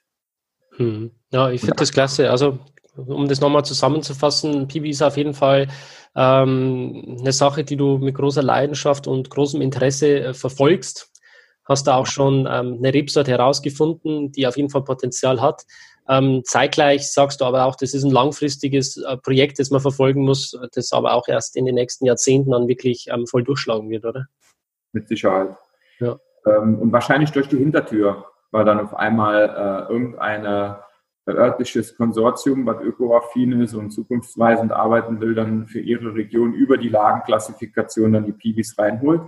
Hm. 0.77 1.11
Ja, 1.31 1.49
ich 1.51 1.61
finde 1.61 1.75
das 1.75 1.91
klasse. 1.91 2.29
Also, 2.31 2.59
um 2.95 3.27
das 3.27 3.41
nochmal 3.41 3.65
zusammenzufassen, 3.65 4.67
Pibi 4.67 4.89
ist 4.89 5.01
auf 5.01 5.17
jeden 5.17 5.33
Fall 5.33 5.67
ähm, 6.15 7.17
eine 7.19 7.31
Sache, 7.31 7.63
die 7.63 7.77
du 7.77 7.97
mit 7.97 8.15
großer 8.15 8.43
Leidenschaft 8.43 9.07
und 9.07 9.29
großem 9.29 9.61
Interesse 9.61 10.19
äh, 10.19 10.33
verfolgst. 10.33 11.09
Hast 11.65 11.87
da 11.87 11.95
auch 11.95 12.07
schon 12.07 12.47
ähm, 12.51 12.77
eine 12.79 12.93
Rebsorte 12.93 13.31
herausgefunden, 13.31 14.31
die 14.31 14.45
auf 14.45 14.57
jeden 14.57 14.69
Fall 14.69 14.83
Potenzial 14.83 15.41
hat. 15.41 15.63
Ähm, 16.09 16.41
zeitgleich 16.43 17.11
sagst 17.11 17.39
du 17.39 17.45
aber 17.45 17.65
auch, 17.65 17.75
das 17.75 17.93
ist 17.93 18.03
ein 18.03 18.11
langfristiges 18.11 18.97
äh, 18.97 19.17
Projekt, 19.17 19.59
das 19.59 19.69
man 19.69 19.79
verfolgen 19.79 20.25
muss, 20.25 20.57
das 20.73 20.91
aber 20.91 21.13
auch 21.13 21.27
erst 21.27 21.55
in 21.55 21.65
den 21.65 21.75
nächsten 21.75 22.05
Jahrzehnten 22.05 22.51
dann 22.51 22.67
wirklich 22.67 23.07
ähm, 23.09 23.27
voll 23.27 23.43
durchschlagen 23.43 23.89
wird, 23.89 24.03
oder? 24.03 24.25
Mit 24.91 25.07
Sicherheit. 25.07 25.55
Ja. 25.99 26.19
Ähm, 26.45 26.79
und 26.79 26.91
wahrscheinlich 26.91 27.31
durch 27.31 27.47
die 27.47 27.57
Hintertür, 27.57 28.25
weil 28.49 28.65
dann 28.65 28.79
auf 28.79 28.93
einmal 28.95 29.87
äh, 29.89 29.93
irgendein 31.25 31.49
örtliches 31.49 31.95
Konsortium, 31.95 32.65
was 32.65 32.81
ökoaffin 32.81 33.61
ist 33.61 33.73
und 33.73 33.91
zukunftsweisend 33.91 34.71
arbeiten 34.71 35.21
will, 35.21 35.35
dann 35.35 35.67
für 35.67 35.79
ihre 35.79 36.13
Region 36.15 36.53
über 36.53 36.77
die 36.77 36.89
Lagenklassifikation 36.89 38.13
dann 38.13 38.25
die 38.25 38.33
Piwis 38.33 38.77
reinholt. 38.77 39.21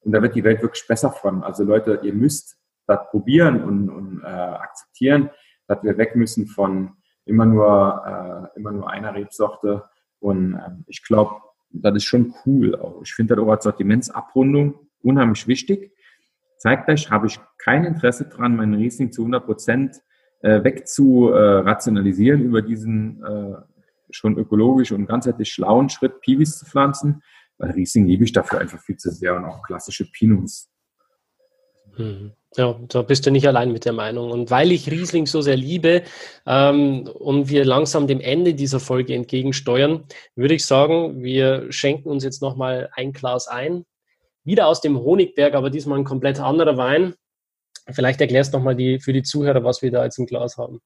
Und 0.00 0.12
da 0.12 0.22
wird 0.22 0.34
die 0.34 0.44
Welt 0.44 0.62
wirklich 0.62 0.86
besser 0.86 1.10
von. 1.10 1.42
Also 1.42 1.64
Leute, 1.64 2.00
ihr 2.02 2.14
müsst 2.14 2.56
das 2.86 3.00
probieren 3.10 3.62
und, 3.62 3.90
und 3.90 4.22
äh, 4.22 4.26
akzeptieren 4.26 5.30
dass 5.70 5.84
wir 5.84 5.96
weg 5.96 6.16
müssen 6.16 6.48
von 6.48 6.96
immer 7.24 7.46
nur, 7.46 8.50
äh, 8.52 8.58
immer 8.58 8.72
nur 8.72 8.90
einer 8.90 9.14
Rebsorte. 9.14 9.84
Und 10.18 10.54
ähm, 10.54 10.84
ich 10.88 11.04
glaube, 11.04 11.36
das 11.70 11.94
ist 11.94 12.04
schon 12.04 12.34
cool. 12.44 12.76
Ich 13.04 13.14
finde 13.14 13.36
das 13.36 13.44
auch 13.44 13.50
als 13.52 13.62
Sortimentsabrundung 13.62 14.74
unheimlich 15.02 15.46
wichtig. 15.46 15.92
Zeitgleich 16.58 17.08
habe 17.08 17.28
ich 17.28 17.38
kein 17.56 17.84
Interesse 17.84 18.28
dran, 18.28 18.56
meinen 18.56 18.74
Riesling 18.74 19.12
zu 19.12 19.22
100 19.22 19.46
Prozent 19.46 20.02
äh, 20.40 20.64
weg 20.64 20.88
zu 20.88 21.30
äh, 21.30 21.38
rationalisieren 21.38 22.42
über 22.42 22.62
diesen 22.62 23.22
äh, 23.24 23.56
schon 24.10 24.36
ökologisch 24.36 24.92
und 24.92 25.06
ganzheitlich 25.06 25.52
schlauen 25.52 25.88
Schritt, 25.88 26.20
Piwis 26.20 26.58
zu 26.58 26.66
pflanzen, 26.66 27.22
weil 27.58 27.72
Riesling 27.72 28.06
liebe 28.06 28.24
ich 28.24 28.32
dafür 28.32 28.60
einfach 28.60 28.80
viel 28.80 28.96
zu 28.96 29.10
sehr 29.10 29.36
und 29.36 29.44
auch 29.44 29.62
klassische 29.62 30.10
Pinots. 30.10 30.70
Mhm. 31.96 32.32
Ja, 32.56 32.76
da 32.88 33.02
bist 33.02 33.24
du 33.26 33.30
nicht 33.30 33.46
allein 33.46 33.70
mit 33.70 33.84
der 33.84 33.92
Meinung. 33.92 34.32
Und 34.32 34.50
weil 34.50 34.72
ich 34.72 34.90
Riesling 34.90 35.26
so 35.26 35.40
sehr 35.40 35.56
liebe 35.56 36.02
ähm, 36.46 37.08
und 37.14 37.48
wir 37.48 37.64
langsam 37.64 38.08
dem 38.08 38.20
Ende 38.20 38.54
dieser 38.54 38.80
Folge 38.80 39.14
entgegensteuern, 39.14 40.04
würde 40.34 40.54
ich 40.54 40.66
sagen, 40.66 41.22
wir 41.22 41.70
schenken 41.70 42.08
uns 42.08 42.24
jetzt 42.24 42.42
nochmal 42.42 42.90
ein 42.94 43.12
Glas 43.12 43.46
ein. 43.46 43.84
Wieder 44.42 44.66
aus 44.66 44.80
dem 44.80 44.98
Honigberg, 44.98 45.54
aber 45.54 45.70
diesmal 45.70 45.98
ein 45.98 46.04
komplett 46.04 46.40
anderer 46.40 46.76
Wein. 46.76 47.14
Vielleicht 47.92 48.20
erklärst 48.20 48.52
du 48.52 48.58
nochmal 48.58 48.76
die, 48.76 49.00
für 49.00 49.12
die 49.12 49.22
Zuhörer, 49.22 49.64
was 49.64 49.82
wir 49.82 49.90
da 49.90 50.04
jetzt 50.04 50.18
im 50.18 50.26
Glas 50.26 50.56
haben. 50.56 50.80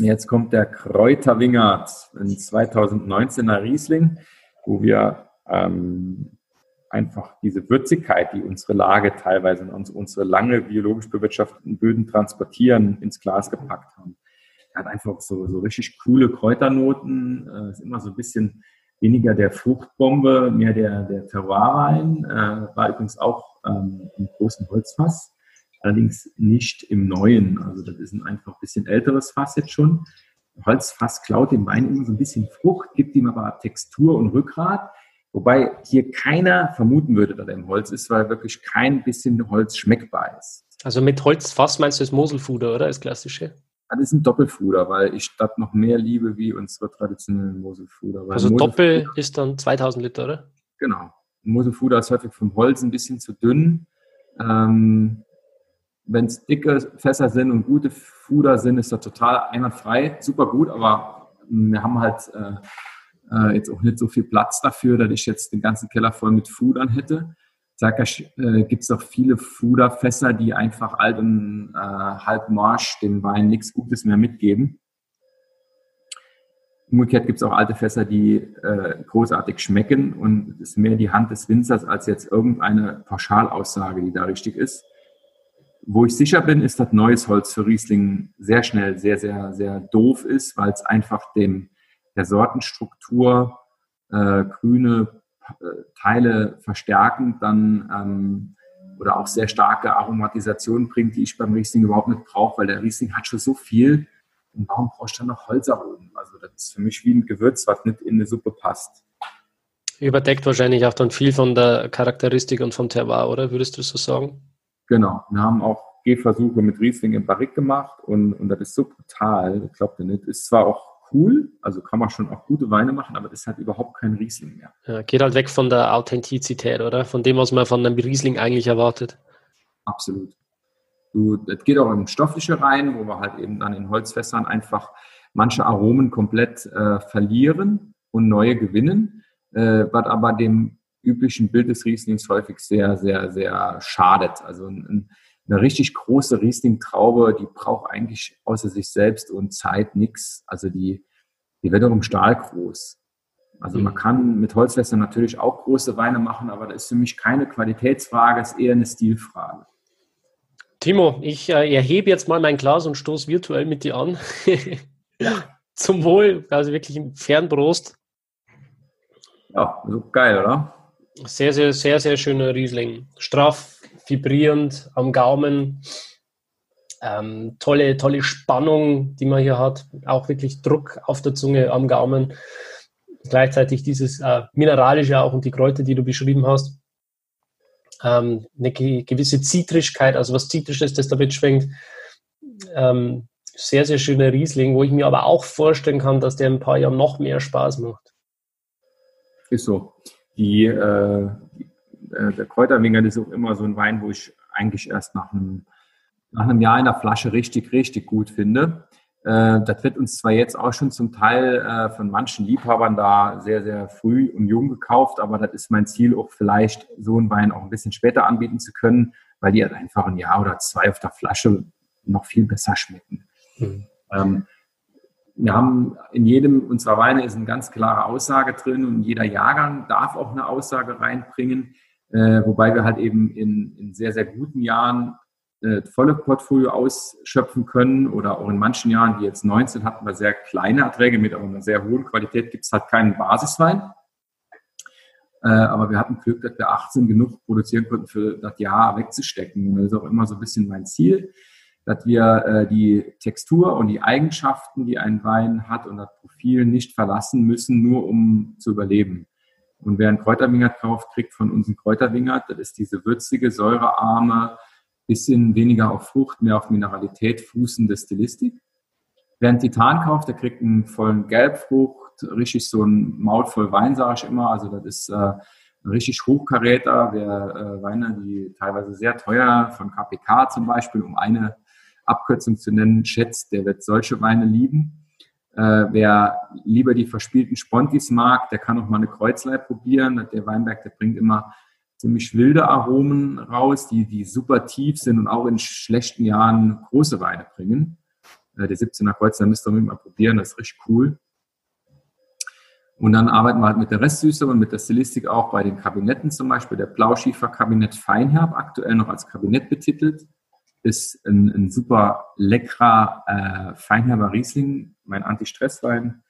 Jetzt 0.00 0.26
kommt 0.26 0.52
der 0.52 0.66
Kräuter 0.66 1.38
Wingert, 1.38 2.10
ein 2.18 2.26
2019er 2.26 3.62
Riesling, 3.62 4.18
wo 4.66 4.82
wir 4.82 5.28
ähm, 5.48 6.38
einfach 6.90 7.36
diese 7.42 7.68
Würzigkeit, 7.68 8.32
die 8.32 8.42
unsere 8.42 8.72
Lage 8.72 9.14
teilweise 9.16 9.64
und 9.64 9.90
unsere 9.90 10.24
lange 10.24 10.62
biologisch 10.62 11.10
bewirtschafteten 11.10 11.78
Böden 11.78 12.06
transportieren, 12.06 12.98
ins 13.02 13.20
Glas 13.20 13.50
gepackt 13.50 13.96
haben. 13.96 14.16
Er 14.74 14.80
hat 14.80 14.86
einfach 14.86 15.20
so, 15.20 15.46
so 15.46 15.60
richtig 15.60 15.98
coole 15.98 16.28
Kräuternoten, 16.30 17.48
äh, 17.48 17.70
ist 17.70 17.80
immer 17.80 18.00
so 18.00 18.10
ein 18.10 18.16
bisschen 18.16 18.64
weniger 19.00 19.34
der 19.34 19.50
Fruchtbombe, 19.50 20.50
mehr 20.50 20.72
der, 20.72 21.02
der 21.02 21.26
Terroirwein, 21.26 22.24
äh, 22.24 22.76
war 22.76 22.88
übrigens 22.88 23.18
auch 23.18 23.44
ähm, 23.66 24.10
im 24.16 24.28
großen 24.38 24.68
Holzfass, 24.70 25.33
allerdings 25.84 26.30
nicht 26.36 26.82
im 26.84 27.06
neuen, 27.06 27.62
also 27.62 27.82
das 27.82 27.96
ist 27.96 28.12
ein 28.12 28.22
einfach 28.22 28.54
ein 28.54 28.60
bisschen 28.60 28.86
älteres 28.86 29.30
Fass 29.30 29.56
jetzt 29.56 29.70
schon. 29.70 30.04
Holzfass 30.64 31.22
klaut 31.22 31.52
dem 31.52 31.66
Wein 31.66 31.88
immer 31.88 32.04
so 32.04 32.12
ein 32.12 32.18
bisschen 32.18 32.48
Frucht, 32.60 32.88
gibt 32.94 33.14
ihm 33.16 33.26
aber 33.26 33.58
Textur 33.60 34.16
und 34.16 34.28
Rückgrat. 34.28 34.90
Wobei 35.32 35.72
hier 35.84 36.10
keiner 36.12 36.72
vermuten 36.74 37.16
würde, 37.16 37.34
dass 37.34 37.48
er 37.48 37.54
im 37.54 37.66
Holz 37.66 37.90
ist, 37.90 38.08
weil 38.08 38.28
wirklich 38.28 38.62
kein 38.62 39.02
bisschen 39.02 39.50
Holz 39.50 39.76
schmeckbar 39.76 40.38
ist. 40.38 40.64
Also 40.84 41.00
mit 41.00 41.24
Holzfass 41.24 41.80
meinst 41.80 41.98
du 41.98 42.02
das 42.04 42.12
Moselfuder, 42.12 42.74
oder? 42.74 42.86
Das 42.86 43.00
klassische? 43.00 43.56
Das 43.88 43.98
ist 43.98 44.12
ein 44.12 44.22
Doppelfuder, 44.22 44.88
weil 44.88 45.14
ich 45.14 45.30
das 45.36 45.50
noch 45.56 45.72
mehr 45.72 45.98
liebe 45.98 46.36
wie 46.36 46.52
unsere 46.52 46.90
traditionellen 46.90 47.60
Moselfuder. 47.60 48.20
Also 48.30 48.50
Moselfuder, 48.50 48.56
Doppel 48.56 49.10
ist 49.16 49.36
dann 49.36 49.58
2000 49.58 50.04
Liter, 50.04 50.24
oder? 50.24 50.50
Genau. 50.78 51.10
Moselfuder 51.42 51.98
ist 51.98 52.10
häufig 52.10 52.32
vom 52.32 52.54
Holz 52.54 52.82
ein 52.82 52.90
bisschen 52.90 53.18
zu 53.18 53.32
dünn. 53.32 53.86
Ähm, 54.40 55.24
Wenn 56.06 56.26
es 56.26 56.44
dicke 56.44 56.80
Fässer 56.96 57.28
sind 57.30 57.50
und 57.50 57.64
gute 57.64 57.90
Fuder 57.90 58.58
sind, 58.58 58.78
ist 58.78 58.92
das 58.92 59.00
total 59.00 59.48
einwandfrei. 59.50 60.18
Super 60.20 60.46
gut, 60.46 60.68
aber 60.68 61.32
wir 61.48 61.82
haben 61.82 61.98
halt 61.98 62.30
äh, 62.34 62.54
äh, 63.34 63.54
jetzt 63.54 63.70
auch 63.70 63.82
nicht 63.82 63.98
so 63.98 64.08
viel 64.08 64.24
Platz 64.24 64.60
dafür, 64.60 64.98
dass 64.98 65.10
ich 65.10 65.26
jetzt 65.26 65.52
den 65.52 65.60
ganzen 65.60 65.88
Keller 65.88 66.12
voll 66.12 66.30
mit 66.30 66.48
Fudern 66.48 66.88
hätte. 66.88 67.34
Sag 67.76 67.98
äh, 67.98 68.64
gibt 68.64 68.82
es 68.82 68.90
auch 68.90 69.02
viele 69.02 69.36
Fuderfässer, 69.36 70.32
die 70.32 70.54
einfach 70.54 70.94
alt 70.94 71.18
und 71.18 71.74
äh, 71.74 71.78
halb 71.78 72.48
Marsch 72.48 72.98
dem 73.00 73.22
Wein 73.22 73.48
nichts 73.48 73.72
Gutes 73.72 74.04
mehr 74.04 74.16
mitgeben. 74.16 74.78
Umgekehrt 76.90 77.26
gibt 77.26 77.38
es 77.38 77.42
auch 77.42 77.52
alte 77.52 77.74
Fässer, 77.74 78.04
die 78.04 78.36
äh, 78.36 79.02
großartig 79.08 79.58
schmecken 79.58 80.12
und 80.12 80.60
es 80.60 80.70
ist 80.70 80.78
mehr 80.78 80.94
die 80.96 81.10
Hand 81.10 81.30
des 81.30 81.48
Winzers 81.48 81.84
als 81.84 82.06
jetzt 82.06 82.30
irgendeine 82.30 83.02
Pauschalaussage, 83.06 84.02
die 84.02 84.12
da 84.12 84.24
richtig 84.24 84.56
ist. 84.56 84.84
Wo 85.86 86.06
ich 86.06 86.16
sicher 86.16 86.40
bin, 86.40 86.62
ist, 86.62 86.80
dass 86.80 86.92
neues 86.92 87.28
Holz 87.28 87.52
für 87.52 87.66
Riesling 87.66 88.32
sehr 88.38 88.62
schnell 88.62 88.98
sehr, 88.98 89.18
sehr, 89.18 89.52
sehr 89.52 89.80
doof 89.80 90.24
ist, 90.24 90.56
weil 90.56 90.70
es 90.70 90.84
einfach 90.84 91.32
dem 91.34 91.70
der 92.16 92.24
Sortenstruktur 92.24 93.58
äh, 94.10 94.44
grüne 94.44 95.20
äh, 95.48 95.64
Teile 96.00 96.58
verstärkend 96.60 97.42
dann 97.42 97.90
ähm, 97.94 98.56
oder 98.98 99.18
auch 99.18 99.26
sehr 99.26 99.48
starke 99.48 99.94
Aromatisation 99.96 100.88
bringt, 100.88 101.16
die 101.16 101.24
ich 101.24 101.36
beim 101.36 101.52
Riesling 101.52 101.84
überhaupt 101.84 102.08
nicht 102.08 102.24
brauche, 102.24 102.58
weil 102.58 102.66
der 102.68 102.82
Riesling 102.82 103.12
hat 103.14 103.26
schon 103.26 103.40
so 103.40 103.54
viel. 103.54 104.06
Und 104.52 104.68
warum 104.68 104.88
brauche 104.88 105.06
ich 105.10 105.18
dann 105.18 105.26
noch 105.26 105.48
Holzaromen? 105.48 106.12
Also 106.14 106.38
das 106.38 106.50
ist 106.54 106.74
für 106.74 106.80
mich 106.80 107.04
wie 107.04 107.12
ein 107.12 107.26
Gewürz, 107.26 107.66
was 107.66 107.84
nicht 107.84 108.00
in 108.02 108.14
eine 108.14 108.26
Suppe 108.26 108.52
passt. 108.52 109.04
Überdeckt 109.98 110.46
wahrscheinlich 110.46 110.86
auch 110.86 110.94
dann 110.94 111.10
viel 111.10 111.32
von 111.32 111.54
der 111.54 111.88
Charakteristik 111.88 112.60
und 112.60 112.72
vom 112.72 112.88
Terroir, 112.88 113.28
oder 113.28 113.50
würdest 113.50 113.76
du 113.76 113.82
so 113.82 113.98
sagen? 113.98 114.53
Genau. 114.86 115.24
Wir 115.30 115.42
haben 115.42 115.62
auch 115.62 115.82
Gehversuche 116.04 116.60
mit 116.60 116.78
Riesling 116.80 117.14
im 117.14 117.26
Barrique 117.26 117.54
gemacht 117.54 117.98
und, 118.02 118.34
und 118.34 118.48
das 118.48 118.60
ist 118.60 118.74
so 118.74 118.84
brutal, 118.84 119.60
das 119.60 119.72
glaubt 119.72 119.98
ihr 119.98 120.04
nicht. 120.04 120.24
Ist 120.24 120.46
zwar 120.46 120.66
auch 120.66 120.94
cool, 121.12 121.50
also 121.62 121.80
kann 121.80 121.98
man 121.98 122.10
schon 122.10 122.28
auch 122.28 122.44
gute 122.46 122.70
Weine 122.70 122.92
machen, 122.92 123.16
aber 123.16 123.32
ist 123.32 123.46
halt 123.46 123.58
überhaupt 123.58 123.98
kein 123.98 124.14
Riesling 124.14 124.56
mehr. 124.56 124.72
Ja, 124.86 125.02
geht 125.02 125.22
halt 125.22 125.34
weg 125.34 125.48
von 125.48 125.70
der 125.70 125.94
Authentizität, 125.94 126.80
oder? 126.80 127.04
Von 127.04 127.22
dem, 127.22 127.36
was 127.36 127.52
man 127.52 127.66
von 127.66 127.84
einem 127.84 127.94
Riesling 127.98 128.38
eigentlich 128.38 128.66
erwartet. 128.66 129.18
Absolut. 129.84 130.34
Du, 131.12 131.36
das 131.36 131.62
geht 131.64 131.78
auch 131.78 131.90
im 131.92 132.06
Stoffliche 132.06 132.60
rein, 132.60 132.98
wo 132.98 133.04
wir 133.04 133.20
halt 133.20 133.38
eben 133.38 133.60
dann 133.60 133.72
in 133.72 133.88
Holzfässern 133.88 134.46
einfach 134.46 134.90
manche 135.32 135.64
Aromen 135.64 136.10
komplett 136.10 136.66
äh, 136.66 137.00
verlieren 137.00 137.94
und 138.10 138.28
neue 138.28 138.56
gewinnen, 138.56 139.22
äh, 139.52 139.86
was 139.92 140.06
aber 140.06 140.32
dem 140.32 140.78
üblichen 141.04 141.50
Bild 141.50 141.68
des 141.68 141.84
Rieslings 141.84 142.28
häufig 142.28 142.58
sehr, 142.58 142.96
sehr, 142.96 143.32
sehr 143.32 143.78
schadet. 143.80 144.42
Also 144.42 144.66
ein, 144.66 145.10
eine 145.48 145.60
richtig 145.60 145.94
große 145.94 146.40
Riesling-Traube, 146.40 147.36
die 147.38 147.46
braucht 147.52 147.90
eigentlich 147.90 148.38
außer 148.44 148.70
sich 148.70 148.90
selbst 148.90 149.30
und 149.30 149.52
Zeit 149.52 149.94
nichts. 149.94 150.42
Also 150.46 150.70
die, 150.70 151.04
die 151.62 151.70
wird 151.70 151.84
auch 151.84 151.90
im 151.90 152.02
Stahl 152.02 152.36
groß. 152.36 152.98
Also 153.60 153.78
man 153.78 153.92
mhm. 153.92 153.96
kann 153.96 154.40
mit 154.40 154.54
Holzfässern 154.54 154.98
natürlich 154.98 155.38
auch 155.38 155.64
große 155.64 155.96
Weine 155.96 156.18
machen, 156.18 156.50
aber 156.50 156.66
das 156.66 156.82
ist 156.82 156.88
für 156.88 156.94
mich 156.96 157.16
keine 157.16 157.48
Qualitätsfrage, 157.48 158.40
es 158.40 158.52
ist 158.52 158.60
eher 158.60 158.72
eine 158.72 158.86
Stilfrage. 158.86 159.66
Timo, 160.80 161.18
ich 161.22 161.48
äh, 161.48 161.74
erhebe 161.74 162.10
jetzt 162.10 162.28
mal 162.28 162.40
mein 162.40 162.58
Glas 162.58 162.86
und 162.86 162.96
stoße 162.96 163.28
virtuell 163.28 163.64
mit 163.64 163.84
dir 163.84 163.96
an. 163.96 164.18
Zum 165.74 166.04
Wohl, 166.04 166.46
also 166.50 166.72
wirklich 166.72 166.96
im 166.96 167.14
Fernbrust. 167.14 167.96
Ja, 169.48 169.82
so 169.88 170.00
geil, 170.10 170.38
oder? 170.38 170.73
Sehr, 171.16 171.52
sehr, 171.52 171.72
sehr, 171.72 172.00
sehr 172.00 172.16
schöner 172.16 172.54
Riesling. 172.54 173.06
Straff, 173.18 173.80
vibrierend 174.08 174.90
am 174.94 175.12
Gaumen. 175.12 175.82
Ähm, 177.00 177.56
tolle, 177.60 177.96
tolle 177.96 178.22
Spannung, 178.22 179.14
die 179.16 179.26
man 179.26 179.42
hier 179.42 179.58
hat. 179.58 179.86
Auch 180.06 180.28
wirklich 180.28 180.62
Druck 180.62 181.00
auf 181.04 181.22
der 181.22 181.34
Zunge 181.34 181.70
am 181.70 181.86
Gaumen. 181.86 182.34
Gleichzeitig 183.28 183.84
dieses 183.84 184.20
äh, 184.20 184.42
Mineralische 184.54 185.20
auch 185.20 185.32
und 185.32 185.44
die 185.44 185.50
Kräuter, 185.52 185.84
die 185.84 185.94
du 185.94 186.02
beschrieben 186.02 186.46
hast. 186.46 186.80
Ähm, 188.02 188.46
eine 188.58 188.72
gewisse 188.72 189.40
Zitrischkeit, 189.40 190.16
also 190.16 190.34
was 190.34 190.48
Zitrisches, 190.48 190.94
das 190.94 191.08
da 191.08 191.16
mitschwingt. 191.16 191.68
Ähm, 192.74 193.28
sehr, 193.54 193.84
sehr 193.84 193.98
schöner 193.98 194.32
Riesling, 194.32 194.74
wo 194.74 194.82
ich 194.82 194.90
mir 194.90 195.06
aber 195.06 195.26
auch 195.26 195.44
vorstellen 195.44 196.00
kann, 196.00 196.20
dass 196.20 196.34
der 196.36 196.48
ein 196.48 196.58
paar 196.58 196.76
Jahren 196.76 196.96
noch 196.96 197.20
mehr 197.20 197.38
Spaß 197.38 197.78
macht. 197.78 198.12
Ist 199.50 199.66
so. 199.66 199.92
Die, 200.36 200.66
äh, 200.66 201.24
äh, 201.24 202.32
der 202.32 202.46
Kräuterwingert 202.46 203.04
ist 203.06 203.18
auch 203.18 203.30
immer 203.30 203.54
so 203.54 203.64
ein 203.64 203.76
Wein, 203.76 204.00
wo 204.02 204.10
ich 204.10 204.32
eigentlich 204.52 204.90
erst 204.90 205.14
nach 205.14 205.32
einem, 205.32 205.66
nach 206.30 206.44
einem 206.44 206.60
Jahr 206.60 206.78
in 206.78 206.84
der 206.84 206.94
Flasche 206.94 207.32
richtig, 207.32 207.72
richtig 207.72 208.06
gut 208.06 208.30
finde. 208.30 208.88
Äh, 209.24 209.60
das 209.64 209.82
wird 209.82 209.96
uns 209.96 210.18
zwar 210.18 210.32
jetzt 210.32 210.58
auch 210.58 210.72
schon 210.72 210.90
zum 210.90 211.12
Teil 211.12 211.56
äh, 211.56 211.90
von 211.90 212.10
manchen 212.10 212.46
Liebhabern 212.46 212.96
da 212.96 213.40
sehr, 213.40 213.62
sehr 213.62 213.88
früh 213.88 214.30
und 214.36 214.48
jung 214.48 214.68
gekauft, 214.68 215.18
aber 215.18 215.38
das 215.38 215.54
ist 215.54 215.70
mein 215.70 215.86
Ziel, 215.86 216.14
auch 216.14 216.30
vielleicht 216.30 216.86
so 216.98 217.16
einen 217.18 217.30
Wein 217.30 217.50
auch 217.50 217.62
ein 217.62 217.70
bisschen 217.70 217.92
später 217.92 218.26
anbieten 218.26 218.58
zu 218.58 218.72
können, 218.72 219.14
weil 219.40 219.52
die 219.52 219.62
halt 219.62 219.72
einfach 219.72 220.06
ein 220.06 220.18
Jahr 220.18 220.40
oder 220.40 220.58
zwei 220.58 220.90
auf 220.90 220.98
der 220.98 221.10
Flasche 221.10 221.64
noch 222.04 222.26
viel 222.26 222.46
besser 222.46 222.76
schmecken. 222.76 223.26
Mhm. 223.58 223.86
Ähm, 224.12 224.46
wir 225.36 225.52
haben 225.52 225.96
in 226.12 226.26
jedem 226.26 226.60
unserer 226.68 226.96
Weine 226.96 227.24
ist 227.24 227.36
eine 227.36 227.44
ganz 227.44 227.70
klare 227.70 228.04
Aussage 228.06 228.52
drin 228.54 228.84
und 228.84 229.02
jeder 229.02 229.24
Jahrgang 229.24 229.86
darf 229.88 230.14
auch 230.16 230.32
eine 230.32 230.46
Aussage 230.46 231.00
reinbringen. 231.00 231.74
Äh, 232.10 232.42
wobei 232.46 232.74
wir 232.74 232.84
halt 232.84 232.98
eben 232.98 233.30
in, 233.30 233.76
in 233.76 233.94
sehr, 233.94 234.12
sehr 234.12 234.24
guten 234.24 234.60
Jahren 234.60 235.16
äh, 235.62 235.82
volle 235.82 236.14
Portfolio 236.14 236.70
ausschöpfen 236.70 237.66
können 237.66 238.06
oder 238.06 238.38
auch 238.38 238.48
in 238.48 238.58
manchen 238.58 238.90
Jahren, 238.90 239.20
wie 239.20 239.24
jetzt 239.24 239.44
19, 239.44 239.82
hatten 239.82 240.06
wir 240.06 240.14
sehr 240.14 240.34
kleine 240.34 240.82
Erträge 240.82 241.18
mit 241.18 241.34
aber 241.34 241.44
einer 241.44 241.62
sehr 241.62 241.82
hohen 241.82 242.04
Qualität, 242.04 242.52
gibt 242.52 242.64
es 242.64 242.72
halt 242.72 242.86
keinen 242.88 243.16
Basiswein. 243.16 243.82
Äh, 245.42 245.48
aber 245.48 245.90
wir 245.90 245.98
hatten 245.98 246.20
Glück, 246.20 246.42
dass 246.42 246.56
wir 246.58 246.70
18 246.70 247.08
genug 247.08 247.44
produzieren 247.44 247.88
konnten, 247.88 248.06
für 248.06 248.38
das 248.38 248.58
Jahr 248.58 248.96
wegzustecken. 248.96 249.74
das 249.76 249.86
ist 249.86 249.94
auch 249.94 250.04
immer 250.04 250.26
so 250.26 250.34
ein 250.34 250.40
bisschen 250.40 250.68
mein 250.68 250.86
Ziel, 250.86 251.32
dass 251.84 252.06
wir 252.06 252.44
äh, 252.46 252.66
die 252.66 253.14
Textur 253.20 253.76
und 253.76 253.88
die 253.88 254.02
Eigenschaften, 254.02 254.86
die 254.86 254.98
ein 254.98 255.22
Wein 255.22 255.68
hat 255.68 255.86
und 255.86 255.98
das 255.98 256.08
Profil 256.20 256.64
nicht 256.64 256.94
verlassen 256.94 257.42
müssen, 257.42 257.82
nur 257.82 258.06
um 258.06 258.56
zu 258.58 258.70
überleben. 258.70 259.26
Und 259.78 259.98
wer 259.98 260.08
einen 260.08 260.18
Kräuterwingert 260.18 260.78
kauft, 260.80 261.12
kriegt 261.12 261.34
von 261.34 261.50
uns 261.50 261.68
einen 261.68 261.76
Kräuterwingert. 261.76 262.44
Das 262.48 262.58
ist 262.58 262.78
diese 262.78 263.04
würzige, 263.04 263.50
säurearme, 263.50 264.56
bisschen 265.06 265.54
weniger 265.54 265.90
auf 265.90 266.08
Frucht, 266.08 266.40
mehr 266.40 266.56
auf 266.56 266.70
Mineralität 266.70 267.42
fußende 267.42 267.96
Stilistik. 267.96 268.54
Wer 269.40 269.50
einen 269.50 269.58
Titan 269.58 270.00
kauft, 270.00 270.28
der 270.28 270.36
kriegt 270.36 270.62
einen 270.62 270.86
vollen 270.86 271.28
Gelbfrucht, 271.28 272.22
richtig 272.22 272.70
so 272.70 272.84
ein 272.84 273.18
Maul 273.18 273.44
voll 273.44 273.70
Wein, 273.72 273.94
sage 273.94 274.14
ich 274.16 274.24
immer. 274.24 274.50
Also 274.50 274.68
das 274.68 274.86
ist 274.86 275.08
äh, 275.10 275.32
richtig 275.84 276.26
Hochkaräter. 276.26 277.10
Wer 277.12 277.54
äh, 277.54 277.82
Weine, 277.82 278.16
die 278.24 278.54
teilweise 278.58 278.94
sehr 278.94 279.18
teuer, 279.18 279.70
von 279.76 279.90
KPK 279.90 280.48
zum 280.48 280.66
Beispiel, 280.66 281.02
um 281.02 281.18
eine 281.18 281.56
Abkürzung 282.04 282.56
zu 282.56 282.70
nennen, 282.70 283.04
schätzt, 283.04 283.52
der 283.52 283.64
wird 283.64 283.82
solche 283.82 284.20
Weine 284.20 284.44
lieben. 284.44 285.04
Äh, 285.52 285.86
wer 285.92 286.38
lieber 286.64 286.94
die 286.94 287.06
verspielten 287.06 287.56
Spontis 287.56 288.10
mag, 288.10 288.48
der 288.50 288.58
kann 288.58 288.78
auch 288.78 288.88
mal 288.88 288.96
eine 288.96 289.06
Kreuzlei 289.06 289.58
probieren. 289.58 290.28
Der 290.32 290.46
Weinberg, 290.46 290.82
der 290.82 290.90
bringt 290.90 291.16
immer 291.16 291.54
ziemlich 291.96 292.36
wilde 292.36 292.68
Aromen 292.68 293.38
raus, 293.38 293.86
die, 293.88 294.06
die 294.06 294.24
super 294.24 294.66
tief 294.66 294.98
sind 294.98 295.18
und 295.18 295.28
auch 295.28 295.46
in 295.46 295.58
schlechten 295.58 296.24
Jahren 296.24 296.82
große 296.90 297.20
Weine 297.20 297.46
bringen. 297.56 297.98
Äh, 298.58 298.66
der 298.66 298.76
17er 298.76 299.14
Kreuzlei 299.14 299.46
müsst 299.46 299.66
ihr 299.66 299.72
mal 299.72 299.96
probieren, 299.96 300.38
das 300.38 300.52
ist 300.52 300.58
richtig 300.58 300.78
cool. 300.88 301.18
Und 302.96 303.12
dann 303.12 303.28
arbeiten 303.28 303.60
wir 303.60 303.66
halt 303.66 303.78
mit 303.78 303.90
der 303.90 304.00
Restsüße 304.00 304.46
und 304.46 304.58
mit 304.58 304.72
der 304.72 304.78
Stilistik 304.78 305.26
auch 305.26 305.50
bei 305.50 305.62
den 305.62 305.76
Kabinetten 305.76 306.30
zum 306.30 306.48
Beispiel. 306.48 306.76
Der 306.78 306.86
Blauschiefer-Kabinett 306.86 307.94
Feinherb, 307.94 308.54
aktuell 308.54 308.94
noch 308.94 309.08
als 309.08 309.26
Kabinett 309.26 309.68
betitelt, 309.68 310.26
ist 310.84 311.26
ein, 311.26 311.48
ein 311.50 311.70
super 311.70 312.26
leckerer 312.36 313.24
äh, 313.26 313.76
Feinherber 313.76 314.32
Riesling, 314.32 314.94
mein 315.04 315.22
Anti-Stress-Wein. 315.22 316.22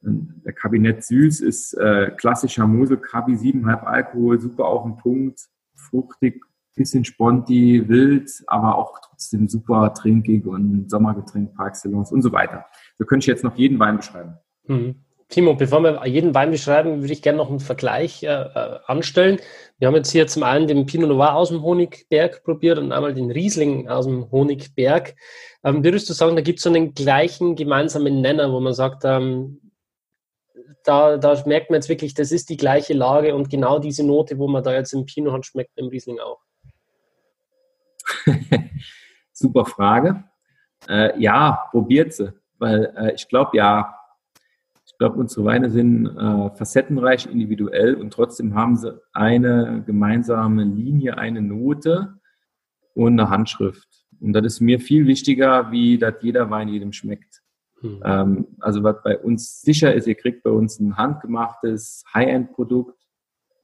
Der 0.00 0.52
Kabinett 0.52 1.04
Süß 1.04 1.40
ist 1.40 1.74
äh, 1.74 2.10
klassischer 2.16 2.66
Mosel, 2.66 2.98
Kabi 2.98 3.34
7,5 3.34 3.82
Alkohol, 3.84 4.40
super 4.40 4.66
auf 4.66 4.82
den 4.82 4.96
Punkt, 4.96 5.40
fruchtig, 5.74 6.44
bisschen 6.74 7.04
sponti, 7.04 7.88
wild, 7.88 8.30
aber 8.46 8.76
auch 8.76 8.98
trotzdem 9.00 9.48
super 9.48 9.94
trinkig 9.94 10.44
und 10.46 10.90
Sommergetränk 10.90 11.54
par 11.54 11.68
excellence 11.68 12.10
und 12.12 12.22
so 12.22 12.32
weiter. 12.32 12.66
So 12.98 13.04
könnte 13.04 13.24
ich 13.24 13.28
jetzt 13.28 13.44
noch 13.44 13.56
jeden 13.56 13.78
Wein 13.78 13.96
beschreiben. 13.96 14.34
Mhm. 14.66 14.96
Timo, 15.34 15.54
bevor 15.54 15.82
wir 15.82 16.06
jeden 16.06 16.32
Wein 16.32 16.52
beschreiben, 16.52 17.00
würde 17.00 17.12
ich 17.12 17.20
gerne 17.20 17.38
noch 17.38 17.50
einen 17.50 17.58
Vergleich 17.58 18.22
äh, 18.22 18.28
äh, 18.28 18.78
anstellen. 18.86 19.40
Wir 19.78 19.88
haben 19.88 19.96
jetzt 19.96 20.12
hier 20.12 20.28
zum 20.28 20.44
einen 20.44 20.68
den 20.68 20.86
Pinot 20.86 21.08
Noir 21.08 21.34
aus 21.34 21.48
dem 21.48 21.64
Honigberg 21.64 22.44
probiert 22.44 22.78
und 22.78 22.92
einmal 22.92 23.14
den 23.14 23.32
Riesling 23.32 23.88
aus 23.88 24.04
dem 24.04 24.30
Honigberg. 24.30 25.16
Ähm, 25.64 25.82
würdest 25.82 26.08
du 26.08 26.12
sagen, 26.12 26.36
da 26.36 26.40
gibt 26.40 26.60
es 26.60 26.62
so 26.62 26.70
einen 26.70 26.94
gleichen 26.94 27.56
gemeinsamen 27.56 28.20
Nenner, 28.20 28.52
wo 28.52 28.60
man 28.60 28.74
sagt, 28.74 29.04
ähm, 29.04 29.72
da, 30.84 31.16
da 31.16 31.42
merkt 31.46 31.68
man 31.68 31.78
jetzt 31.78 31.88
wirklich, 31.88 32.14
das 32.14 32.30
ist 32.30 32.48
die 32.48 32.56
gleiche 32.56 32.94
Lage 32.94 33.34
und 33.34 33.50
genau 33.50 33.80
diese 33.80 34.06
Note, 34.06 34.38
wo 34.38 34.46
man 34.46 34.62
da 34.62 34.72
jetzt 34.72 34.92
im 34.92 35.04
Pinot 35.04 35.32
hat, 35.32 35.46
schmeckt 35.46 35.72
im 35.74 35.88
Riesling 35.88 36.20
auch. 36.20 36.38
Super 39.32 39.64
Frage. 39.64 40.22
Äh, 40.88 41.20
ja, 41.20 41.66
probiert 41.72 42.12
sie, 42.12 42.32
weil 42.58 42.94
äh, 42.96 43.14
ich 43.14 43.26
glaube, 43.26 43.56
ja, 43.56 43.96
glaube, 45.04 45.20
unsere 45.20 45.44
Weine 45.44 45.70
sind 45.70 46.06
äh, 46.06 46.50
facettenreich, 46.56 47.26
individuell 47.26 47.94
und 47.94 48.10
trotzdem 48.10 48.54
haben 48.54 48.76
sie 48.76 48.98
eine 49.12 49.82
gemeinsame 49.86 50.64
Linie, 50.64 51.18
eine 51.18 51.42
Note 51.42 52.14
und 52.94 53.20
eine 53.20 53.28
Handschrift. 53.28 54.06
Und 54.18 54.32
das 54.32 54.46
ist 54.46 54.60
mir 54.60 54.80
viel 54.80 55.06
wichtiger, 55.06 55.70
wie 55.70 55.98
dass 55.98 56.14
jeder 56.22 56.48
Wein 56.48 56.68
jedem 56.68 56.92
schmeckt. 56.92 57.42
Hm. 57.80 58.00
Ähm, 58.02 58.46
also 58.60 58.82
was 58.82 59.02
bei 59.02 59.18
uns 59.18 59.60
sicher 59.60 59.92
ist, 59.94 60.06
ihr 60.06 60.14
kriegt 60.14 60.42
bei 60.42 60.50
uns 60.50 60.80
ein 60.80 60.96
handgemachtes 60.96 62.02
High-End-Produkt 62.14 62.98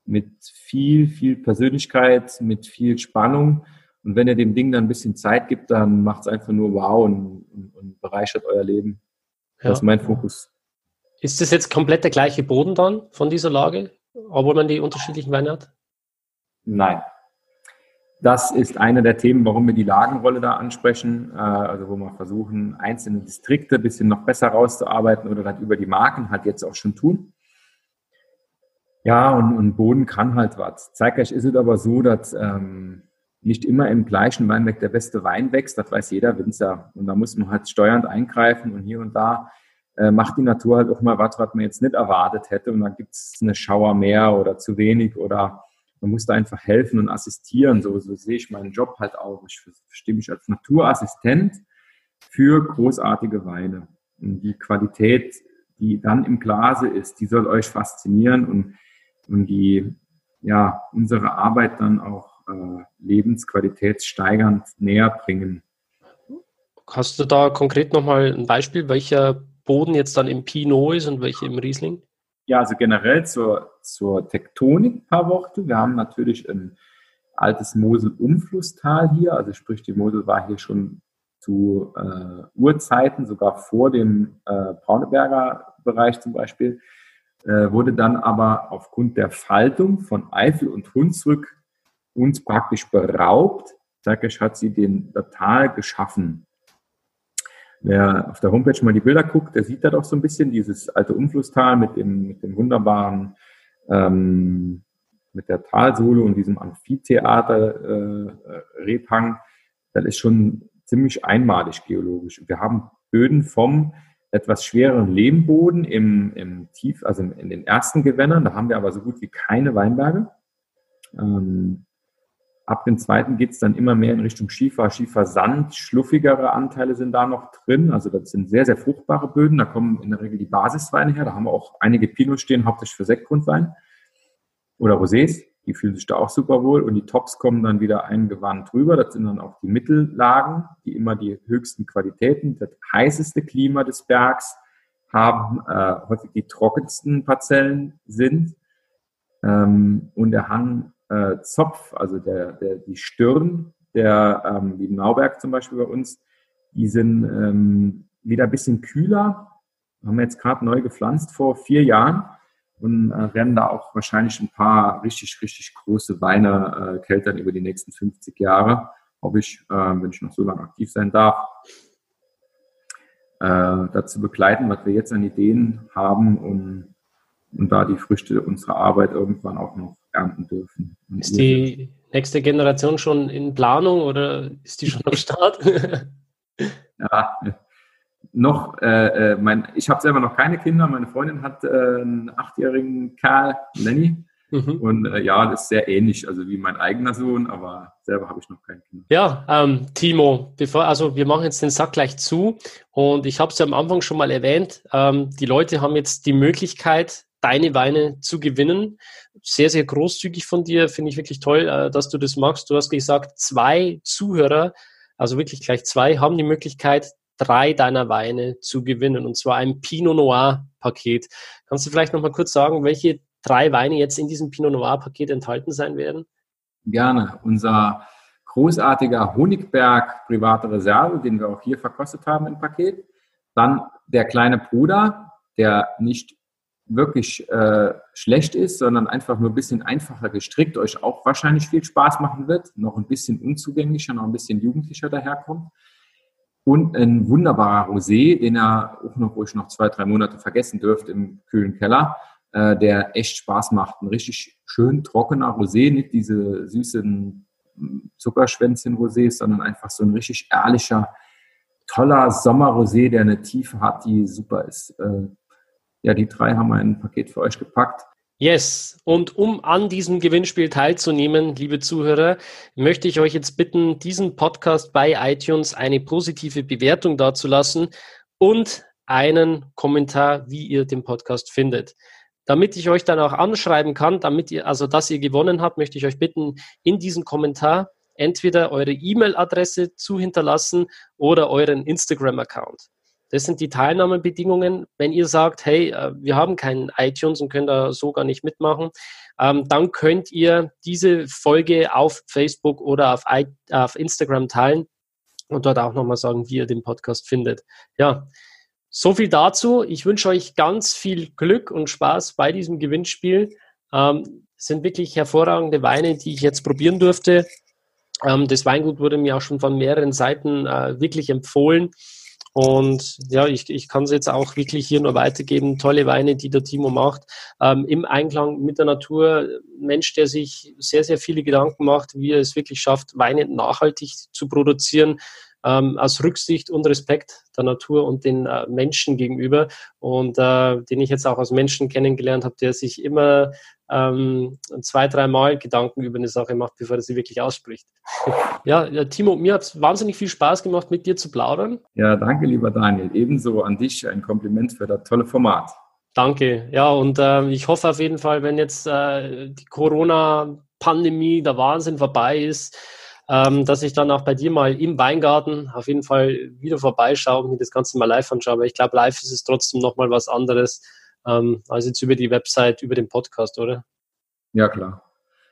mit 0.04 0.28
viel, 0.42 1.08
viel 1.08 1.36
Persönlichkeit, 1.36 2.38
mit 2.42 2.66
viel 2.66 2.98
Spannung 2.98 3.64
und 4.02 4.14
wenn 4.14 4.28
ihr 4.28 4.34
dem 4.34 4.54
Ding 4.54 4.72
dann 4.72 4.84
ein 4.84 4.88
bisschen 4.88 5.16
Zeit 5.16 5.48
gibt, 5.48 5.70
dann 5.70 6.02
macht 6.02 6.22
es 6.22 6.26
einfach 6.26 6.52
nur 6.52 6.74
wow 6.74 7.04
und, 7.04 7.46
und, 7.50 7.74
und 7.74 8.00
bereichert 8.02 8.44
euer 8.44 8.64
Leben. 8.64 9.00
Ja. 9.62 9.70
Das 9.70 9.78
ist 9.78 9.82
mein 9.82 10.00
Fokus. 10.00 10.50
Ist 11.20 11.40
das 11.40 11.50
jetzt 11.50 11.70
komplett 11.70 12.02
der 12.02 12.10
gleiche 12.10 12.42
Boden 12.42 12.74
dann 12.74 13.02
von 13.12 13.28
dieser 13.28 13.50
Lage, 13.50 13.90
obwohl 14.30 14.54
man 14.54 14.68
die 14.68 14.80
unterschiedlichen 14.80 15.30
Weine 15.30 15.52
hat? 15.52 15.72
Nein. 16.64 17.02
Das 18.22 18.50
ist 18.50 18.76
eine 18.76 19.02
der 19.02 19.16
Themen, 19.16 19.44
warum 19.46 19.66
wir 19.66 19.74
die 19.74 19.82
Lagenrolle 19.82 20.40
da 20.40 20.54
ansprechen, 20.54 21.32
äh, 21.34 21.38
also 21.38 21.88
wo 21.88 21.96
wir 21.96 22.14
versuchen, 22.16 22.74
einzelne 22.74 23.20
Distrikte 23.20 23.76
ein 23.76 23.82
bisschen 23.82 24.08
noch 24.08 24.26
besser 24.26 24.48
rauszuarbeiten 24.48 25.30
oder 25.30 25.44
halt 25.44 25.60
über 25.60 25.76
die 25.76 25.86
Marken 25.86 26.30
halt 26.30 26.44
jetzt 26.44 26.62
auch 26.62 26.74
schon 26.74 26.94
tun. 26.94 27.32
Ja, 29.04 29.30
und, 29.30 29.56
und 29.56 29.76
Boden 29.76 30.04
kann 30.04 30.34
halt 30.34 30.58
was. 30.58 30.92
Zeitgleich 30.92 31.32
ist 31.32 31.44
es 31.44 31.56
aber 31.56 31.78
so, 31.78 32.02
dass 32.02 32.34
ähm, 32.34 33.04
nicht 33.40 33.64
immer 33.64 33.88
im 33.88 34.04
gleichen 34.04 34.46
Weinberg 34.48 34.80
der 34.80 34.90
beste 34.90 35.24
Wein 35.24 35.52
wächst, 35.52 35.78
das 35.78 35.90
weiß 35.90 36.10
jeder 36.10 36.38
Winzer. 36.38 36.90
Und 36.94 37.06
da 37.06 37.14
muss 37.14 37.36
man 37.36 37.50
halt 37.50 37.70
steuernd 37.70 38.04
eingreifen 38.04 38.74
und 38.74 38.82
hier 38.82 39.00
und 39.00 39.14
da 39.14 39.50
äh, 39.96 40.10
macht 40.10 40.38
die 40.38 40.42
Natur 40.42 40.78
halt 40.78 40.90
auch 40.90 41.02
mal 41.02 41.18
was, 41.18 41.38
was 41.38 41.54
man 41.54 41.64
jetzt 41.64 41.82
nicht 41.82 41.94
erwartet 41.94 42.50
hätte. 42.50 42.72
Und 42.72 42.80
dann 42.80 42.96
gibt 42.96 43.12
es 43.12 43.38
eine 43.42 43.54
Schauer 43.54 43.94
mehr 43.94 44.32
oder 44.32 44.58
zu 44.58 44.76
wenig 44.76 45.16
oder 45.16 45.64
man 46.00 46.12
muss 46.12 46.26
da 46.26 46.34
einfach 46.34 46.62
helfen 46.64 46.98
und 46.98 47.08
assistieren. 47.08 47.82
So, 47.82 47.98
so 47.98 48.16
sehe 48.16 48.36
ich 48.36 48.50
meinen 48.50 48.72
Job 48.72 48.96
halt 48.98 49.18
auch. 49.18 49.44
Ich 49.46 49.60
verstehe 49.86 50.14
mich 50.14 50.30
als 50.30 50.48
Naturassistent 50.48 51.56
für 52.30 52.66
großartige 52.66 53.44
Weine. 53.44 53.88
Und 54.20 54.40
die 54.40 54.54
Qualität, 54.54 55.34
die 55.78 56.00
dann 56.00 56.24
im 56.24 56.40
Glase 56.40 56.88
ist, 56.88 57.20
die 57.20 57.26
soll 57.26 57.46
euch 57.46 57.66
faszinieren 57.66 58.46
und, 58.46 58.78
und 59.28 59.46
die, 59.46 59.94
ja, 60.40 60.82
unsere 60.92 61.32
Arbeit 61.32 61.80
dann 61.80 62.00
auch 62.00 62.40
äh, 62.48 62.84
lebensqualitätssteigernd 62.98 64.64
näher 64.78 65.10
bringen. 65.24 65.62
Hast 66.88 67.18
du 67.18 67.24
da 67.24 67.50
konkret 67.50 67.92
nochmal 67.92 68.32
ein 68.32 68.46
Beispiel, 68.46 68.88
welcher 68.88 69.42
Boden 69.64 69.94
jetzt 69.94 70.16
dann 70.16 70.28
im 70.28 70.44
Pinot 70.44 70.94
ist 70.96 71.06
und 71.06 71.20
welcher 71.20 71.46
im 71.46 71.58
Riesling? 71.58 72.02
Ja, 72.46 72.58
also 72.58 72.74
generell 72.76 73.24
zur, 73.26 73.70
zur 73.82 74.28
Tektonik 74.28 74.94
ein 74.94 75.06
paar 75.06 75.28
Worte. 75.28 75.66
Wir 75.66 75.76
haben 75.76 75.94
natürlich 75.94 76.48
ein 76.48 76.76
altes 77.36 77.74
Mosel-Umflusstal 77.74 79.10
hier, 79.12 79.34
also 79.34 79.52
sprich 79.52 79.82
die 79.82 79.92
Mosel 79.92 80.26
war 80.26 80.46
hier 80.46 80.58
schon 80.58 81.00
zu 81.38 81.94
äh, 81.96 82.42
Urzeiten, 82.54 83.26
sogar 83.26 83.56
vor 83.56 83.90
dem 83.90 84.40
äh, 84.46 84.74
Brauneberger 84.84 85.74
Bereich 85.84 86.20
zum 86.20 86.34
Beispiel, 86.34 86.80
äh, 87.44 87.72
wurde 87.72 87.94
dann 87.94 88.16
aber 88.16 88.70
aufgrund 88.70 89.16
der 89.16 89.30
Faltung 89.30 90.00
von 90.00 90.30
Eifel 90.32 90.68
und 90.68 90.94
Hunsrück 90.94 91.56
uns 92.14 92.44
praktisch 92.44 92.90
beraubt. 92.90 93.74
Turkish 94.04 94.40
hat 94.40 94.56
sie 94.56 94.70
den 94.70 95.14
Tal 95.32 95.72
geschaffen. 95.72 96.46
Wer 97.82 98.30
auf 98.30 98.40
der 98.40 98.52
Homepage 98.52 98.84
mal 98.84 98.92
die 98.92 99.00
Bilder 99.00 99.22
guckt, 99.22 99.56
der 99.56 99.64
sieht 99.64 99.82
da 99.84 99.90
doch 99.90 100.04
so 100.04 100.14
ein 100.14 100.20
bisschen 100.20 100.50
dieses 100.50 100.90
alte 100.90 101.14
Umflusstal 101.14 101.76
mit 101.76 101.96
dem, 101.96 102.26
mit 102.26 102.42
dem 102.42 102.54
wunderbaren, 102.56 103.36
ähm, 103.88 104.82
mit 105.32 105.48
der 105.48 105.62
Talsohle 105.62 106.20
und 106.22 106.36
diesem 106.36 106.58
Amphitheater-Rebhang. 106.58 109.34
Äh, 109.34 109.38
das 109.94 110.04
ist 110.04 110.18
schon 110.18 110.68
ziemlich 110.84 111.24
einmalig 111.24 111.86
geologisch. 111.86 112.42
Wir 112.46 112.60
haben 112.60 112.90
Böden 113.10 113.44
vom 113.44 113.94
etwas 114.30 114.62
schwereren 114.64 115.12
Lehmboden 115.12 115.84
im, 115.84 116.34
im 116.34 116.68
Tief, 116.72 117.02
also 117.04 117.22
in 117.22 117.48
den 117.48 117.66
ersten 117.66 118.02
Gewändern. 118.02 118.44
Da 118.44 118.52
haben 118.54 118.68
wir 118.68 118.76
aber 118.76 118.92
so 118.92 119.00
gut 119.00 119.22
wie 119.22 119.28
keine 119.28 119.74
Weinberge. 119.74 120.28
Ähm, 121.18 121.86
Ab 122.70 122.84
dem 122.84 122.98
zweiten 122.98 123.36
geht 123.36 123.50
es 123.50 123.58
dann 123.58 123.74
immer 123.74 123.96
mehr 123.96 124.14
in 124.14 124.20
Richtung 124.20 124.48
Schiefer, 124.48 124.88
Schiefersand. 124.90 125.74
Schluffigere 125.74 126.52
Anteile 126.52 126.94
sind 126.94 127.10
da 127.10 127.26
noch 127.26 127.50
drin. 127.50 127.90
Also 127.90 128.10
das 128.10 128.30
sind 128.30 128.48
sehr, 128.48 128.64
sehr 128.64 128.76
fruchtbare 128.76 129.26
Böden. 129.26 129.58
Da 129.58 129.64
kommen 129.64 130.00
in 130.04 130.10
der 130.10 130.20
Regel 130.20 130.38
die 130.38 130.46
Basisweine 130.46 131.12
her. 131.12 131.24
Da 131.24 131.34
haben 131.34 131.46
wir 131.46 131.50
auch 131.50 131.74
einige 131.80 132.06
Pinots 132.06 132.42
stehen, 132.42 132.64
hauptsächlich 132.64 132.96
für 132.96 133.04
Sektgrundwein 133.04 133.74
oder 134.78 134.94
Rosés. 134.94 135.42
Die 135.66 135.74
fühlen 135.74 135.96
sich 135.96 136.06
da 136.06 136.14
auch 136.14 136.28
super 136.28 136.62
wohl. 136.62 136.82
Und 136.82 136.94
die 136.94 137.06
Tops 137.06 137.38
kommen 137.40 137.64
dann 137.64 137.80
wieder 137.80 138.04
eingewandt 138.04 138.72
rüber. 138.72 138.96
Das 138.96 139.14
sind 139.14 139.24
dann 139.24 139.40
auch 139.40 139.58
die 139.58 139.66
Mittellagen, 139.66 140.68
die 140.84 140.94
immer 140.94 141.16
die 141.16 141.40
höchsten 141.46 141.86
Qualitäten, 141.86 142.56
das 142.56 142.70
heißeste 142.92 143.42
Klima 143.42 143.82
des 143.82 144.06
Bergs 144.06 144.56
haben, 145.12 145.60
äh, 145.68 146.08
häufig 146.08 146.30
die 146.36 146.46
trockensten 146.46 147.24
Parzellen 147.24 147.98
sind. 148.06 148.54
Ähm, 149.42 150.12
und 150.14 150.30
der 150.30 150.48
Hang 150.48 150.92
äh, 151.10 151.42
Zopf, 151.42 151.92
also 151.94 152.18
der, 152.18 152.52
der, 152.52 152.76
die 152.76 152.96
Stirn, 152.96 153.74
der, 153.94 154.42
ähm, 154.46 154.78
wie 154.78 154.88
Nauberg 154.88 155.40
zum 155.40 155.50
Beispiel 155.50 155.78
bei 155.78 155.84
uns, 155.84 156.20
die 156.72 156.88
sind 156.88 157.24
ähm, 157.24 158.08
wieder 158.22 158.44
ein 158.44 158.50
bisschen 158.50 158.80
kühler. 158.80 159.48
Haben 160.06 160.16
wir 160.16 160.22
jetzt 160.22 160.40
gerade 160.40 160.64
neu 160.64 160.80
gepflanzt 160.80 161.34
vor 161.34 161.56
vier 161.56 161.82
Jahren 161.82 162.24
und 162.78 163.10
äh, 163.10 163.34
werden 163.34 163.56
da 163.56 163.68
auch 163.68 163.94
wahrscheinlich 163.94 164.40
ein 164.40 164.48
paar 164.48 165.02
richtig, 165.02 165.38
richtig 165.42 165.74
große 165.74 166.20
Weine 166.20 167.00
äh, 167.02 167.06
keltern 167.06 167.38
über 167.38 167.52
die 167.52 167.60
nächsten 167.60 167.92
50 167.92 168.38
Jahre. 168.38 168.90
Hoffe 169.20 169.40
ich, 169.40 169.60
äh, 169.68 169.74
wenn 169.74 170.10
ich 170.10 170.22
noch 170.22 170.32
so 170.32 170.44
lange 170.44 170.62
aktiv 170.62 170.90
sein 170.90 171.10
darf, 171.10 171.46
äh, 173.40 173.88
dazu 173.92 174.20
begleiten, 174.20 174.68
was 174.68 174.86
wir 174.86 174.92
jetzt 174.92 175.12
an 175.12 175.24
Ideen 175.24 175.88
haben, 175.94 176.38
um, 176.38 176.94
um 177.52 177.68
da 177.68 177.84
die 177.84 177.98
Früchte 177.98 178.40
unserer 178.40 178.76
Arbeit 178.76 179.10
irgendwann 179.10 179.58
auch 179.58 179.76
noch 179.76 179.96
ernten 180.12 180.46
dürfen. 180.46 180.96
Und 181.08 181.20
ist 181.20 181.36
die 181.36 181.90
nächste 182.12 182.42
Generation 182.42 182.98
schon 182.98 183.28
in 183.28 183.54
Planung 183.54 184.02
oder 184.02 184.50
ist 184.64 184.82
die 184.82 184.90
schon 184.90 185.02
am 185.04 185.14
Start? 185.14 185.58
ja, 186.98 187.36
noch, 188.32 188.78
äh, 188.80 189.32
äh, 189.32 189.36
mein, 189.36 189.68
ich 189.74 189.88
habe 189.88 190.00
selber 190.00 190.20
noch 190.20 190.36
keine 190.36 190.58
Kinder. 190.58 190.86
Meine 190.86 191.06
Freundin 191.08 191.42
hat 191.42 191.64
äh, 191.64 191.68
einen 191.68 192.30
achtjährigen 192.36 193.16
Kerl, 193.16 193.56
Lenny. 193.76 194.16
Mhm. 194.50 194.80
Und 194.80 195.06
äh, 195.06 195.20
ja, 195.20 195.46
das 195.46 195.62
ist 195.62 195.68
sehr 195.68 195.88
ähnlich, 195.88 196.26
also 196.26 196.48
wie 196.48 196.56
mein 196.56 196.76
eigener 196.76 197.14
Sohn, 197.14 197.48
aber 197.48 197.92
selber 198.02 198.28
habe 198.28 198.40
ich 198.40 198.48
noch 198.48 198.60
kein 198.62 198.82
Kind. 198.90 199.04
Ja, 199.08 199.44
ähm, 199.48 199.86
Timo, 199.94 200.54
bevor, 200.56 200.84
also 200.86 201.14
wir 201.14 201.26
machen 201.26 201.44
jetzt 201.44 201.62
den 201.62 201.70
Sack 201.70 201.92
gleich 201.92 202.16
zu 202.16 202.58
und 202.90 203.26
ich 203.26 203.38
habe 203.38 203.52
es 203.52 203.58
ja 203.58 203.66
am 203.66 203.74
Anfang 203.74 204.00
schon 204.00 204.16
mal 204.16 204.30
erwähnt, 204.30 204.82
ähm, 204.92 205.30
die 205.30 205.46
Leute 205.46 205.80
haben 205.80 205.94
jetzt 205.94 206.26
die 206.26 206.32
Möglichkeit, 206.32 207.26
deine 207.40 207.74
Weine 207.74 208.18
zu 208.20 208.40
gewinnen. 208.40 208.98
Sehr, 209.42 209.70
sehr 209.70 209.84
großzügig 209.84 210.46
von 210.46 210.64
dir, 210.64 210.88
finde 210.88 211.10
ich 211.10 211.16
wirklich 211.16 211.40
toll, 211.40 211.68
äh, 211.68 211.90
dass 211.90 212.08
du 212.08 212.18
das 212.18 212.36
machst. 212.36 212.70
Du 212.70 212.76
hast 212.76 212.90
gesagt, 212.90 213.38
zwei 213.38 214.00
Zuhörer, 214.04 214.72
also 215.16 215.38
wirklich 215.38 215.60
gleich 215.60 215.84
zwei, 215.84 216.18
haben 216.18 216.36
die 216.36 216.44
Möglichkeit, 216.44 217.12
drei 217.38 217.72
deiner 217.72 218.08
Weine 218.08 218.58
zu 218.60 218.84
gewinnen 218.84 219.24
und 219.24 219.36
zwar 219.36 219.56
ein 219.56 219.80
Pinot 219.80 220.16
Noir 220.16 220.66
Paket. 220.78 221.28
Kannst 221.66 221.86
du 221.86 221.90
vielleicht 221.90 222.12
noch 222.12 222.20
mal 222.20 222.32
kurz 222.32 222.52
sagen, 222.52 222.84
welche 222.84 223.20
drei 223.42 223.72
Weine 223.72 223.96
jetzt 223.96 224.18
in 224.18 224.28
diesem 224.28 224.50
Pinot 224.50 224.72
Noir 224.72 224.98
Paket 225.00 225.30
enthalten 225.30 225.72
sein 225.72 225.96
werden? 225.96 226.26
Gerne. 226.84 227.38
Unser 227.42 228.06
großartiger 228.46 229.34
Honigberg 229.36 230.26
private 230.26 230.70
Reserve, 230.70 231.20
den 231.20 231.38
wir 231.38 231.48
auch 231.48 231.62
hier 231.62 231.78
verkostet 231.78 232.26
haben 232.26 232.46
im 232.46 232.58
Paket. 232.58 233.04
Dann 233.54 233.82
der 234.06 234.24
kleine 234.24 234.58
Bruder, 234.58 235.32
der 235.56 235.88
nicht 235.98 236.36
wirklich 236.94 237.48
äh, 237.50 237.94
schlecht 238.12 238.54
ist, 238.54 238.78
sondern 238.78 239.06
einfach 239.06 239.38
nur 239.38 239.50
ein 239.50 239.54
bisschen 239.54 239.82
einfacher 239.82 240.28
gestrickt, 240.28 240.76
euch 240.76 241.02
auch 241.02 241.24
wahrscheinlich 241.24 241.68
viel 241.68 241.84
Spaß 241.84 242.20
machen 242.20 242.48
wird, 242.48 242.72
noch 242.76 242.96
ein 242.96 243.06
bisschen 243.06 243.40
unzugänglicher, 243.40 244.12
noch 244.12 244.24
ein 244.24 244.32
bisschen 244.32 244.60
jugendlicher 244.60 245.08
daherkommt. 245.08 245.70
Und 246.64 246.96
ein 246.96 247.28
wunderbarer 247.28 247.90
Rosé, 247.90 248.38
den 248.38 248.56
ihr 248.56 248.98
auch 249.02 249.16
noch 249.16 249.34
ruhig 249.34 249.54
noch 249.54 249.68
zwei, 249.68 249.88
drei 249.88 250.04
Monate 250.04 250.38
vergessen 250.38 250.78
dürft 250.78 251.08
im 251.08 251.40
kühlen 251.46 251.78
Keller, 251.78 252.16
äh, 252.52 252.76
der 252.76 253.16
echt 253.16 253.38
Spaß 253.38 253.72
macht. 253.72 254.02
Ein 254.02 254.08
richtig 254.08 254.58
schön 254.66 255.02
trockener 255.02 255.56
Rosé, 255.56 255.92
nicht 255.92 256.12
diese 256.12 256.68
süßen 256.68 257.46
Zuckerschwänzchen-Rosés, 258.18 259.38
sondern 259.38 259.62
einfach 259.62 259.90
so 259.90 260.04
ein 260.04 260.12
richtig 260.12 260.48
ehrlicher, 260.52 261.08
toller 261.86 262.28
Sommerrosé, 262.28 263.08
der 263.08 263.22
eine 263.22 263.40
Tiefe 263.40 263.80
hat, 263.80 264.04
die 264.04 264.26
super 264.26 264.64
ist. 264.64 264.90
Äh, 265.00 265.28
ja, 266.02 266.14
die 266.14 266.26
drei 266.26 266.54
haben 266.54 266.68
wir 266.68 266.80
in 266.80 266.92
ein 266.92 267.00
Paket 267.00 267.30
für 267.30 267.40
euch 267.40 267.58
gepackt. 267.58 268.02
Yes, 268.38 268.98
und 269.04 269.36
um 269.36 269.62
an 269.64 269.90
diesem 269.90 270.18
Gewinnspiel 270.18 270.70
teilzunehmen, 270.70 271.54
liebe 271.56 271.78
Zuhörer, 271.78 272.38
möchte 272.74 273.06
ich 273.06 273.20
euch 273.20 273.34
jetzt 273.34 273.58
bitten, 273.58 273.98
diesen 273.98 274.34
Podcast 274.34 274.94
bei 274.94 275.12
iTunes 275.30 275.74
eine 275.74 276.00
positive 276.00 276.62
Bewertung 276.62 277.18
dazulassen 277.18 277.88
und 278.38 278.86
einen 279.04 279.66
Kommentar, 279.74 280.48
wie 280.48 280.66
ihr 280.66 280.86
den 280.86 281.04
Podcast 281.04 281.52
findet. 281.52 281.96
Damit 282.46 282.76
ich 282.76 282.88
euch 282.88 283.04
dann 283.04 283.18
auch 283.18 283.34
anschreiben 283.34 283.92
kann, 283.92 284.20
damit 284.20 284.50
ihr, 284.50 284.66
also 284.66 284.86
dass 284.86 285.10
ihr 285.10 285.18
gewonnen 285.18 285.60
habt, 285.60 285.76
möchte 285.76 285.98
ich 285.98 286.06
euch 286.06 286.18
bitten, 286.18 286.54
in 286.82 286.98
diesem 286.98 287.24
Kommentar 287.24 287.90
entweder 288.14 288.72
eure 288.72 288.92
E-Mail-Adresse 288.92 289.94
zu 289.96 290.18
hinterlassen 290.18 290.86
oder 291.18 291.50
euren 291.50 291.84
Instagram-Account. 291.84 292.88
Das 293.30 293.44
sind 293.44 293.60
die 293.60 293.68
Teilnahmebedingungen. 293.68 294.86
Wenn 294.98 295.12
ihr 295.12 295.26
sagt, 295.26 295.64
hey, 295.64 295.90
äh, 295.90 296.12
wir 296.16 296.36
haben 296.36 296.56
keinen 296.56 296.90
iTunes 296.96 297.40
und 297.40 297.48
können 297.48 297.66
da 297.66 297.92
so 297.92 298.12
gar 298.12 298.24
nicht 298.24 298.44
mitmachen, 298.44 298.90
ähm, 299.38 299.66
dann 299.68 299.92
könnt 299.92 300.30
ihr 300.32 300.72
diese 300.84 301.26
Folge 301.28 301.94
auf 301.94 302.22
Facebook 302.26 302.80
oder 302.80 303.14
auf, 303.14 303.24
auf 303.70 303.96
Instagram 303.96 304.48
teilen 304.48 304.86
und 305.48 305.66
dort 305.66 305.78
auch 305.78 305.94
nochmal 305.94 306.16
sagen, 306.16 306.48
wie 306.48 306.56
ihr 306.56 306.66
den 306.66 306.82
Podcast 306.82 307.28
findet. 307.28 307.62
Ja, 307.98 308.26
so 308.90 309.14
viel 309.14 309.28
dazu. 309.28 309.84
Ich 309.84 310.04
wünsche 310.04 310.28
euch 310.28 310.56
ganz 310.56 310.94
viel 310.94 311.30
Glück 311.36 311.70
und 311.70 311.88
Spaß 311.88 312.34
bei 312.34 312.52
diesem 312.52 312.78
Gewinnspiel. 312.78 313.56
Ähm, 313.92 314.46
sind 314.56 314.84
wirklich 314.84 315.16
hervorragende 315.16 315.82
Weine, 315.82 316.18
die 316.18 316.34
ich 316.34 316.40
jetzt 316.40 316.62
probieren 316.62 316.98
durfte. 316.98 317.46
Ähm, 318.24 318.46
das 318.46 318.66
Weingut 318.66 318.98
wurde 318.98 319.16
mir 319.16 319.36
auch 319.36 319.40
schon 319.40 319.60
von 319.60 319.78
mehreren 319.78 320.12
Seiten 320.12 320.66
äh, 320.66 321.00
wirklich 321.00 321.30
empfohlen. 321.30 321.90
Und 322.52 323.16
ja, 323.28 323.46
ich, 323.46 323.70
ich 323.70 323.88
kann 323.88 324.04
es 324.04 324.10
jetzt 324.10 324.28
auch 324.28 324.56
wirklich 324.56 324.88
hier 324.88 325.00
nur 325.00 325.14
weitergeben. 325.14 325.78
Tolle 325.78 326.06
Weine, 326.06 326.34
die 326.34 326.50
der 326.50 326.64
Timo 326.64 326.90
macht. 326.90 327.22
Ähm, 327.60 327.86
Im 327.86 328.04
Einklang 328.04 328.60
mit 328.60 328.78
der 328.78 328.86
Natur. 328.86 329.48
Mensch, 329.78 330.14
der 330.14 330.26
sich 330.26 330.74
sehr, 330.78 331.04
sehr 331.04 331.18
viele 331.18 331.42
Gedanken 331.42 331.84
macht, 331.84 332.14
wie 332.14 332.32
er 332.32 332.40
es 332.40 332.56
wirklich 332.56 332.80
schafft, 332.80 333.12
Weine 333.14 333.46
nachhaltig 333.46 334.14
zu 334.32 334.48
produzieren 334.48 335.18
ähm, 335.64 335.98
aus 335.98 336.22
Rücksicht 336.22 336.70
und 336.70 336.86
Respekt 336.86 337.44
der 337.56 337.64
Natur 337.64 338.04
und 338.06 338.24
den 338.24 338.46
äh, 338.46 338.66
Menschen 338.68 339.16
gegenüber 339.16 339.68
und 339.98 340.38
äh, 340.38 340.82
den 340.82 341.00
ich 341.00 341.10
jetzt 341.10 341.26
auch 341.26 341.38
als 341.38 341.50
Menschen 341.50 341.88
kennengelernt 341.88 342.44
habe, 342.44 342.56
der 342.60 342.72
sich 342.72 343.04
immer 343.04 343.52
ähm, 343.90 344.58
zwei, 344.82 345.08
dreimal 345.08 345.58
Gedanken 345.58 346.02
über 346.02 346.18
eine 346.18 346.28
Sache 346.28 346.54
macht, 346.54 346.74
bevor 346.78 346.96
er 346.96 347.02
sie 347.02 347.16
wirklich 347.16 347.40
ausspricht. 347.40 347.86
ja, 348.64 349.04
Timo, 349.04 349.36
mir 349.36 349.54
hat 349.54 349.62
es 349.62 349.80
wahnsinnig 349.80 350.16
viel 350.16 350.28
Spaß 350.28 350.62
gemacht, 350.62 350.90
mit 350.90 351.06
dir 351.06 351.16
zu 351.16 351.30
plaudern. 351.30 351.80
Ja, 351.94 352.16
danke, 352.16 352.46
lieber 352.46 352.70
Daniel. 352.70 353.10
Ebenso 353.14 353.62
an 353.62 353.78
dich 353.78 354.06
ein 354.06 354.22
Kompliment 354.22 354.72
für 354.72 354.86
das 354.86 355.04
tolle 355.04 355.26
Format. 355.26 355.70
Danke. 356.14 356.68
Ja, 356.72 356.90
und 356.90 357.18
äh, 357.18 357.48
ich 357.50 357.68
hoffe 357.68 357.88
auf 357.88 358.00
jeden 358.00 358.18
Fall, 358.18 358.42
wenn 358.42 358.58
jetzt 358.58 358.86
äh, 358.86 359.48
die 359.50 359.64
Corona-Pandemie, 359.66 361.42
der 361.42 361.56
Wahnsinn 361.56 361.98
vorbei 361.98 362.38
ist, 362.38 362.76
ähm, 363.28 363.64
dass 363.64 363.82
ich 363.84 363.92
dann 363.92 364.10
auch 364.10 364.22
bei 364.22 364.34
dir 364.34 364.50
mal 364.50 364.74
im 364.80 364.98
Weingarten 364.98 365.70
auf 365.72 365.86
jeden 365.86 366.02
Fall 366.02 366.50
wieder 366.58 366.78
vorbeischaue 366.78 367.44
und 367.44 367.50
mir 367.52 367.58
das 367.58 367.70
Ganze 367.70 367.96
mal 367.96 368.06
live 368.06 368.30
anschaue. 368.32 368.54
Aber 368.54 368.64
ich 368.66 368.74
glaube, 368.74 368.96
live 368.96 369.22
ist 369.22 369.30
es 369.30 369.44
trotzdem 369.44 369.80
nochmal 369.80 370.10
was 370.10 370.26
anderes 370.28 370.82
ähm, 371.26 371.62
als 371.68 371.86
jetzt 371.86 372.02
über 372.02 372.16
die 372.16 372.30
Website, 372.30 372.82
über 372.82 372.94
den 372.94 373.08
Podcast, 373.08 373.58
oder? 373.58 373.84
Ja, 374.52 374.68
klar. 374.68 375.04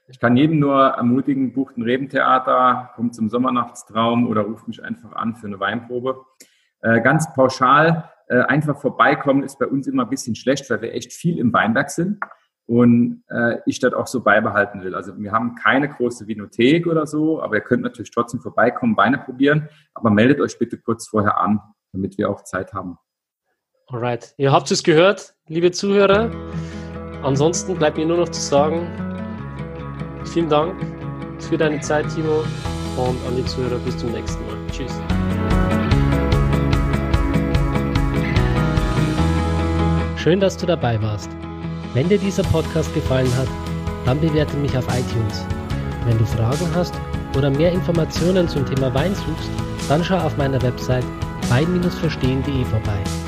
Ich 0.09 0.19
kann 0.19 0.37
jedem 0.37 0.59
nur 0.59 0.83
ermutigen, 0.83 1.53
bucht 1.53 1.77
ein 1.77 1.83
Rebentheater, 1.83 2.93
kommt 2.95 3.15
zum 3.15 3.29
Sommernachtstraum 3.29 4.27
oder 4.27 4.43
ruft 4.43 4.67
mich 4.67 4.83
einfach 4.83 5.13
an 5.13 5.37
für 5.37 5.47
eine 5.47 5.61
Weinprobe. 5.61 6.25
Äh, 6.81 7.03
ganz 7.03 7.33
pauschal, 7.35 8.11
äh, 8.29 8.41
einfach 8.41 8.81
vorbeikommen 8.81 9.43
ist 9.43 9.59
bei 9.59 9.67
uns 9.67 9.87
immer 9.87 10.05
ein 10.05 10.11
bisschen 10.11 10.35
schlecht, 10.35 10.71
weil 10.71 10.81
wir 10.81 10.95
echt 10.95 11.13
viel 11.13 11.39
im 11.39 11.53
Weinberg 11.53 11.91
sind 11.91 12.21
und 12.67 13.23
äh, 13.29 13.59
ich 13.67 13.81
das 13.81 13.93
auch 13.93 14.07
so 14.07 14.23
beibehalten 14.23 14.83
will. 14.83 14.95
Also 14.95 15.19
wir 15.19 15.33
haben 15.33 15.55
keine 15.55 15.89
große 15.89 16.27
Vinothek 16.27 16.87
oder 16.87 17.07
so, 17.07 17.43
aber 17.43 17.57
ihr 17.57 17.63
könnt 17.63 17.83
natürlich 17.83 18.11
trotzdem 18.11 18.41
vorbeikommen, 18.41 18.97
Weine 18.97 19.19
probieren, 19.19 19.69
aber 19.95 20.11
meldet 20.11 20.41
euch 20.41 20.59
bitte 20.59 20.79
kurz 20.79 21.09
vorher 21.09 21.39
an, 21.39 21.61
damit 21.93 22.19
wir 22.19 22.31
auch 22.31 22.45
Zeit 22.45 22.73
haben. 22.73 22.99
Alright, 23.91 24.35
ihr 24.37 24.53
habt 24.53 24.71
es 24.71 24.83
gehört, 24.83 25.33
liebe 25.47 25.71
Zuhörer. 25.71 26.31
Ansonsten 27.23 27.75
bleibt 27.75 27.97
mir 27.97 28.05
nur 28.05 28.19
noch 28.19 28.29
zu 28.29 28.41
sagen, 28.41 28.87
vielen 30.27 30.51
Dank 30.51 30.75
für 31.39 31.57
deine 31.57 31.81
Zeit, 31.81 32.07
Timo, 32.15 32.45
und 32.99 33.17
an 33.27 33.37
die 33.37 33.45
Zuhörer 33.47 33.79
bis 33.79 33.97
zum 33.97 34.13
nächsten 34.13 34.45
Mal. 34.45 34.57
Tschüss. 34.71 34.93
Schön, 40.17 40.39
dass 40.39 40.59
du 40.59 40.67
dabei 40.67 41.01
warst. 41.01 41.31
Wenn 41.95 42.11
dir 42.11 42.19
dieser 42.19 42.43
Podcast 42.43 42.93
gefallen 42.93 43.35
hat, 43.39 43.49
dann 44.05 44.21
bewerte 44.21 44.55
mich 44.59 44.77
auf 44.77 44.85
iTunes. 44.89 45.47
Wenn 46.05 46.19
du 46.19 46.27
Fragen 46.27 46.69
hast 46.75 46.95
oder 47.35 47.49
mehr 47.49 47.73
Informationen 47.73 48.49
zum 48.49 48.67
Thema 48.67 48.93
Wein 48.93 49.15
suchst, 49.15 49.51
dann 49.89 50.05
schau 50.05 50.19
auf 50.19 50.37
meiner 50.37 50.61
Website 50.61 51.05
wein-verstehen.de 51.49 52.65
vorbei. 52.67 53.28